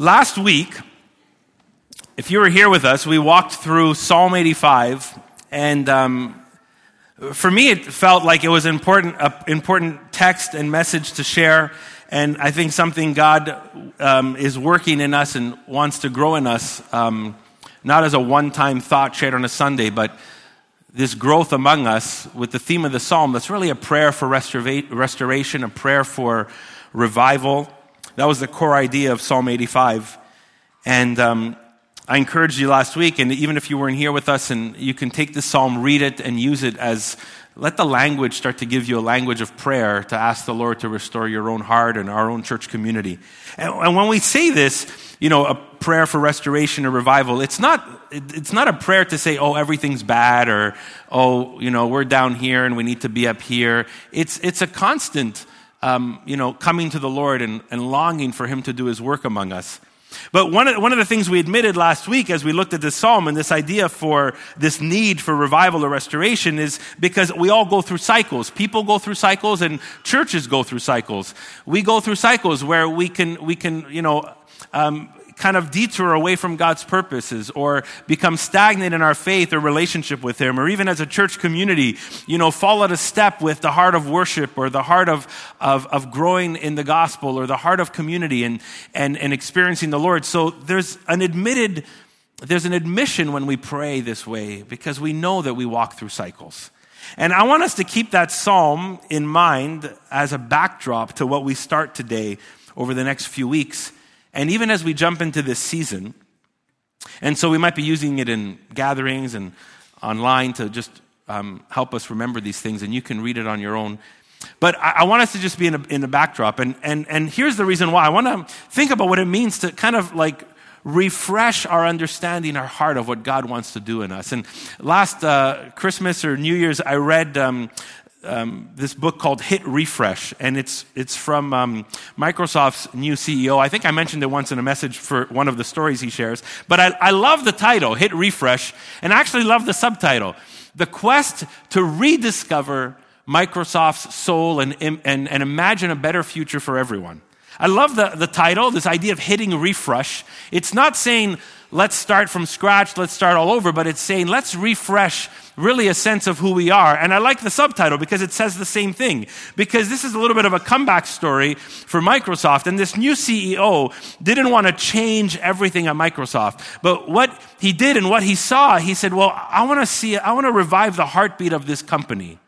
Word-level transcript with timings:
Last 0.00 0.38
week, 0.38 0.80
if 2.16 2.30
you 2.30 2.38
were 2.38 2.48
here 2.48 2.70
with 2.70 2.86
us, 2.86 3.06
we 3.06 3.18
walked 3.18 3.52
through 3.52 3.92
Psalm 3.92 4.34
85, 4.34 5.20
and 5.50 5.86
um, 5.90 6.42
for 7.34 7.50
me, 7.50 7.68
it 7.68 7.84
felt 7.84 8.24
like 8.24 8.42
it 8.42 8.48
was 8.48 8.64
an 8.64 8.74
important, 8.74 9.20
uh, 9.20 9.28
important 9.46 10.10
text 10.10 10.54
and 10.54 10.70
message 10.70 11.12
to 11.12 11.22
share, 11.22 11.72
and 12.10 12.38
I 12.38 12.50
think 12.50 12.72
something 12.72 13.12
God 13.12 13.54
um, 14.00 14.36
is 14.36 14.58
working 14.58 15.02
in 15.02 15.12
us 15.12 15.34
and 15.34 15.58
wants 15.66 15.98
to 15.98 16.08
grow 16.08 16.36
in 16.36 16.46
us, 16.46 16.82
um, 16.94 17.36
not 17.84 18.02
as 18.02 18.14
a 18.14 18.20
one 18.20 18.52
time 18.52 18.80
thought 18.80 19.14
shared 19.14 19.34
on 19.34 19.44
a 19.44 19.50
Sunday, 19.50 19.90
but 19.90 20.16
this 20.94 21.14
growth 21.14 21.52
among 21.52 21.86
us 21.86 22.26
with 22.34 22.52
the 22.52 22.58
theme 22.58 22.86
of 22.86 22.92
the 22.92 23.00
psalm 23.00 23.34
that's 23.34 23.50
really 23.50 23.68
a 23.68 23.74
prayer 23.74 24.12
for 24.12 24.26
restora- 24.26 24.90
restoration, 24.90 25.62
a 25.62 25.68
prayer 25.68 26.04
for 26.04 26.48
revival. 26.94 27.68
That 28.16 28.26
was 28.26 28.40
the 28.40 28.48
core 28.48 28.74
idea 28.74 29.12
of 29.12 29.20
Psalm 29.20 29.48
85. 29.48 30.18
And 30.84 31.18
um, 31.18 31.56
I 32.08 32.16
encouraged 32.16 32.58
you 32.58 32.68
last 32.68 32.96
week, 32.96 33.18
and 33.18 33.30
even 33.30 33.56
if 33.56 33.70
you 33.70 33.78
weren't 33.78 33.96
here 33.96 34.10
with 34.10 34.28
us, 34.28 34.50
and 34.50 34.76
you 34.76 34.94
can 34.94 35.10
take 35.10 35.32
this 35.32 35.44
psalm, 35.44 35.82
read 35.82 36.02
it, 36.02 36.20
and 36.20 36.40
use 36.40 36.62
it 36.62 36.76
as 36.76 37.16
let 37.56 37.76
the 37.76 37.84
language 37.84 38.34
start 38.34 38.58
to 38.58 38.66
give 38.66 38.88
you 38.88 38.98
a 38.98 39.00
language 39.00 39.40
of 39.40 39.56
prayer 39.56 40.02
to 40.04 40.16
ask 40.16 40.44
the 40.46 40.54
Lord 40.54 40.80
to 40.80 40.88
restore 40.88 41.28
your 41.28 41.50
own 41.50 41.60
heart 41.60 41.96
and 41.96 42.08
our 42.08 42.30
own 42.30 42.42
church 42.42 42.68
community. 42.68 43.18
And, 43.56 43.74
and 43.74 43.96
when 43.96 44.08
we 44.08 44.18
say 44.18 44.50
this, 44.50 44.86
you 45.20 45.28
know, 45.28 45.44
a 45.46 45.54
prayer 45.54 46.06
for 46.06 46.18
restoration 46.18 46.86
or 46.86 46.90
revival, 46.90 47.40
it's 47.40 47.60
not, 47.60 47.86
it's 48.10 48.52
not 48.52 48.68
a 48.68 48.72
prayer 48.72 49.04
to 49.04 49.18
say, 49.18 49.36
oh, 49.36 49.54
everything's 49.54 50.02
bad 50.02 50.48
or, 50.48 50.74
oh, 51.12 51.60
you 51.60 51.70
know, 51.70 51.88
we're 51.88 52.04
down 52.04 52.34
here 52.34 52.64
and 52.64 52.76
we 52.76 52.82
need 52.82 53.02
to 53.02 53.08
be 53.08 53.28
up 53.28 53.42
here. 53.42 53.86
It's, 54.10 54.38
it's 54.38 54.62
a 54.62 54.66
constant 54.66 55.44
um, 55.82 56.20
you 56.24 56.36
know, 56.36 56.52
coming 56.52 56.90
to 56.90 56.98
the 56.98 57.08
Lord 57.08 57.42
and, 57.42 57.62
and 57.70 57.90
longing 57.90 58.32
for 58.32 58.46
Him 58.46 58.62
to 58.62 58.72
do 58.72 58.86
His 58.86 59.00
work 59.00 59.24
among 59.24 59.52
us. 59.52 59.80
But 60.32 60.50
one 60.50 60.68
of, 60.68 60.82
one 60.82 60.92
of 60.92 60.98
the 60.98 61.04
things 61.04 61.30
we 61.30 61.38
admitted 61.40 61.76
last 61.76 62.08
week 62.08 62.30
as 62.30 62.44
we 62.44 62.52
looked 62.52 62.74
at 62.74 62.80
this 62.80 62.96
psalm 62.96 63.28
and 63.28 63.36
this 63.36 63.52
idea 63.52 63.88
for 63.88 64.34
this 64.56 64.80
need 64.80 65.20
for 65.20 65.34
revival 65.34 65.84
or 65.84 65.88
restoration 65.88 66.58
is 66.58 66.80
because 66.98 67.32
we 67.32 67.48
all 67.48 67.64
go 67.64 67.80
through 67.80 67.98
cycles. 67.98 68.50
People 68.50 68.82
go 68.82 68.98
through 68.98 69.14
cycles 69.14 69.62
and 69.62 69.80
churches 70.02 70.46
go 70.46 70.62
through 70.62 70.80
cycles. 70.80 71.34
We 71.64 71.82
go 71.82 72.00
through 72.00 72.16
cycles 72.16 72.64
where 72.64 72.88
we 72.88 73.08
can, 73.08 73.44
we 73.44 73.54
can, 73.56 73.86
you 73.88 74.02
know, 74.02 74.34
um, 74.72 75.12
kind 75.40 75.56
of 75.56 75.70
detour 75.70 76.12
away 76.12 76.36
from 76.36 76.56
God's 76.56 76.84
purposes 76.84 77.50
or 77.50 77.82
become 78.06 78.36
stagnant 78.36 78.94
in 78.94 79.02
our 79.02 79.14
faith 79.14 79.52
or 79.52 79.58
relationship 79.58 80.22
with 80.22 80.38
Him, 80.38 80.60
or 80.60 80.68
even 80.68 80.86
as 80.86 81.00
a 81.00 81.06
church 81.06 81.38
community, 81.38 81.96
you 82.26 82.38
know, 82.38 82.50
fall 82.50 82.82
out 82.82 82.92
of 82.92 82.98
step 82.98 83.40
with 83.40 83.60
the 83.60 83.72
heart 83.72 83.94
of 83.94 84.08
worship 84.08 84.56
or 84.56 84.70
the 84.70 84.82
heart 84.82 85.08
of, 85.08 85.26
of, 85.60 85.86
of 85.86 86.10
growing 86.10 86.56
in 86.56 86.74
the 86.74 86.84
gospel 86.84 87.36
or 87.38 87.46
the 87.46 87.56
heart 87.56 87.80
of 87.80 87.92
community 87.92 88.44
and, 88.44 88.60
and, 88.94 89.16
and 89.16 89.32
experiencing 89.32 89.90
the 89.90 89.98
Lord. 89.98 90.24
So 90.24 90.50
there's 90.50 90.98
an 91.08 91.22
admitted, 91.22 91.84
there's 92.42 92.66
an 92.66 92.74
admission 92.74 93.32
when 93.32 93.46
we 93.46 93.56
pray 93.56 94.00
this 94.00 94.26
way 94.26 94.62
because 94.62 95.00
we 95.00 95.14
know 95.14 95.42
that 95.42 95.54
we 95.54 95.64
walk 95.64 95.94
through 95.94 96.10
cycles. 96.10 96.70
And 97.16 97.32
I 97.32 97.44
want 97.44 97.62
us 97.62 97.74
to 97.76 97.84
keep 97.84 98.10
that 98.10 98.30
psalm 98.30 99.00
in 99.08 99.26
mind 99.26 99.90
as 100.10 100.34
a 100.34 100.38
backdrop 100.38 101.14
to 101.14 101.26
what 101.26 101.44
we 101.44 101.54
start 101.54 101.94
today 101.94 102.36
over 102.76 102.92
the 102.92 103.04
next 103.04 103.26
few 103.26 103.48
weeks 103.48 103.92
and 104.32 104.50
even 104.50 104.70
as 104.70 104.84
we 104.84 104.94
jump 104.94 105.20
into 105.20 105.42
this 105.42 105.58
season, 105.58 106.14
and 107.20 107.36
so 107.38 107.50
we 107.50 107.58
might 107.58 107.74
be 107.74 107.82
using 107.82 108.18
it 108.18 108.28
in 108.28 108.58
gatherings 108.74 109.34
and 109.34 109.52
online 110.02 110.52
to 110.54 110.68
just 110.68 110.90
um, 111.28 111.64
help 111.68 111.94
us 111.94 112.10
remember 112.10 112.40
these 112.40 112.60
things, 112.60 112.82
and 112.82 112.94
you 112.94 113.02
can 113.02 113.20
read 113.20 113.38
it 113.38 113.46
on 113.46 113.60
your 113.60 113.76
own. 113.76 113.98
But 114.58 114.76
I, 114.78 114.90
I 114.98 115.04
want 115.04 115.22
us 115.22 115.32
to 115.32 115.38
just 115.38 115.58
be 115.58 115.66
in, 115.66 115.74
a, 115.74 115.82
in 115.88 116.00
the 116.00 116.08
backdrop. 116.08 116.58
And, 116.58 116.74
and, 116.82 117.06
and 117.08 117.28
here's 117.28 117.56
the 117.56 117.64
reason 117.64 117.92
why. 117.92 118.06
I 118.06 118.08
want 118.08 118.26
to 118.26 118.54
think 118.70 118.90
about 118.90 119.08
what 119.08 119.18
it 119.18 119.26
means 119.26 119.58
to 119.60 119.72
kind 119.72 119.96
of 119.96 120.14
like 120.14 120.44
refresh 120.82 121.66
our 121.66 121.86
understanding, 121.86 122.56
our 122.56 122.66
heart 122.66 122.96
of 122.96 123.06
what 123.06 123.22
God 123.22 123.44
wants 123.44 123.74
to 123.74 123.80
do 123.80 124.02
in 124.02 124.12
us. 124.12 124.32
And 124.32 124.46
last 124.78 125.22
uh, 125.22 125.70
Christmas 125.76 126.24
or 126.24 126.36
New 126.36 126.54
Year's, 126.54 126.80
I 126.80 126.94
read 126.94 127.36
um, 127.36 127.70
um, 128.24 128.70
this 128.74 128.94
book 128.94 129.18
called 129.18 129.40
Hit 129.40 129.66
Refresh, 129.66 130.34
and 130.38 130.56
it's, 130.56 130.84
it's 130.94 131.16
from 131.16 131.54
um, 131.54 131.86
Microsoft's 132.18 132.92
new 132.94 133.14
CEO. 133.14 133.58
I 133.58 133.68
think 133.68 133.86
I 133.86 133.90
mentioned 133.90 134.22
it 134.22 134.26
once 134.26 134.52
in 134.52 134.58
a 134.58 134.62
message 134.62 134.98
for 134.98 135.24
one 135.26 135.48
of 135.48 135.56
the 135.56 135.64
stories 135.64 136.00
he 136.00 136.10
shares, 136.10 136.42
but 136.68 136.80
I, 136.80 136.88
I 137.00 137.10
love 137.10 137.44
the 137.44 137.52
title, 137.52 137.94
Hit 137.94 138.12
Refresh, 138.12 138.74
and 139.02 139.12
I 139.12 139.20
actually 139.20 139.44
love 139.44 139.66
the 139.66 139.72
subtitle 139.72 140.36
The 140.74 140.86
Quest 140.86 141.44
to 141.70 141.82
Rediscover 141.82 142.96
Microsoft's 143.26 144.14
Soul 144.14 144.60
and, 144.60 144.76
and, 144.80 145.00
and 145.04 145.42
Imagine 145.42 145.90
a 145.90 145.96
Better 145.96 146.22
Future 146.22 146.60
for 146.60 146.76
Everyone. 146.76 147.22
I 147.60 147.66
love 147.66 147.94
the, 147.94 148.08
the 148.08 148.26
title, 148.26 148.70
this 148.70 148.86
idea 148.86 149.12
of 149.12 149.18
hitting 149.18 149.54
refresh. 149.54 150.24
It's 150.50 150.72
not 150.72 150.96
saying, 150.96 151.36
let's 151.70 151.94
start 151.94 152.30
from 152.30 152.46
scratch, 152.46 152.96
let's 152.96 153.12
start 153.12 153.36
all 153.36 153.50
over, 153.50 153.70
but 153.70 153.86
it's 153.86 154.00
saying, 154.00 154.28
let's 154.28 154.54
refresh 154.54 155.28
really 155.56 155.88
a 155.88 155.94
sense 155.94 156.26
of 156.26 156.38
who 156.38 156.54
we 156.54 156.70
are. 156.70 156.96
And 156.96 157.12
I 157.12 157.18
like 157.18 157.42
the 157.42 157.50
subtitle 157.50 157.98
because 157.98 158.22
it 158.22 158.32
says 158.32 158.56
the 158.56 158.64
same 158.64 158.94
thing. 158.94 159.26
Because 159.56 159.90
this 159.90 160.04
is 160.04 160.14
a 160.14 160.18
little 160.18 160.34
bit 160.34 160.46
of 160.46 160.54
a 160.54 160.58
comeback 160.58 161.04
story 161.04 161.54
for 161.54 162.00
Microsoft. 162.00 162.66
And 162.66 162.78
this 162.78 162.96
new 162.96 163.12
CEO 163.12 163.92
didn't 164.22 164.50
want 164.50 164.66
to 164.66 164.72
change 164.72 165.36
everything 165.36 165.86
at 165.86 165.96
Microsoft. 165.96 166.80
But 166.80 167.10
what 167.10 167.30
he 167.60 167.74
did 167.74 167.98
and 167.98 168.08
what 168.08 168.22
he 168.22 168.36
saw, 168.36 168.78
he 168.78 168.94
said, 168.94 169.12
well, 169.12 169.32
I 169.34 169.66
want 169.66 169.80
to 169.80 169.86
see, 169.86 170.16
I 170.16 170.32
want 170.32 170.46
to 170.46 170.52
revive 170.52 170.96
the 170.96 171.06
heartbeat 171.06 171.52
of 171.52 171.66
this 171.66 171.82
company 171.82 172.38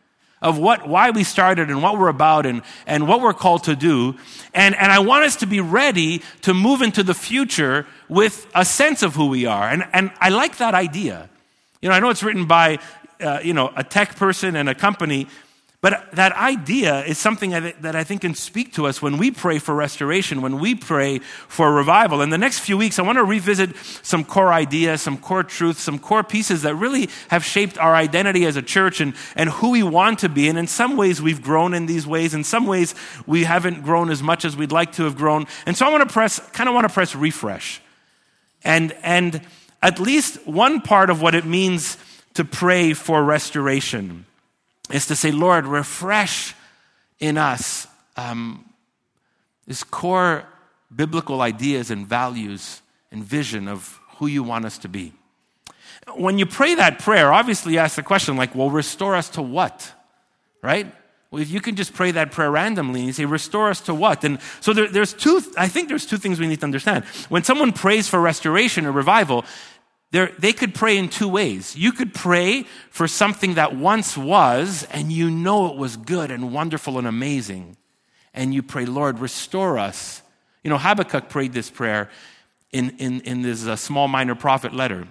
of 0.42 0.58
what, 0.58 0.86
why 0.86 1.10
we 1.10 1.24
started 1.24 1.70
and 1.70 1.82
what 1.82 1.98
we're 1.98 2.08
about 2.08 2.44
and, 2.44 2.62
and 2.86 3.08
what 3.08 3.20
we're 3.20 3.32
called 3.32 3.64
to 3.64 3.76
do. 3.76 4.16
And, 4.52 4.74
and 4.74 4.92
I 4.92 4.98
want 4.98 5.24
us 5.24 5.36
to 5.36 5.46
be 5.46 5.60
ready 5.60 6.22
to 6.42 6.52
move 6.52 6.82
into 6.82 7.02
the 7.02 7.14
future 7.14 7.86
with 8.08 8.46
a 8.54 8.64
sense 8.64 9.02
of 9.02 9.14
who 9.14 9.28
we 9.28 9.46
are. 9.46 9.68
And, 9.68 9.86
and 9.92 10.10
I 10.20 10.28
like 10.28 10.58
that 10.58 10.74
idea. 10.74 11.30
You 11.80 11.88
know, 11.88 11.94
I 11.94 12.00
know 12.00 12.10
it's 12.10 12.22
written 12.22 12.46
by, 12.46 12.78
uh, 13.20 13.40
you 13.42 13.54
know, 13.54 13.72
a 13.76 13.84
tech 13.84 14.16
person 14.16 14.56
and 14.56 14.68
a 14.68 14.74
company, 14.74 15.28
but 15.82 16.12
that 16.12 16.30
idea 16.36 17.04
is 17.04 17.18
something 17.18 17.50
that 17.50 17.96
I 17.96 18.04
think 18.04 18.20
can 18.20 18.36
speak 18.36 18.72
to 18.74 18.86
us 18.86 19.02
when 19.02 19.18
we 19.18 19.32
pray 19.32 19.58
for 19.58 19.74
restoration, 19.74 20.40
when 20.40 20.60
we 20.60 20.76
pray 20.76 21.18
for 21.18 21.74
revival. 21.74 22.22
In 22.22 22.30
the 22.30 22.38
next 22.38 22.60
few 22.60 22.78
weeks, 22.78 23.00
I 23.00 23.02
want 23.02 23.18
to 23.18 23.24
revisit 23.24 23.74
some 24.00 24.24
core 24.24 24.52
ideas, 24.52 25.02
some 25.02 25.18
core 25.18 25.42
truths, 25.42 25.80
some 25.80 25.98
core 25.98 26.22
pieces 26.22 26.62
that 26.62 26.76
really 26.76 27.10
have 27.30 27.44
shaped 27.44 27.78
our 27.78 27.96
identity 27.96 28.46
as 28.46 28.54
a 28.54 28.62
church 28.62 29.00
and, 29.00 29.14
and 29.34 29.50
who 29.50 29.70
we 29.70 29.82
want 29.82 30.20
to 30.20 30.28
be. 30.28 30.48
And 30.48 30.56
in 30.56 30.68
some 30.68 30.96
ways, 30.96 31.20
we've 31.20 31.42
grown 31.42 31.74
in 31.74 31.86
these 31.86 32.06
ways. 32.06 32.32
In 32.32 32.44
some 32.44 32.64
ways, 32.64 32.94
we 33.26 33.42
haven't 33.42 33.82
grown 33.82 34.08
as 34.08 34.22
much 34.22 34.44
as 34.44 34.56
we'd 34.56 34.70
like 34.70 34.92
to 34.92 35.02
have 35.02 35.16
grown. 35.16 35.48
And 35.66 35.76
so 35.76 35.84
I 35.84 35.90
want 35.90 36.08
to 36.08 36.12
press, 36.12 36.38
kind 36.50 36.68
of 36.68 36.76
want 36.76 36.86
to 36.86 36.94
press 36.94 37.16
refresh. 37.16 37.82
And, 38.62 38.92
and 39.02 39.40
at 39.82 39.98
least 39.98 40.46
one 40.46 40.80
part 40.80 41.10
of 41.10 41.20
what 41.20 41.34
it 41.34 41.44
means 41.44 41.98
to 42.34 42.44
pray 42.44 42.92
for 42.92 43.24
restoration 43.24 44.26
is 44.92 45.06
to 45.06 45.16
say, 45.16 45.32
Lord, 45.32 45.66
refresh 45.66 46.54
in 47.18 47.38
us 47.38 47.86
um, 48.16 48.64
this 49.66 49.82
core 49.82 50.44
biblical 50.94 51.40
ideas 51.40 51.90
and 51.90 52.06
values 52.06 52.82
and 53.10 53.24
vision 53.24 53.68
of 53.68 53.98
who 54.16 54.26
you 54.26 54.42
want 54.42 54.64
us 54.64 54.78
to 54.78 54.88
be. 54.88 55.12
When 56.16 56.38
you 56.38 56.46
pray 56.46 56.74
that 56.74 56.98
prayer, 56.98 57.32
obviously 57.32 57.74
you 57.74 57.78
ask 57.78 57.96
the 57.96 58.02
question, 58.02 58.36
like, 58.36 58.54
well, 58.54 58.70
restore 58.70 59.14
us 59.14 59.30
to 59.30 59.42
what? 59.42 59.92
Right? 60.62 60.92
Well, 61.30 61.40
if 61.40 61.48
you 61.48 61.60
can 61.60 61.76
just 61.76 61.94
pray 61.94 62.10
that 62.10 62.32
prayer 62.32 62.50
randomly 62.50 63.00
and 63.00 63.06
you 63.06 63.12
say, 63.12 63.24
restore 63.24 63.70
us 63.70 63.80
to 63.82 63.94
what? 63.94 64.22
And 64.24 64.38
so 64.60 64.74
there, 64.74 64.88
there's 64.88 65.14
two, 65.14 65.40
I 65.56 65.68
think 65.68 65.88
there's 65.88 66.04
two 66.04 66.18
things 66.18 66.38
we 66.38 66.46
need 66.46 66.60
to 66.60 66.66
understand. 66.66 67.04
When 67.30 67.42
someone 67.42 67.72
prays 67.72 68.08
for 68.08 68.20
restoration 68.20 68.84
or 68.84 68.92
revival, 68.92 69.46
they 70.12 70.52
could 70.52 70.74
pray 70.74 70.98
in 70.98 71.08
two 71.08 71.28
ways. 71.28 71.74
You 71.74 71.90
could 71.90 72.12
pray 72.12 72.64
for 72.90 73.08
something 73.08 73.54
that 73.54 73.74
once 73.74 74.16
was, 74.16 74.86
and 74.92 75.10
you 75.10 75.30
know 75.30 75.68
it 75.68 75.76
was 75.76 75.96
good 75.96 76.30
and 76.30 76.52
wonderful 76.52 76.98
and 76.98 77.06
amazing. 77.06 77.78
And 78.34 78.52
you 78.52 78.62
pray, 78.62 78.84
Lord, 78.84 79.20
restore 79.20 79.78
us. 79.78 80.20
You 80.62 80.70
know, 80.70 80.76
Habakkuk 80.76 81.30
prayed 81.30 81.54
this 81.54 81.70
prayer 81.70 82.10
in, 82.72 82.90
in, 82.98 83.20
in 83.22 83.40
this 83.40 83.66
uh, 83.66 83.74
small 83.74 84.06
minor 84.06 84.34
prophet 84.34 84.74
letter. 84.74 85.08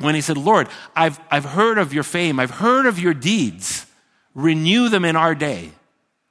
When 0.00 0.16
he 0.16 0.20
said, 0.20 0.36
Lord, 0.36 0.68
I've, 0.96 1.20
I've 1.30 1.44
heard 1.44 1.78
of 1.78 1.94
your 1.94 2.02
fame, 2.02 2.40
I've 2.40 2.50
heard 2.50 2.86
of 2.86 2.98
your 2.98 3.14
deeds, 3.14 3.86
renew 4.34 4.88
them 4.88 5.04
in 5.04 5.14
our 5.14 5.36
day. 5.36 5.70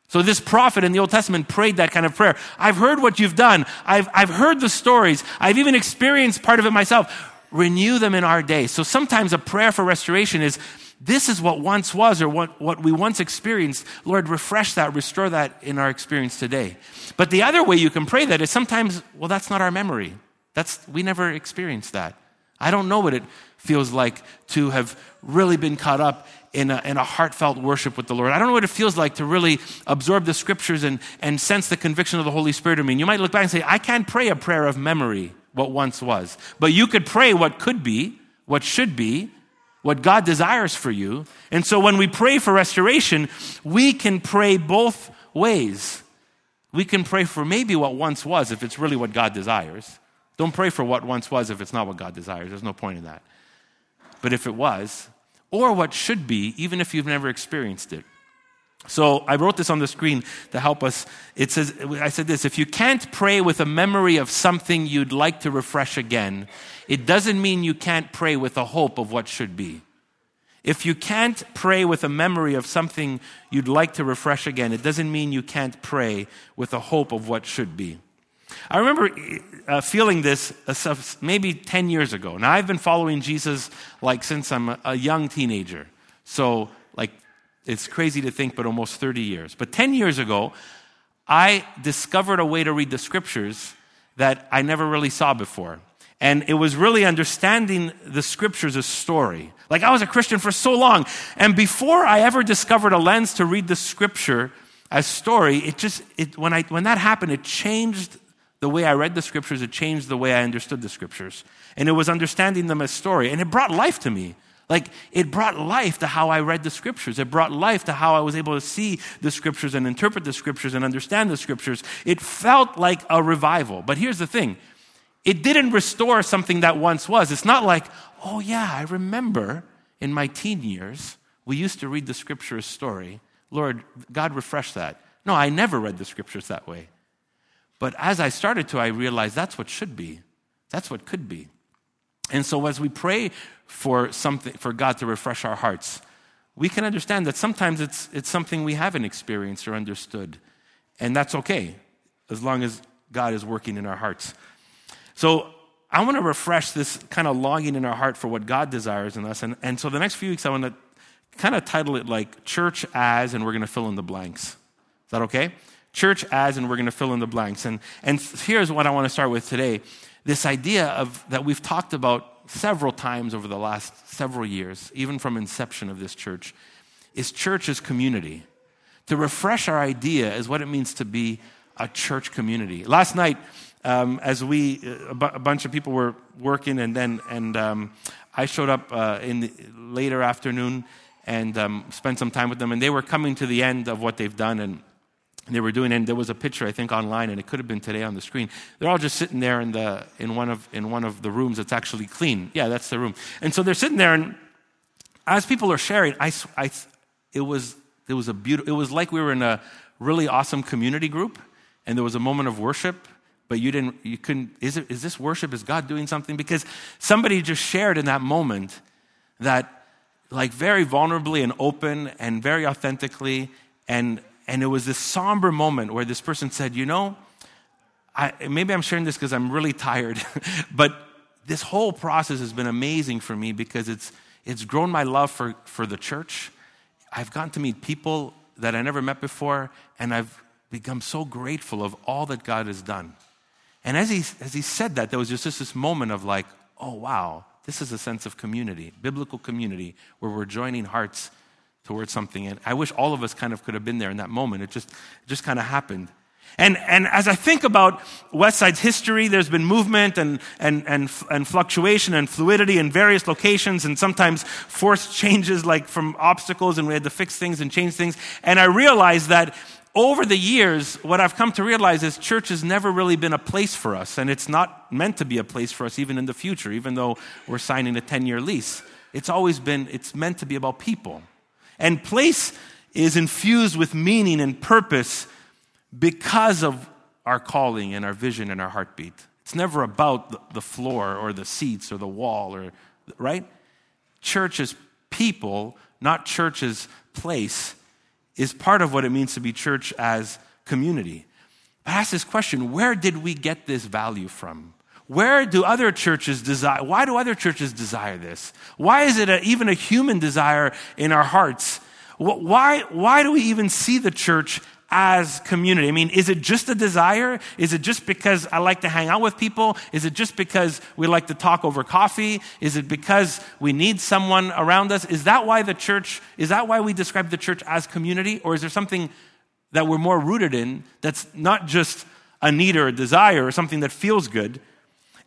So 0.10 0.22
this 0.22 0.42
prophet 0.42 0.84
in 0.84 0.92
the 0.92 1.00
Old 1.00 1.12
Testament 1.12 1.48
prayed 1.48 1.78
that 1.78 1.92
kind 1.92 2.06
of 2.06 2.14
prayer. 2.16 2.36
I've 2.60 2.76
heard 2.76 3.02
what 3.02 3.20
you've 3.20 3.38
done. 3.38 3.66
I've, 3.86 4.10
I've 4.14 4.30
heard 4.30 4.60
the 4.60 4.68
stories. 4.68 5.24
I've 5.40 5.58
even 5.58 5.76
experienced 5.76 6.44
part 6.44 6.60
of 6.60 6.66
it 6.66 6.72
myself 6.72 7.31
renew 7.52 8.00
them 8.00 8.16
in 8.16 8.24
our 8.24 8.42
day. 8.42 8.68
So 8.68 8.84
sometimes 8.84 9.34
a 9.34 9.38
prayer 9.38 9.72
for 9.72 9.84
restoration 9.84 10.42
is 10.42 10.58
this 11.00 11.30
is 11.30 11.42
what 11.42 11.60
once 11.60 11.94
was 11.94 12.22
or 12.22 12.30
what, 12.30 12.62
what 12.62 12.84
we 12.84 12.92
once 12.92 13.20
experienced. 13.20 13.86
Lord, 14.06 14.30
refresh 14.30 14.76
that, 14.76 14.94
restore 14.94 15.30
that 15.30 15.58
in 15.64 15.78
our 15.78 15.90
experience 15.90 16.40
today. 16.40 16.78
But 17.18 17.32
the 17.32 17.44
other 17.44 17.64
way 17.64 17.76
you 17.76 17.90
can 17.90 18.06
pray 18.06 18.26
that 18.26 18.42
is 18.42 18.52
sometimes, 18.52 19.02
well, 19.18 19.28
that's 19.28 19.50
not 19.50 19.62
our 19.62 19.72
memory. 19.72 20.14
That's, 20.54 20.80
we 20.88 21.02
never 21.02 21.32
experienced 21.32 21.94
that. 21.94 22.16
I 22.60 22.70
don't 22.70 22.88
know 22.88 23.00
what 23.00 23.16
it 23.16 23.24
feels 23.58 23.92
like 23.92 24.22
to 24.50 24.70
have 24.70 24.98
really 25.24 25.58
been 25.58 25.76
caught 25.76 26.00
up 26.00 26.28
in 26.54 26.70
a, 26.70 26.80
in 26.86 26.98
a 26.98 27.04
heartfelt 27.04 27.58
worship 27.58 27.98
with 27.98 28.06
the 28.06 28.14
Lord. 28.14 28.32
I 28.32 28.38
don't 28.38 28.48
know 28.48 28.54
what 28.54 28.64
it 28.64 28.70
feels 28.70 28.96
like 28.96 29.16
to 29.16 29.26
really 29.26 29.60
absorb 29.88 30.26
the 30.26 30.34
scriptures 30.36 30.84
and, 30.84 31.00
and 31.22 31.42
sense 31.42 31.70
the 31.70 31.78
conviction 31.78 32.20
of 32.20 32.26
the 32.26 32.32
Holy 32.32 32.52
Spirit 32.52 32.78
in 32.78 32.86
me. 32.86 32.94
And 32.94 33.00
you 33.00 33.08
might 33.08 33.20
look 33.20 33.32
back 33.32 33.42
and 33.42 33.52
say, 33.52 33.64
I 33.66 33.80
can't 33.80 34.08
pray 34.08 34.28
a 34.28 34.36
prayer 34.36 34.68
of 34.68 34.78
memory 34.78 35.34
what 35.54 35.72
once 35.72 36.02
was. 36.02 36.38
But 36.60 36.74
you 36.74 36.88
could 36.88 37.06
pray 37.06 37.34
what 37.34 37.60
could 37.60 37.84
be, 37.84 38.20
what 38.46 38.64
should 38.64 38.96
be, 38.96 39.30
what 39.82 40.02
God 40.02 40.26
desires 40.26 40.76
for 40.76 40.92
you. 40.92 41.26
And 41.52 41.66
so 41.66 41.80
when 41.80 41.98
we 41.98 42.08
pray 42.08 42.38
for 42.38 42.54
restoration, 42.54 43.30
we 43.64 43.94
can 43.94 44.20
pray 44.20 44.58
both 44.58 45.12
ways. 45.34 46.04
We 46.72 46.86
can 46.86 47.04
pray 47.04 47.26
for 47.26 47.44
maybe 47.44 47.76
what 47.76 47.96
once 47.96 48.26
was 48.26 48.52
if 48.52 48.64
it's 48.64 48.80
really 48.80 48.96
what 48.96 49.14
God 49.14 49.34
desires. 49.34 50.00
Don't 50.38 50.54
pray 50.54 50.70
for 50.70 50.84
what 50.84 51.04
once 51.04 51.30
was 51.30 51.50
if 51.50 51.62
it's 51.62 51.74
not 51.74 51.88
what 51.88 51.98
God 51.98 52.16
desires. 52.16 52.50
There's 52.50 52.64
no 52.64 52.74
point 52.74 53.00
in 53.00 53.04
that. 53.04 53.22
But 54.22 54.34
if 54.34 54.48
it 54.48 54.56
was, 54.56 55.10
or 55.50 55.74
what 55.74 55.94
should 55.94 56.28
be, 56.28 56.54
even 56.58 56.80
if 56.80 56.94
you've 56.94 57.06
never 57.06 57.28
experienced 57.28 57.92
it. 57.92 58.06
So 58.88 59.20
I 59.20 59.36
wrote 59.36 59.58
this 59.58 59.70
on 59.70 59.80
the 59.80 59.88
screen 59.88 60.24
to 60.52 60.60
help 60.60 60.84
us. 60.84 61.06
It 61.36 61.52
says, 61.52 61.74
I 61.80 62.10
said 62.10 62.28
this 62.28 62.46
if 62.46 62.58
you 62.58 62.66
can't 62.66 63.12
pray 63.12 63.40
with 63.42 63.60
a 63.60 63.66
memory 63.66 64.18
of 64.18 64.30
something 64.30 64.88
you'd 64.88 65.14
like 65.14 65.42
to 65.42 65.52
refresh 65.52 65.98
again, 65.98 66.48
it 66.88 67.06
doesn't 67.06 67.42
mean 67.42 67.64
you 67.64 67.74
can't 67.74 68.12
pray 68.12 68.36
with 68.36 68.58
a 68.58 68.66
hope 68.66 68.98
of 68.98 69.12
what 69.12 69.28
should 69.28 69.56
be. 69.56 69.82
If 70.64 70.86
you 70.86 70.94
can't 70.94 71.44
pray 71.56 71.86
with 71.86 72.04
a 72.04 72.10
memory 72.10 72.54
of 72.54 72.66
something 72.66 73.20
you'd 73.50 73.68
like 73.68 73.94
to 73.94 74.04
refresh 74.04 74.46
again, 74.46 74.74
it 74.74 74.84
doesn't 74.84 75.12
mean 75.12 75.32
you 75.32 75.42
can't 75.42 75.82
pray 75.82 76.28
with 76.56 76.74
a 76.74 76.80
hope 76.80 77.12
of 77.12 77.28
what 77.28 77.46
should 77.46 77.76
be. 77.76 78.00
I 78.70 78.78
remember 78.78 79.10
uh, 79.68 79.82
feeling 79.82 80.22
this 80.22 80.54
uh, 80.68 80.96
maybe 81.22 81.54
10 81.54 81.90
years 81.90 82.14
ago. 82.14 82.38
Now, 82.38 82.52
I've 82.52 82.68
been 82.68 82.78
following 82.78 83.22
Jesus 83.22 83.72
like 84.02 84.24
since 84.24 84.52
I'm 84.52 84.70
a, 84.70 84.80
a 84.86 84.96
young 84.96 85.30
teenager. 85.30 85.88
So, 86.26 86.70
it's 87.66 87.88
crazy 87.88 88.22
to 88.22 88.32
think, 88.32 88.56
but 88.56 88.66
almost 88.66 88.96
30 88.96 89.22
years. 89.22 89.56
But 89.56 89.72
10 89.72 89.94
years 89.94 90.18
ago, 90.18 90.54
I 91.28 91.66
discovered 91.82 92.40
a 92.40 92.46
way 92.46 92.64
to 92.64 92.74
read 92.74 92.90
the 92.90 92.98
scriptures 92.98 93.74
that 94.18 94.48
I 94.52 94.62
never 94.62 94.88
really 94.88 95.10
saw 95.10 95.34
before. 95.34 95.80
And 96.20 96.44
it 96.48 96.54
was 96.54 96.76
really 96.76 97.06
understanding 97.06 97.92
the 98.06 98.22
scriptures 98.22 98.78
as 98.78 98.86
story. 98.86 99.54
Like 99.70 99.82
I 99.82 99.92
was 99.92 100.02
a 100.02 100.08
Christian 100.08 100.38
for 100.38 100.52
so 100.52 100.74
long. 100.78 101.06
And 101.36 101.56
before 101.56 102.06
I 102.06 102.20
ever 102.20 102.44
discovered 102.44 102.94
a 102.94 103.00
lens 103.00 103.34
to 103.36 103.46
read 103.46 103.68
the 103.68 103.76
scripture 103.76 104.52
as 104.92 105.08
story, 105.08 105.58
it 105.58 105.78
just, 105.78 106.04
it, 106.18 106.38
when, 106.38 106.54
I, 106.54 106.62
when 106.64 106.84
that 106.84 107.00
happened, 107.00 107.32
it 107.32 107.44
changed 107.44 108.20
the 108.60 108.70
way 108.70 108.86
I 108.86 108.94
read 108.94 109.16
the 109.16 109.22
scriptures. 109.24 109.64
It 109.64 109.72
changed 109.72 110.10
the 110.10 110.18
way 110.18 110.34
I 110.34 110.44
understood 110.44 110.84
the 110.84 110.90
scriptures. 110.90 111.44
And 111.76 111.90
it 111.90 111.94
was 111.94 112.08
understanding 112.08 112.68
them 112.68 112.82
as 112.82 112.92
story. 112.92 113.32
And 113.32 113.42
it 113.42 113.50
brought 113.50 113.72
life 113.72 114.00
to 114.02 114.12
me. 114.12 114.36
Like 114.72 114.88
it 115.12 115.32
brought 115.32 115.60
life 115.60 116.00
to 116.00 116.08
how 116.08 116.30
I 116.30 116.40
read 116.40 116.64
the 116.64 116.70
scriptures. 116.70 117.20
It 117.20 117.30
brought 117.30 117.52
life 117.52 117.84
to 117.84 117.92
how 117.92 118.16
I 118.16 118.22
was 118.22 118.38
able 118.38 118.54
to 118.54 118.62
see 118.62 119.02
the 119.20 119.30
scriptures 119.30 119.76
and 119.76 119.86
interpret 119.86 120.24
the 120.24 120.32
scriptures 120.32 120.74
and 120.74 120.86
understand 120.86 121.30
the 121.30 121.36
scriptures. 121.36 121.84
It 122.06 122.22
felt 122.22 122.78
like 122.78 123.02
a 123.10 123.22
revival. 123.22 123.82
But 123.82 123.98
here's 123.98 124.18
the 124.18 124.28
thing 124.28 124.56
it 125.26 125.44
didn't 125.44 125.72
restore 125.72 126.24
something 126.24 126.62
that 126.62 126.78
once 126.78 127.10
was. 127.10 127.34
It's 127.34 127.44
not 127.44 127.66
like, 127.66 127.86
oh, 128.24 128.40
yeah, 128.40 128.66
I 128.72 128.84
remember 128.84 129.66
in 130.00 130.14
my 130.14 130.28
teen 130.28 130.64
years, 130.64 131.18
we 131.44 131.58
used 131.58 131.82
to 131.82 131.90
read 131.90 132.06
the 132.06 132.14
scriptures 132.14 132.66
story. 132.66 133.20
Lord, 133.52 133.84
God 134.10 134.34
refresh 134.34 134.72
that. 134.72 135.02
No, 135.26 135.34
I 135.34 135.50
never 135.50 135.82
read 135.82 135.98
the 135.98 136.06
scriptures 136.06 136.48
that 136.48 136.66
way. 136.66 136.88
But 137.78 137.94
as 137.98 138.22
I 138.22 138.30
started 138.30 138.70
to, 138.70 138.80
I 138.80 138.88
realized 138.88 139.36
that's 139.36 139.58
what 139.58 139.68
should 139.68 139.98
be. 139.98 140.22
That's 140.70 140.90
what 140.90 141.06
could 141.06 141.28
be. 141.28 141.50
And 142.32 142.46
so 142.46 142.66
as 142.66 142.80
we 142.80 142.90
pray 142.90 143.32
for 143.72 144.12
something, 144.12 144.54
for 144.54 144.74
God 144.74 144.98
to 144.98 145.06
refresh 145.06 145.46
our 145.46 145.56
hearts, 145.56 146.02
we 146.56 146.68
can 146.68 146.84
understand 146.84 147.26
that 147.26 147.38
sometimes 147.38 147.80
it's, 147.80 148.10
it's 148.12 148.30
something 148.30 148.64
we 148.64 148.74
haven't 148.74 149.06
experienced 149.06 149.68
or 149.68 149.74
understood. 149.74 150.38
And 151.00 151.16
that's 151.16 151.34
okay, 151.34 151.76
as 152.30 152.44
long 152.44 152.64
as 152.64 152.82
God 153.12 153.34
is 153.34 153.46
working 153.46 153.78
in 153.78 153.86
our 153.86 153.96
hearts. 153.96 154.34
So 155.16 155.48
I 155.90 156.04
want 156.04 156.18
to 156.18 156.22
refresh 156.22 156.72
this 156.72 156.98
kind 157.10 157.28
of 157.28 157.38
longing 157.38 157.76
in 157.76 157.86
our 157.86 157.96
heart 157.96 158.18
for 158.18 158.28
what 158.28 158.46
God 158.46 158.70
desires 158.70 159.16
in 159.16 159.26
us. 159.26 159.42
And, 159.42 159.56
and 159.64 159.80
so 159.80 159.90
the 159.90 160.00
next 160.00 160.16
few 160.16 160.30
weeks, 160.30 160.46
I 160.46 160.50
want 160.50 160.66
to 160.66 160.74
kind 161.38 161.56
of 161.56 161.64
title 161.64 161.96
it 161.96 162.08
like 162.08 162.44
Church 162.44 162.86
as, 162.94 163.34
and 163.34 163.46
we're 163.46 163.54
going 163.54 163.62
to 163.62 163.68
fill 163.68 163.88
in 163.88 163.96
the 163.96 164.04
blanks. 164.04 164.44
Is 164.44 165.12
that 165.12 165.22
okay? 165.24 165.54
Church 165.94 166.26
as, 166.26 166.58
and 166.58 166.70
we're 166.70 166.76
going 166.76 166.86
to 166.86 166.92
fill 166.92 167.14
in 167.14 167.20
the 167.20 167.28
blanks. 167.28 167.66
And, 167.66 167.80
and 168.04 168.20
here's 168.20 168.72
what 168.72 168.86
I 168.86 168.92
want 168.92 169.06
to 169.06 169.10
start 169.10 169.30
with 169.32 169.48
today 169.48 169.82
this 170.24 170.46
idea 170.46 170.88
of 170.88 171.26
that 171.30 171.46
we've 171.46 171.62
talked 171.62 171.94
about 171.94 172.31
several 172.52 172.92
times 172.92 173.34
over 173.34 173.48
the 173.48 173.58
last 173.58 174.08
several 174.08 174.46
years, 174.46 174.92
even 174.94 175.20
from 175.20 175.38
inception 175.38 175.90
of 175.90 176.00
this 176.00 176.14
church, 176.14 176.54
is 177.16 177.32
church 177.32 177.70
as 177.70 177.80
community. 177.80 178.44
To 179.08 179.18
refresh 179.18 179.68
our 179.68 179.80
idea 179.80 180.34
is 180.36 180.48
what 180.48 180.62
it 180.62 180.68
means 180.68 180.94
to 180.96 181.06
be 181.06 181.40
a 181.78 181.88
church 181.88 182.32
community. 182.32 182.84
Last 182.84 183.16
night, 183.16 183.38
um, 183.84 184.20
as 184.22 184.44
we 184.44 184.80
a, 185.10 185.16
bu- 185.16 185.26
a, 185.34 185.40
bunch 185.40 185.66
of 185.66 185.72
people 185.72 185.94
were 185.94 186.14
working, 186.40 186.80
and 186.80 186.96
then 186.96 187.20
and 187.30 187.58
um, 187.58 187.94
I 188.36 188.46
showed 188.46 188.70
up 188.70 188.92
uh, 188.92 189.20
in 189.22 189.40
the 189.40 189.52
later 189.76 190.22
afternoon 190.22 190.84
and 191.26 191.58
um, 191.58 191.86
spent 191.90 192.20
some 192.20 192.32
time 192.32 192.50
with 192.50 192.60
them, 192.60 192.72
and 192.72 192.82
they 192.82 192.90
were 192.90 193.02
coming 193.02 193.34
to 193.36 193.48
the 193.48 193.64
end 193.64 193.88
of 193.88 194.02
what 194.02 194.18
they've 194.18 194.36
done, 194.36 194.60
and 194.60 194.84
they 195.54 195.60
were 195.60 195.72
doing. 195.72 195.92
And 195.92 196.08
there 196.08 196.16
was 196.16 196.30
a 196.30 196.36
picture 196.36 196.68
I 196.68 196.72
think 196.72 196.92
online, 196.92 197.30
and 197.30 197.40
it 197.40 197.48
could 197.48 197.60
have 197.60 197.68
been 197.68 197.80
today 197.80 198.04
on 198.04 198.16
the 198.16 198.22
screen. 198.22 198.50
They're 198.80 198.90
all 198.90 198.98
just 198.98 199.16
sitting 199.16 199.40
there 199.40 199.62
in 199.62 199.72
the 199.72 200.06
in 200.20 200.36
one 200.36 200.50
of 200.50 200.68
in 200.74 200.92
one 200.92 201.04
of 201.04 201.22
the 201.22 201.32
rooms 201.32 201.58
that's 201.58 201.74
actually 201.74 202.08
clean. 202.08 202.52
Yeah, 202.54 202.68
that's 202.68 202.90
the 202.90 203.00
room. 203.00 203.16
And 203.42 203.54
so 203.54 203.64
they're 203.64 203.74
sitting 203.74 203.98
there, 203.98 204.14
and 204.14 204.36
as 205.28 205.46
people 205.46 205.72
are 205.72 205.78
sharing, 205.78 206.16
I, 206.20 206.32
I 206.58 206.72
it 207.34 207.42
was 207.42 207.76
it 208.08 208.14
was 208.14 208.28
a 208.28 208.34
beautiful. 208.34 208.72
It 208.74 208.76
was 208.76 208.92
like 208.92 209.12
we 209.12 209.22
were 209.22 209.32
in 209.32 209.42
a 209.42 209.62
really 210.00 210.28
awesome 210.28 210.64
community 210.64 211.08
group, 211.08 211.40
and 211.86 211.98
there 211.98 212.04
was 212.04 212.16
a 212.16 212.20
moment 212.20 212.48
of 212.48 212.60
worship 212.60 213.08
but 213.52 213.60
you 213.60 213.70
didn't 213.70 213.96
you 214.04 214.18
couldn't 214.18 214.56
is, 214.62 214.78
it, 214.78 214.90
is 214.90 215.02
this 215.02 215.20
worship 215.20 215.54
is 215.54 215.62
god 215.62 215.86
doing 215.86 216.08
something 216.08 216.38
because 216.38 216.64
somebody 217.00 217.42
just 217.42 217.62
shared 217.62 217.98
in 217.98 218.06
that 218.06 218.22
moment 218.22 218.80
that 219.42 219.84
like 220.30 220.52
very 220.54 220.86
vulnerably 220.86 221.44
and 221.44 221.52
open 221.60 222.08
and 222.18 222.42
very 222.42 222.66
authentically 222.66 223.50
and 223.90 224.22
and 224.48 224.64
it 224.64 224.68
was 224.68 224.86
this 224.86 224.98
somber 224.98 225.52
moment 225.52 225.94
where 225.94 226.06
this 226.06 226.22
person 226.22 226.52
said 226.52 226.76
you 226.76 226.86
know 226.86 227.16
I, 228.16 228.34
maybe 228.50 228.74
i'm 228.74 228.82
sharing 228.82 229.06
this 229.06 229.16
because 229.16 229.34
i'm 229.34 229.52
really 229.52 229.74
tired 229.74 230.22
but 230.72 230.94
this 231.46 231.62
whole 231.62 231.92
process 231.92 232.40
has 232.40 232.54
been 232.54 232.68
amazing 232.68 233.20
for 233.20 233.36
me 233.36 233.52
because 233.52 233.90
it's 233.90 234.12
it's 234.46 234.66
grown 234.66 234.90
my 234.90 235.04
love 235.04 235.30
for 235.32 235.56
for 235.66 235.86
the 235.86 235.98
church. 235.98 236.52
I've 237.12 237.32
gotten 237.32 237.52
to 237.52 237.60
meet 237.60 237.82
people 237.82 238.34
that 238.58 238.76
i 238.76 238.82
never 238.82 239.02
met 239.02 239.20
before 239.22 239.72
and 239.98 240.14
i've 240.14 240.42
become 240.72 241.02
so 241.02 241.26
grateful 241.26 241.84
of 241.84 241.96
all 242.06 242.26
that 242.28 242.44
god 242.44 242.68
has 242.68 242.82
done. 242.82 243.16
And 243.84 243.98
as 243.98 244.10
he, 244.10 244.20
as 244.44 244.54
he 244.54 244.62
said 244.62 244.96
that, 244.96 245.10
there 245.10 245.20
was 245.20 245.30
just 245.30 245.44
this 245.44 245.76
moment 245.76 246.12
of 246.12 246.24
like, 246.24 246.46
oh, 246.80 246.94
wow, 246.94 247.46
this 247.66 247.82
is 247.82 247.92
a 247.92 247.98
sense 247.98 248.26
of 248.26 248.38
community, 248.38 248.94
biblical 249.02 249.40
community, 249.40 249.96
where 250.20 250.32
we're 250.32 250.46
joining 250.46 250.86
hearts 250.86 251.32
towards 251.84 252.12
something. 252.12 252.48
And 252.48 252.60
I 252.66 252.74
wish 252.74 252.92
all 252.92 253.14
of 253.14 253.24
us 253.24 253.34
kind 253.34 253.54
of 253.54 253.64
could 253.64 253.74
have 253.74 253.86
been 253.86 253.98
there 253.98 254.12
in 254.12 254.18
that 254.18 254.30
moment. 254.30 254.64
It 254.64 254.72
just, 254.72 254.90
it 254.90 255.28
just 255.28 255.44
kind 255.44 255.60
of 255.60 255.66
happened. 255.66 256.10
And, 256.58 256.78
and 256.78 257.08
as 257.08 257.28
I 257.28 257.36
think 257.36 257.64
about 257.64 258.02
Westside's 258.34 258.80
history, 258.80 259.28
there's 259.28 259.50
been 259.50 259.66
movement 259.66 260.18
and, 260.18 260.40
and, 260.60 260.84
and, 260.86 261.10
and 261.30 261.48
fluctuation 261.48 262.14
and 262.14 262.30
fluidity 262.30 262.78
in 262.78 262.92
various 262.92 263.28
locations 263.28 263.86
and 263.86 263.98
sometimes 263.98 264.44
forced 264.44 265.16
changes 265.16 265.66
like 265.66 265.88
from 265.88 266.16
obstacles 266.20 266.78
and 266.78 266.88
we 266.88 266.94
had 266.94 267.04
to 267.04 267.10
fix 267.10 267.38
things 267.38 267.62
and 267.62 267.72
change 267.72 267.94
things. 267.94 268.18
And 268.44 268.60
I 268.60 268.66
realized 268.66 269.30
that 269.30 269.56
over 269.94 270.26
the 270.26 270.38
years, 270.38 270.96
what 271.04 271.20
I've 271.20 271.36
come 271.36 271.52
to 271.54 271.64
realize 271.64 272.04
is 272.04 272.18
church 272.18 272.50
has 272.50 272.64
never 272.64 272.92
really 272.92 273.18
been 273.18 273.34
a 273.34 273.40
place 273.40 273.76
for 273.76 273.94
us, 273.94 274.18
and 274.18 274.30
it's 274.30 274.48
not 274.48 274.90
meant 274.90 275.18
to 275.18 275.26
be 275.26 275.38
a 275.38 275.44
place 275.44 275.74
for 275.74 275.86
us 275.86 276.00
even 276.00 276.18
in 276.18 276.28
the 276.28 276.34
future, 276.34 276.72
even 276.72 276.94
though 276.94 277.18
we're 277.46 277.58
signing 277.58 277.98
a 277.98 278.02
10 278.02 278.26
year 278.26 278.40
lease. 278.40 278.84
It's 279.12 279.28
always 279.28 279.60
been, 279.60 279.90
it's 279.92 280.16
meant 280.16 280.38
to 280.38 280.46
be 280.46 280.56
about 280.56 280.80
people. 280.80 281.22
And 281.82 282.02
place 282.02 282.54
is 282.94 283.18
infused 283.18 283.76
with 283.76 283.96
meaning 283.96 284.40
and 284.40 284.62
purpose 284.62 285.26
because 285.98 286.64
of 286.64 286.88
our 287.26 287.40
calling 287.40 287.94
and 287.96 288.06
our 288.06 288.14
vision 288.14 288.52
and 288.52 288.62
our 288.62 288.70
heartbeat. 288.70 289.14
It's 289.42 289.56
never 289.56 289.82
about 289.82 290.54
the 290.54 290.62
floor 290.62 291.16
or 291.16 291.34
the 291.34 291.44
seats 291.44 291.92
or 291.92 291.98
the 291.98 292.08
wall 292.08 292.56
or, 292.56 292.72
right? 293.18 293.46
Church 294.22 294.60
is 294.60 294.76
people, 295.10 295.76
not 296.00 296.26
church 296.26 296.64
place 297.14 297.76
is 298.38 298.54
part 298.54 298.82
of 298.82 298.94
what 298.94 299.04
it 299.04 299.10
means 299.10 299.34
to 299.34 299.40
be 299.40 299.52
church 299.52 299.92
as 299.98 300.38
community. 300.66 301.26
But 301.84 301.92
ask 301.92 302.12
this 302.12 302.24
question 302.24 302.72
where 302.72 302.94
did 302.94 303.24
we 303.24 303.34
get 303.34 303.66
this 303.66 303.86
value 303.86 304.28
from? 304.28 304.76
Where 305.12 305.46
do 305.46 305.66
other 305.66 305.92
churches 305.92 306.42
desire? 306.42 306.82
Why 306.86 307.04
do 307.04 307.18
other 307.18 307.36
churches 307.36 307.74
desire 307.74 308.18
this? 308.18 308.54
Why 308.78 309.02
is 309.02 309.18
it 309.18 309.28
a, 309.28 309.42
even 309.42 309.68
a 309.68 309.74
human 309.74 310.20
desire 310.20 310.72
in 310.96 311.12
our 311.12 311.24
hearts? 311.24 311.82
Why, 312.18 312.84
why 312.84 313.22
do 313.22 313.34
we 313.34 313.42
even 313.42 313.68
see 313.68 313.98
the 313.98 314.10
church 314.10 314.62
as 314.90 315.42
community? 315.42 315.90
I 315.90 315.92
mean, 315.92 316.12
is 316.12 316.30
it 316.30 316.40
just 316.40 316.70
a 316.70 316.76
desire? 316.76 317.42
Is 317.58 317.74
it 317.74 317.82
just 317.82 318.06
because 318.06 318.48
I 318.54 318.60
like 318.60 318.82
to 318.82 318.88
hang 318.88 319.10
out 319.10 319.20
with 319.20 319.36
people? 319.36 319.76
Is 319.92 320.06
it 320.06 320.14
just 320.14 320.38
because 320.38 320.80
we 320.96 321.08
like 321.08 321.28
to 321.28 321.34
talk 321.34 321.66
over 321.66 321.84
coffee? 321.84 322.40
Is 322.62 322.78
it 322.78 322.88
because 322.88 323.42
we 323.60 323.74
need 323.74 324.00
someone 324.00 324.54
around 324.54 324.94
us? 324.94 325.04
Is 325.04 325.26
that 325.26 325.46
why 325.46 325.62
the 325.62 325.74
church, 325.74 326.22
is 326.38 326.48
that 326.50 326.70
why 326.70 326.80
we 326.80 326.94
describe 326.94 327.32
the 327.32 327.38
church 327.38 327.62
as 327.68 327.86
community? 327.86 328.40
Or 328.46 328.56
is 328.56 328.62
there 328.62 328.70
something 328.70 329.10
that 329.74 329.88
we're 329.88 329.98
more 329.98 330.22
rooted 330.22 330.54
in 330.54 330.86
that's 331.02 331.28
not 331.34 331.68
just 331.68 332.06
a 332.42 332.50
need 332.50 332.78
or 332.78 332.88
a 332.88 332.94
desire 332.94 333.46
or 333.46 333.52
something 333.52 333.82
that 333.82 333.92
feels 333.92 334.30
good? 334.30 334.62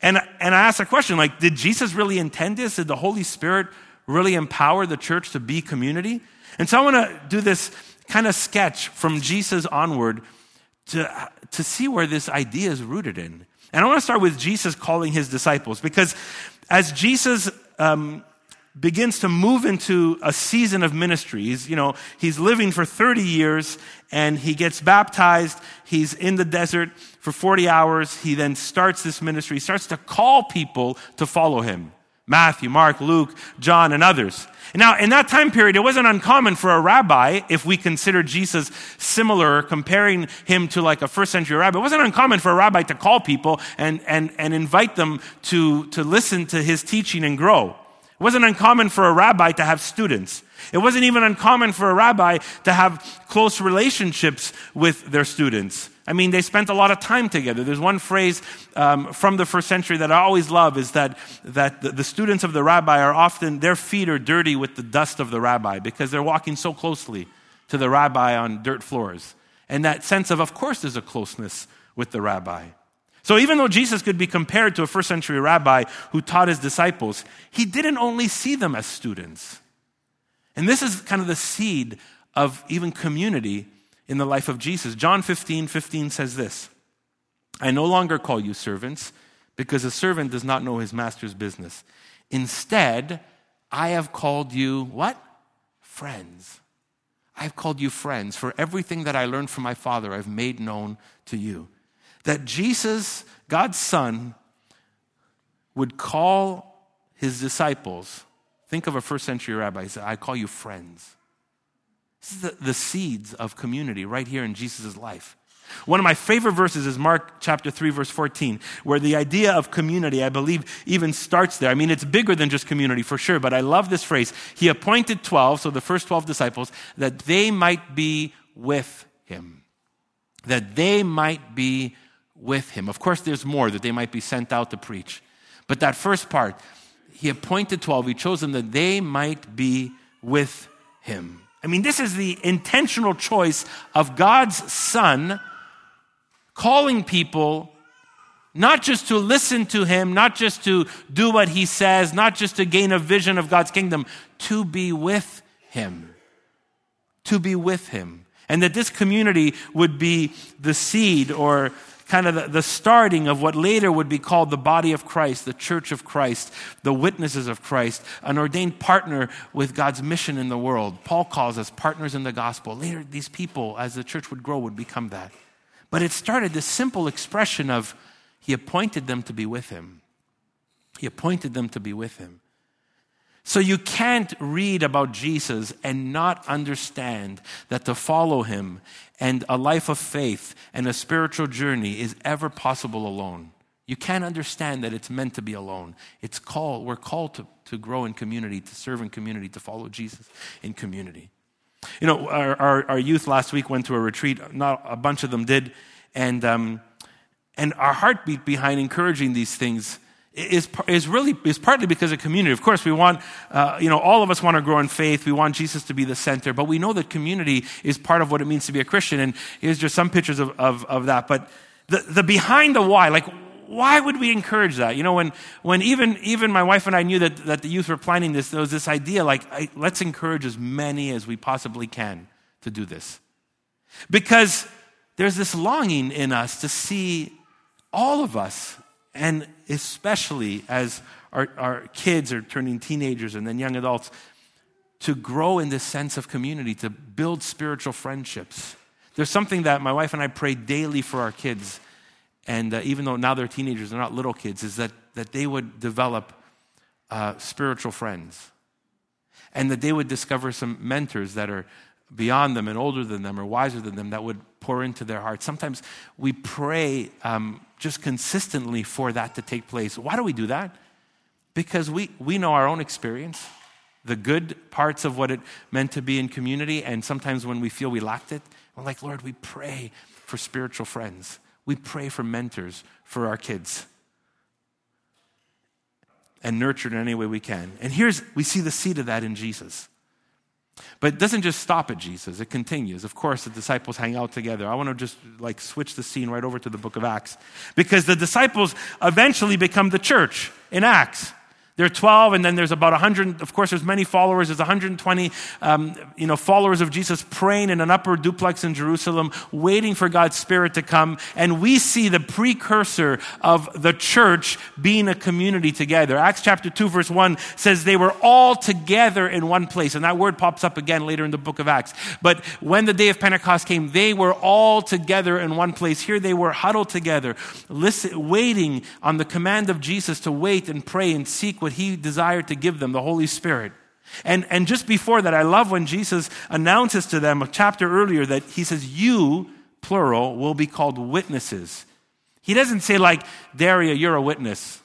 And, 0.04 0.20
and 0.38 0.54
I 0.54 0.68
asked 0.68 0.80
a 0.80 0.84
question 0.84 1.16
like, 1.16 1.40
did 1.40 1.56
Jesus 1.56 1.94
really 1.94 2.18
intend 2.18 2.58
this? 2.58 2.76
Did 2.76 2.88
the 2.88 2.96
Holy 2.96 3.22
Spirit 3.22 3.68
really 4.06 4.34
empower 4.34 4.84
the 4.84 4.98
church 4.98 5.30
to 5.30 5.40
be 5.40 5.62
community? 5.62 6.20
And 6.58 6.68
so 6.68 6.78
I 6.78 6.82
want 6.82 6.96
to 6.96 7.20
do 7.30 7.40
this 7.40 7.70
kind 8.06 8.26
of 8.26 8.34
sketch 8.34 8.88
from 8.88 9.22
Jesus 9.22 9.64
onward 9.64 10.20
to, 10.88 11.30
to 11.52 11.64
see 11.64 11.88
where 11.88 12.06
this 12.06 12.28
idea 12.28 12.70
is 12.70 12.82
rooted 12.82 13.16
in. 13.16 13.46
And 13.72 13.82
I 13.82 13.88
want 13.88 13.96
to 13.96 14.02
start 14.02 14.20
with 14.20 14.38
Jesus 14.38 14.74
calling 14.74 15.10
his 15.10 15.30
disciples 15.30 15.80
because 15.80 16.14
as 16.68 16.92
Jesus 16.92 17.50
um, 17.78 18.22
begins 18.78 19.20
to 19.20 19.28
move 19.28 19.64
into 19.64 20.18
a 20.22 20.32
season 20.32 20.82
of 20.82 20.92
ministry. 20.92 21.44
He's, 21.44 21.70
you 21.70 21.76
know, 21.76 21.94
he's 22.18 22.38
living 22.38 22.72
for 22.72 22.84
30 22.84 23.22
years 23.22 23.78
and 24.10 24.36
he 24.38 24.54
gets 24.54 24.80
baptized. 24.80 25.58
He's 25.84 26.12
in 26.12 26.36
the 26.36 26.44
desert 26.44 26.90
for 27.20 27.30
40 27.30 27.68
hours. 27.68 28.20
He 28.22 28.34
then 28.34 28.56
starts 28.56 29.02
this 29.02 29.22
ministry. 29.22 29.56
He 29.56 29.60
starts 29.60 29.86
to 29.88 29.96
call 29.96 30.44
people 30.44 30.98
to 31.16 31.26
follow 31.26 31.60
him. 31.60 31.92
Matthew, 32.26 32.70
Mark, 32.70 33.00
Luke, 33.02 33.36
John, 33.60 33.92
and 33.92 34.02
others. 34.02 34.46
Now, 34.74 34.96
in 34.98 35.10
that 35.10 35.28
time 35.28 35.50
period, 35.50 35.76
it 35.76 35.80
wasn't 35.80 36.06
uncommon 36.06 36.56
for 36.56 36.70
a 36.70 36.80
rabbi, 36.80 37.42
if 37.50 37.66
we 37.66 37.76
consider 37.76 38.22
Jesus 38.22 38.70
similar, 38.96 39.62
comparing 39.62 40.28
him 40.46 40.66
to 40.68 40.80
like 40.80 41.02
a 41.02 41.08
first 41.08 41.32
century 41.32 41.58
rabbi, 41.58 41.78
it 41.78 41.82
wasn't 41.82 42.00
uncommon 42.00 42.40
for 42.40 42.50
a 42.50 42.54
rabbi 42.54 42.82
to 42.84 42.94
call 42.94 43.20
people 43.20 43.60
and, 43.76 44.00
and, 44.06 44.32
and 44.38 44.54
invite 44.54 44.96
them 44.96 45.20
to, 45.42 45.86
to 45.88 46.02
listen 46.02 46.46
to 46.46 46.62
his 46.62 46.82
teaching 46.82 47.24
and 47.24 47.36
grow. 47.36 47.76
It 48.24 48.32
wasn't 48.32 48.46
uncommon 48.46 48.88
for 48.88 49.04
a 49.04 49.12
rabbi 49.12 49.52
to 49.52 49.62
have 49.62 49.82
students. 49.82 50.42
It 50.72 50.78
wasn't 50.78 51.04
even 51.04 51.22
uncommon 51.22 51.72
for 51.72 51.90
a 51.90 51.92
rabbi 51.92 52.38
to 52.62 52.72
have 52.72 53.20
close 53.28 53.60
relationships 53.60 54.54
with 54.72 55.04
their 55.10 55.26
students. 55.26 55.90
I 56.06 56.14
mean, 56.14 56.30
they 56.30 56.40
spent 56.40 56.70
a 56.70 56.72
lot 56.72 56.90
of 56.90 57.00
time 57.00 57.28
together. 57.28 57.62
There's 57.62 57.78
one 57.78 57.98
phrase 57.98 58.40
um, 58.76 59.12
from 59.12 59.36
the 59.36 59.44
first 59.44 59.68
century 59.68 59.98
that 59.98 60.10
I 60.10 60.20
always 60.20 60.50
love 60.50 60.78
is 60.78 60.92
that, 60.92 61.18
that 61.44 61.82
the, 61.82 61.92
the 61.92 62.02
students 62.02 62.44
of 62.44 62.54
the 62.54 62.62
rabbi 62.62 63.02
are 63.02 63.12
often, 63.12 63.60
their 63.60 63.76
feet 63.76 64.08
are 64.08 64.18
dirty 64.18 64.56
with 64.56 64.76
the 64.76 64.82
dust 64.82 65.20
of 65.20 65.30
the 65.30 65.38
rabbi 65.38 65.78
because 65.78 66.10
they're 66.10 66.22
walking 66.22 66.56
so 66.56 66.72
closely 66.72 67.28
to 67.68 67.76
the 67.76 67.90
rabbi 67.90 68.38
on 68.38 68.62
dirt 68.62 68.82
floors. 68.82 69.34
And 69.68 69.84
that 69.84 70.02
sense 70.02 70.30
of, 70.30 70.40
of 70.40 70.54
course, 70.54 70.80
there's 70.80 70.96
a 70.96 71.02
closeness 71.02 71.66
with 71.94 72.12
the 72.12 72.22
rabbi. 72.22 72.68
So 73.24 73.38
even 73.38 73.56
though 73.56 73.68
Jesus 73.68 74.02
could 74.02 74.18
be 74.18 74.26
compared 74.26 74.76
to 74.76 74.82
a 74.82 74.86
first 74.86 75.08
century 75.08 75.40
rabbi 75.40 75.84
who 76.12 76.20
taught 76.20 76.48
his 76.48 76.58
disciples, 76.58 77.24
he 77.50 77.64
didn't 77.64 77.96
only 77.96 78.28
see 78.28 78.54
them 78.54 78.74
as 78.76 78.84
students. 78.84 79.60
And 80.54 80.68
this 80.68 80.82
is 80.82 81.00
kind 81.00 81.22
of 81.22 81.26
the 81.26 81.34
seed 81.34 81.98
of 82.34 82.62
even 82.68 82.92
community 82.92 83.66
in 84.08 84.18
the 84.18 84.26
life 84.26 84.50
of 84.50 84.58
Jesus. 84.58 84.94
John 84.94 85.22
15, 85.22 85.68
15 85.68 86.10
says 86.10 86.36
this 86.36 86.68
I 87.62 87.70
no 87.70 87.86
longer 87.86 88.18
call 88.18 88.40
you 88.40 88.52
servants 88.52 89.12
because 89.56 89.84
a 89.84 89.90
servant 89.90 90.30
does 90.30 90.44
not 90.44 90.62
know 90.62 90.78
his 90.78 90.92
master's 90.92 91.32
business. 91.32 91.82
Instead, 92.30 93.20
I 93.72 93.88
have 93.88 94.12
called 94.12 94.52
you 94.52 94.84
what? 94.84 95.16
Friends. 95.80 96.60
I've 97.36 97.56
called 97.56 97.80
you 97.80 97.90
friends, 97.90 98.36
for 98.36 98.54
everything 98.58 99.04
that 99.04 99.16
I 99.16 99.24
learned 99.24 99.50
from 99.50 99.64
my 99.64 99.74
Father, 99.74 100.12
I've 100.12 100.28
made 100.28 100.60
known 100.60 100.98
to 101.26 101.36
you 101.36 101.68
that 102.24 102.44
Jesus, 102.44 103.24
God's 103.48 103.78
Son, 103.78 104.34
would 105.74 105.96
call 105.96 106.88
his 107.14 107.40
disciples. 107.40 108.24
Think 108.68 108.86
of 108.86 108.96
a 108.96 109.00
first 109.00 109.24
century 109.24 109.54
rabbi. 109.54 109.84
He 109.84 109.88
said, 109.88 110.04
I 110.04 110.16
call 110.16 110.36
you 110.36 110.46
friends. 110.46 111.16
This 112.20 112.32
is 112.32 112.40
the, 112.40 112.64
the 112.64 112.74
seeds 112.74 113.34
of 113.34 113.56
community 113.56 114.04
right 114.04 114.26
here 114.26 114.44
in 114.44 114.54
Jesus' 114.54 114.96
life. 114.96 115.36
One 115.86 115.98
of 115.98 116.04
my 116.04 116.14
favorite 116.14 116.52
verses 116.52 116.86
is 116.86 116.98
Mark 116.98 117.40
chapter 117.40 117.70
3, 117.70 117.90
verse 117.90 118.10
14, 118.10 118.60
where 118.84 119.00
the 119.00 119.16
idea 119.16 119.52
of 119.52 119.70
community, 119.70 120.22
I 120.22 120.28
believe, 120.28 120.64
even 120.86 121.12
starts 121.12 121.58
there. 121.58 121.70
I 121.70 121.74
mean, 121.74 121.90
it's 121.90 122.04
bigger 122.04 122.34
than 122.34 122.50
just 122.50 122.66
community 122.66 123.02
for 123.02 123.18
sure, 123.18 123.40
but 123.40 123.52
I 123.52 123.60
love 123.60 123.90
this 123.90 124.04
phrase. 124.04 124.32
He 124.54 124.68
appointed 124.68 125.22
12, 125.22 125.60
so 125.60 125.70
the 125.70 125.80
first 125.80 126.06
12 126.06 126.26
disciples, 126.26 126.70
that 126.96 127.20
they 127.20 127.50
might 127.50 127.94
be 127.94 128.34
with 128.54 129.06
him. 129.24 129.64
That 130.46 130.76
they 130.76 131.02
might 131.02 131.54
be 131.54 131.96
with 132.40 132.70
him. 132.70 132.88
Of 132.88 132.98
course, 132.98 133.20
there's 133.20 133.44
more 133.44 133.70
that 133.70 133.82
they 133.82 133.92
might 133.92 134.12
be 134.12 134.20
sent 134.20 134.52
out 134.52 134.70
to 134.70 134.76
preach. 134.76 135.22
But 135.66 135.80
that 135.80 135.94
first 135.94 136.28
part, 136.28 136.58
he 137.12 137.28
appointed 137.28 137.80
12, 137.80 138.06
he 138.08 138.14
chose 138.14 138.40
them 138.40 138.52
that 138.52 138.72
they 138.72 139.00
might 139.00 139.54
be 139.56 139.92
with 140.22 140.68
him. 141.02 141.40
I 141.62 141.66
mean, 141.66 141.82
this 141.82 142.00
is 142.00 142.14
the 142.16 142.38
intentional 142.42 143.14
choice 143.14 143.64
of 143.94 144.16
God's 144.16 144.70
Son 144.72 145.40
calling 146.54 147.04
people 147.04 147.70
not 148.54 148.82
just 148.82 149.08
to 149.08 149.16
listen 149.16 149.66
to 149.66 149.84
him, 149.84 150.14
not 150.14 150.36
just 150.36 150.62
to 150.64 150.86
do 151.12 151.32
what 151.32 151.48
he 151.48 151.66
says, 151.66 152.12
not 152.12 152.36
just 152.36 152.56
to 152.56 152.64
gain 152.64 152.92
a 152.92 152.98
vision 152.98 153.36
of 153.36 153.50
God's 153.50 153.72
kingdom, 153.72 154.06
to 154.38 154.64
be 154.64 154.92
with 154.92 155.42
him. 155.70 156.14
To 157.24 157.40
be 157.40 157.56
with 157.56 157.88
him. 157.88 158.26
And 158.48 158.62
that 158.62 158.74
this 158.74 158.90
community 158.90 159.54
would 159.72 159.98
be 159.98 160.32
the 160.60 160.74
seed 160.74 161.32
or 161.32 161.72
kind 162.06 162.26
of 162.26 162.34
the, 162.34 162.48
the, 162.48 162.62
starting 162.62 163.28
of 163.28 163.40
what 163.40 163.54
later 163.54 163.90
would 163.90 164.08
be 164.08 164.18
called 164.18 164.50
the 164.50 164.56
body 164.56 164.92
of 164.92 165.04
Christ, 165.04 165.44
the 165.44 165.54
church 165.54 165.90
of 165.92 166.04
Christ, 166.04 166.52
the 166.82 166.92
witnesses 166.92 167.46
of 167.46 167.62
Christ, 167.62 168.02
an 168.22 168.38
ordained 168.38 168.78
partner 168.78 169.28
with 169.52 169.74
God's 169.74 170.02
mission 170.02 170.36
in 170.36 170.48
the 170.48 170.58
world. 170.58 171.02
Paul 171.04 171.24
calls 171.24 171.56
us 171.58 171.70
partners 171.70 172.14
in 172.14 172.22
the 172.22 172.32
gospel. 172.32 172.76
Later, 172.76 173.04
these 173.08 173.28
people, 173.28 173.76
as 173.78 173.94
the 173.94 174.04
church 174.04 174.30
would 174.30 174.42
grow, 174.42 174.58
would 174.58 174.76
become 174.76 175.08
that. 175.10 175.32
But 175.90 176.02
it 176.02 176.12
started 176.12 176.52
this 176.52 176.66
simple 176.66 177.06
expression 177.06 177.70
of 177.70 177.94
he 178.40 178.52
appointed 178.52 179.06
them 179.06 179.22
to 179.22 179.32
be 179.32 179.46
with 179.46 179.70
him. 179.70 180.02
He 180.98 181.06
appointed 181.06 181.54
them 181.54 181.68
to 181.70 181.80
be 181.80 181.92
with 181.92 182.18
him. 182.18 182.40
So 183.44 183.60
you 183.60 183.76
can't 183.76 184.32
read 184.40 184.82
about 184.82 185.12
Jesus 185.12 185.74
and 185.84 186.12
not 186.12 186.48
understand 186.48 187.42
that 187.68 187.84
to 187.84 187.94
follow 187.94 188.42
him 188.42 188.80
and 189.20 189.44
a 189.48 189.56
life 189.56 189.88
of 189.88 189.98
faith 189.98 190.54
and 190.72 190.86
a 190.86 190.92
spiritual 190.92 191.46
journey 191.46 192.00
is 192.00 192.16
ever 192.24 192.48
possible 192.48 193.06
alone. 193.06 193.52
You 193.86 193.96
can't 193.96 194.24
understand 194.24 194.82
that 194.82 194.92
it's 194.92 195.10
meant 195.10 195.34
to 195.34 195.42
be 195.42 195.52
alone. 195.52 195.94
It's 196.22 196.38
called, 196.38 196.86
we're 196.86 196.96
called 196.96 197.34
to, 197.34 197.46
to 197.66 197.78
grow 197.78 198.06
in 198.06 198.14
community, 198.14 198.60
to 198.60 198.74
serve 198.74 199.02
in 199.02 199.10
community, 199.10 199.48
to 199.50 199.60
follow 199.60 199.88
Jesus 199.88 200.28
in 200.62 200.72
community. 200.72 201.28
You 202.00 202.06
know, 202.06 202.28
our, 202.28 202.56
our, 202.60 202.90
our 202.90 202.98
youth 202.98 203.26
last 203.26 203.52
week 203.52 203.68
went 203.68 203.86
to 203.86 203.94
a 203.94 204.00
retreat, 204.00 204.54
not 204.54 204.82
a 204.84 204.96
bunch 204.96 205.22
of 205.22 205.30
them 205.30 205.44
did, 205.44 205.72
and, 206.14 206.44
um, 206.44 206.80
and 207.56 207.74
our 207.74 207.92
heartbeat 207.92 208.44
behind 208.46 208.80
encouraging 208.80 209.34
these 209.34 209.54
things 209.54 209.98
is, 210.34 210.68
is 210.88 211.06
really 211.06 211.36
is 211.44 211.58
partly 211.58 211.86
because 211.86 212.10
of 212.12 212.18
community. 212.18 212.52
Of 212.52 212.62
course, 212.62 212.84
we 212.84 212.92
want, 212.92 213.20
uh, 213.50 213.78
you 213.80 213.88
know, 213.88 213.98
all 213.98 214.22
of 214.22 214.30
us 214.30 214.42
want 214.42 214.56
to 214.56 214.62
grow 214.62 214.78
in 214.80 214.88
faith. 214.88 215.26
We 215.26 215.32
want 215.32 215.54
Jesus 215.54 215.84
to 215.84 215.94
be 215.94 216.04
the 216.04 216.16
center, 216.16 216.52
but 216.52 216.64
we 216.64 216.78
know 216.78 216.92
that 216.92 217.08
community 217.08 217.64
is 217.84 217.98
part 217.98 218.20
of 218.20 218.30
what 218.30 218.40
it 218.40 218.46
means 218.46 218.66
to 218.66 218.72
be 218.72 218.80
a 218.80 218.84
Christian. 218.84 219.20
And 219.20 219.34
here's 219.60 219.78
just 219.78 219.94
some 219.94 220.10
pictures 220.10 220.40
of, 220.40 220.58
of, 220.58 220.84
of 220.86 221.06
that. 221.06 221.28
But 221.28 221.48
the, 221.86 221.98
the 221.98 222.22
behind 222.22 222.74
the 222.74 222.82
why, 222.82 223.08
like, 223.10 223.26
why 223.66 224.00
would 224.00 224.20
we 224.20 224.32
encourage 224.32 224.76
that? 224.76 224.96
You 224.96 225.02
know, 225.02 225.14
when, 225.14 225.32
when 225.62 225.82
even, 225.82 226.18
even 226.22 226.50
my 226.52 226.62
wife 226.62 226.86
and 226.86 226.96
I 226.96 227.02
knew 227.02 227.18
that, 227.20 227.36
that 227.46 227.62
the 227.62 227.68
youth 227.68 227.88
were 227.88 227.96
planning 227.96 228.32
this, 228.32 228.50
there 228.50 228.60
was 228.60 228.70
this 228.70 228.88
idea 228.88 229.24
like, 229.24 229.50
I, 229.52 229.70
let's 229.76 230.00
encourage 230.00 230.44
as 230.44 230.58
many 230.58 231.10
as 231.10 231.26
we 231.26 231.36
possibly 231.36 231.86
can 231.86 232.28
to 232.62 232.70
do 232.70 232.84
this. 232.84 233.20
Because 234.10 234.66
there's 235.16 235.36
this 235.36 235.54
longing 235.54 236.10
in 236.10 236.32
us 236.32 236.60
to 236.62 236.68
see 236.68 237.32
all 237.92 238.24
of 238.24 238.36
us 238.36 238.76
and 239.14 239.46
especially 239.68 240.64
as 240.68 241.02
our, 241.32 241.48
our 241.56 241.80
kids 241.88 242.32
are 242.32 242.42
turning 242.42 242.78
teenagers 242.78 243.34
and 243.34 243.46
then 243.46 243.58
young 243.58 243.76
adults, 243.76 244.10
to 245.00 245.14
grow 245.14 245.58
in 245.58 245.68
this 245.68 245.82
sense 245.82 246.16
of 246.16 246.28
community, 246.28 246.74
to 246.74 246.88
build 246.88 247.42
spiritual 247.42 247.92
friendships. 247.92 248.76
There's 249.16 249.30
something 249.30 249.64
that 249.64 249.82
my 249.82 249.92
wife 249.92 250.14
and 250.14 250.22
I 250.22 250.28
pray 250.28 250.54
daily 250.54 251.02
for 251.02 251.20
our 251.20 251.32
kids, 251.32 251.78
and 252.46 252.72
uh, 252.72 252.80
even 252.84 253.04
though 253.04 253.16
now 253.16 253.34
they're 253.34 253.48
teenagers, 253.48 253.90
they're 253.90 253.98
not 253.98 254.14
little 254.14 254.32
kids, 254.32 254.62
is 254.62 254.76
that, 254.76 254.92
that 255.14 255.32
they 255.32 255.46
would 255.46 255.78
develop 255.78 256.32
uh, 257.10 257.36
spiritual 257.38 257.92
friends. 257.92 258.50
And 259.52 259.70
that 259.70 259.80
they 259.80 259.92
would 259.92 260.08
discover 260.08 260.50
some 260.52 260.78
mentors 260.80 261.34
that 261.34 261.48
are 261.48 261.66
beyond 262.14 262.56
them 262.56 262.66
and 262.66 262.78
older 262.78 263.04
than 263.04 263.22
them 263.22 263.38
or 263.38 263.44
wiser 263.44 263.80
than 263.80 263.94
them 263.94 264.10
that 264.10 264.24
would 264.24 264.40
pour 264.64 264.82
into 264.82 265.04
their 265.04 265.20
hearts. 265.20 265.44
Sometimes 265.44 265.82
we 266.16 266.32
pray 266.32 267.10
um, 267.22 267.60
just 267.78 268.00
consistently 268.00 268.82
for 268.82 269.12
that 269.12 269.34
to 269.34 269.42
take 269.42 269.68
place. 269.68 269.98
Why 269.98 270.16
do 270.16 270.22
we 270.22 270.32
do 270.32 270.46
that? 270.46 270.74
Because 271.52 271.90
we, 271.90 272.10
we 272.18 272.38
know 272.38 272.54
our 272.54 272.66
own 272.66 272.80
experience, 272.80 273.46
the 274.06 274.16
good 274.16 274.56
parts 274.70 275.04
of 275.04 275.18
what 275.18 275.30
it 275.30 275.40
meant 275.70 275.92
to 275.92 276.00
be 276.02 276.18
in 276.18 276.28
community, 276.28 276.82
and 276.82 277.04
sometimes 277.04 277.44
when 277.44 277.60
we 277.60 277.68
feel 277.68 277.90
we 277.90 278.00
lacked 278.00 278.32
it, 278.32 278.40
we're 278.74 278.84
like, 278.84 279.02
Lord, 279.02 279.20
we 279.20 279.32
pray 279.32 279.92
for 280.24 280.38
spiritual 280.38 280.86
friends. 280.86 281.38
We 281.66 281.76
pray 281.76 282.08
for 282.08 282.22
mentors 282.22 282.84
for 283.04 283.28
our 283.28 283.36
kids 283.36 283.86
and 286.42 286.58
nurture 286.58 286.88
in 286.88 286.96
any 286.96 287.14
way 287.14 287.26
we 287.26 287.40
can. 287.40 287.72
And 287.82 287.92
here's, 287.92 288.22
we 288.34 288.44
see 288.44 288.60
the 288.60 288.70
seed 288.70 288.98
of 288.98 289.06
that 289.06 289.24
in 289.24 289.34
Jesus. 289.34 289.88
But 291.00 291.14
it 291.14 291.18
doesn't 291.18 291.42
just 291.42 291.60
stop 291.60 291.90
at 291.90 291.98
Jesus, 291.98 292.40
it 292.40 292.50
continues. 292.50 293.04
Of 293.04 293.14
course, 293.14 293.44
the 293.44 293.50
disciples 293.50 293.96
hang 293.96 294.16
out 294.16 294.32
together. 294.32 294.66
I 294.66 294.74
want 294.74 294.88
to 294.88 294.94
just 294.94 295.16
like 295.38 295.60
switch 295.60 295.94
the 295.94 296.02
scene 296.02 296.30
right 296.30 296.42
over 296.42 296.58
to 296.58 296.70
the 296.70 296.78
book 296.78 296.96
of 296.96 297.04
Acts 297.04 297.36
because 297.76 298.06
the 298.06 298.16
disciples 298.16 298.74
eventually 299.00 299.56
become 299.56 299.90
the 299.90 299.98
church 299.98 300.50
in 300.70 300.82
Acts. 300.82 301.32
There 301.76 301.84
are 301.84 301.88
12, 301.88 302.34
and 302.34 302.44
then 302.44 302.54
there's 302.54 302.70
about 302.70 302.92
100. 302.92 303.42
Of 303.42 303.52
course, 303.52 303.70
there's 303.70 303.82
many 303.82 304.04
followers. 304.04 304.46
There's 304.46 304.60
120, 304.60 305.32
um, 305.60 305.96
you 306.16 306.28
know, 306.28 306.36
followers 306.36 306.80
of 306.80 306.90
Jesus 306.90 307.24
praying 307.30 307.68
in 307.68 307.80
an 307.80 307.90
upper 307.90 308.16
duplex 308.16 308.62
in 308.62 308.74
Jerusalem, 308.74 309.32
waiting 309.50 309.96
for 309.96 310.08
God's 310.08 310.36
Spirit 310.36 310.74
to 310.74 310.82
come. 310.82 311.18
And 311.34 311.60
we 311.60 311.80
see 311.80 312.08
the 312.08 312.20
precursor 312.20 313.18
of 313.40 313.82
the 313.82 313.92
church 313.92 314.56
being 314.80 315.08
a 315.08 315.16
community 315.16 315.72
together. 315.72 316.16
Acts 316.16 316.42
chapter 316.42 316.70
2, 316.70 316.88
verse 316.88 317.10
1 317.10 317.38
says 317.56 317.82
they 317.82 317.96
were 317.96 318.14
all 318.22 318.54
together 318.54 319.26
in 319.26 319.48
one 319.48 319.66
place. 319.66 319.96
And 319.96 320.04
that 320.04 320.16
word 320.16 320.38
pops 320.38 320.62
up 320.62 320.78
again 320.78 321.04
later 321.06 321.24
in 321.24 321.32
the 321.32 321.38
book 321.38 321.58
of 321.58 321.66
Acts. 321.66 321.92
But 322.22 322.44
when 322.60 322.84
the 322.84 322.94
day 322.94 323.08
of 323.08 323.18
Pentecost 323.18 323.66
came, 323.66 323.90
they 323.90 324.14
were 324.14 324.34
all 324.34 324.80
together 324.80 325.40
in 325.40 325.56
one 325.56 325.72
place. 325.72 326.02
Here 326.02 326.20
they 326.20 326.34
were 326.34 326.52
huddled 326.52 326.90
together, 326.90 327.34
listen, 327.68 328.28
waiting 328.28 328.84
on 329.02 329.16
the 329.16 329.24
command 329.24 329.70
of 329.70 329.80
Jesus 329.80 330.20
to 330.20 330.30
wait 330.30 330.68
and 330.68 330.86
pray 330.86 331.12
and 331.12 331.26
seek 331.26 331.63
what 331.64 331.72
he 331.72 331.96
desired 331.96 332.46
to 332.48 332.54
give 332.54 332.78
them, 332.78 332.92
the 332.92 333.00
Holy 333.00 333.26
Spirit. 333.26 333.72
And, 334.22 334.46
and 334.50 334.66
just 334.66 334.86
before 334.86 335.22
that, 335.22 335.32
I 335.32 335.42
love 335.42 335.70
when 335.70 335.86
Jesus 335.86 336.28
announces 336.50 337.06
to 337.06 337.20
them 337.20 337.40
a 337.40 337.48
chapter 337.48 337.90
earlier 337.90 338.26
that 338.26 338.42
he 338.42 338.64
says, 338.64 338.86
You, 338.86 339.50
plural, 339.80 340.36
will 340.36 340.52
be 340.52 340.66
called 340.66 340.98
witnesses. 340.98 341.86
He 342.42 342.52
doesn't 342.52 342.80
say, 342.80 342.98
like, 342.98 343.22
Daria, 343.56 343.94
you're 343.94 344.14
a 344.14 344.20
witness. 344.20 344.82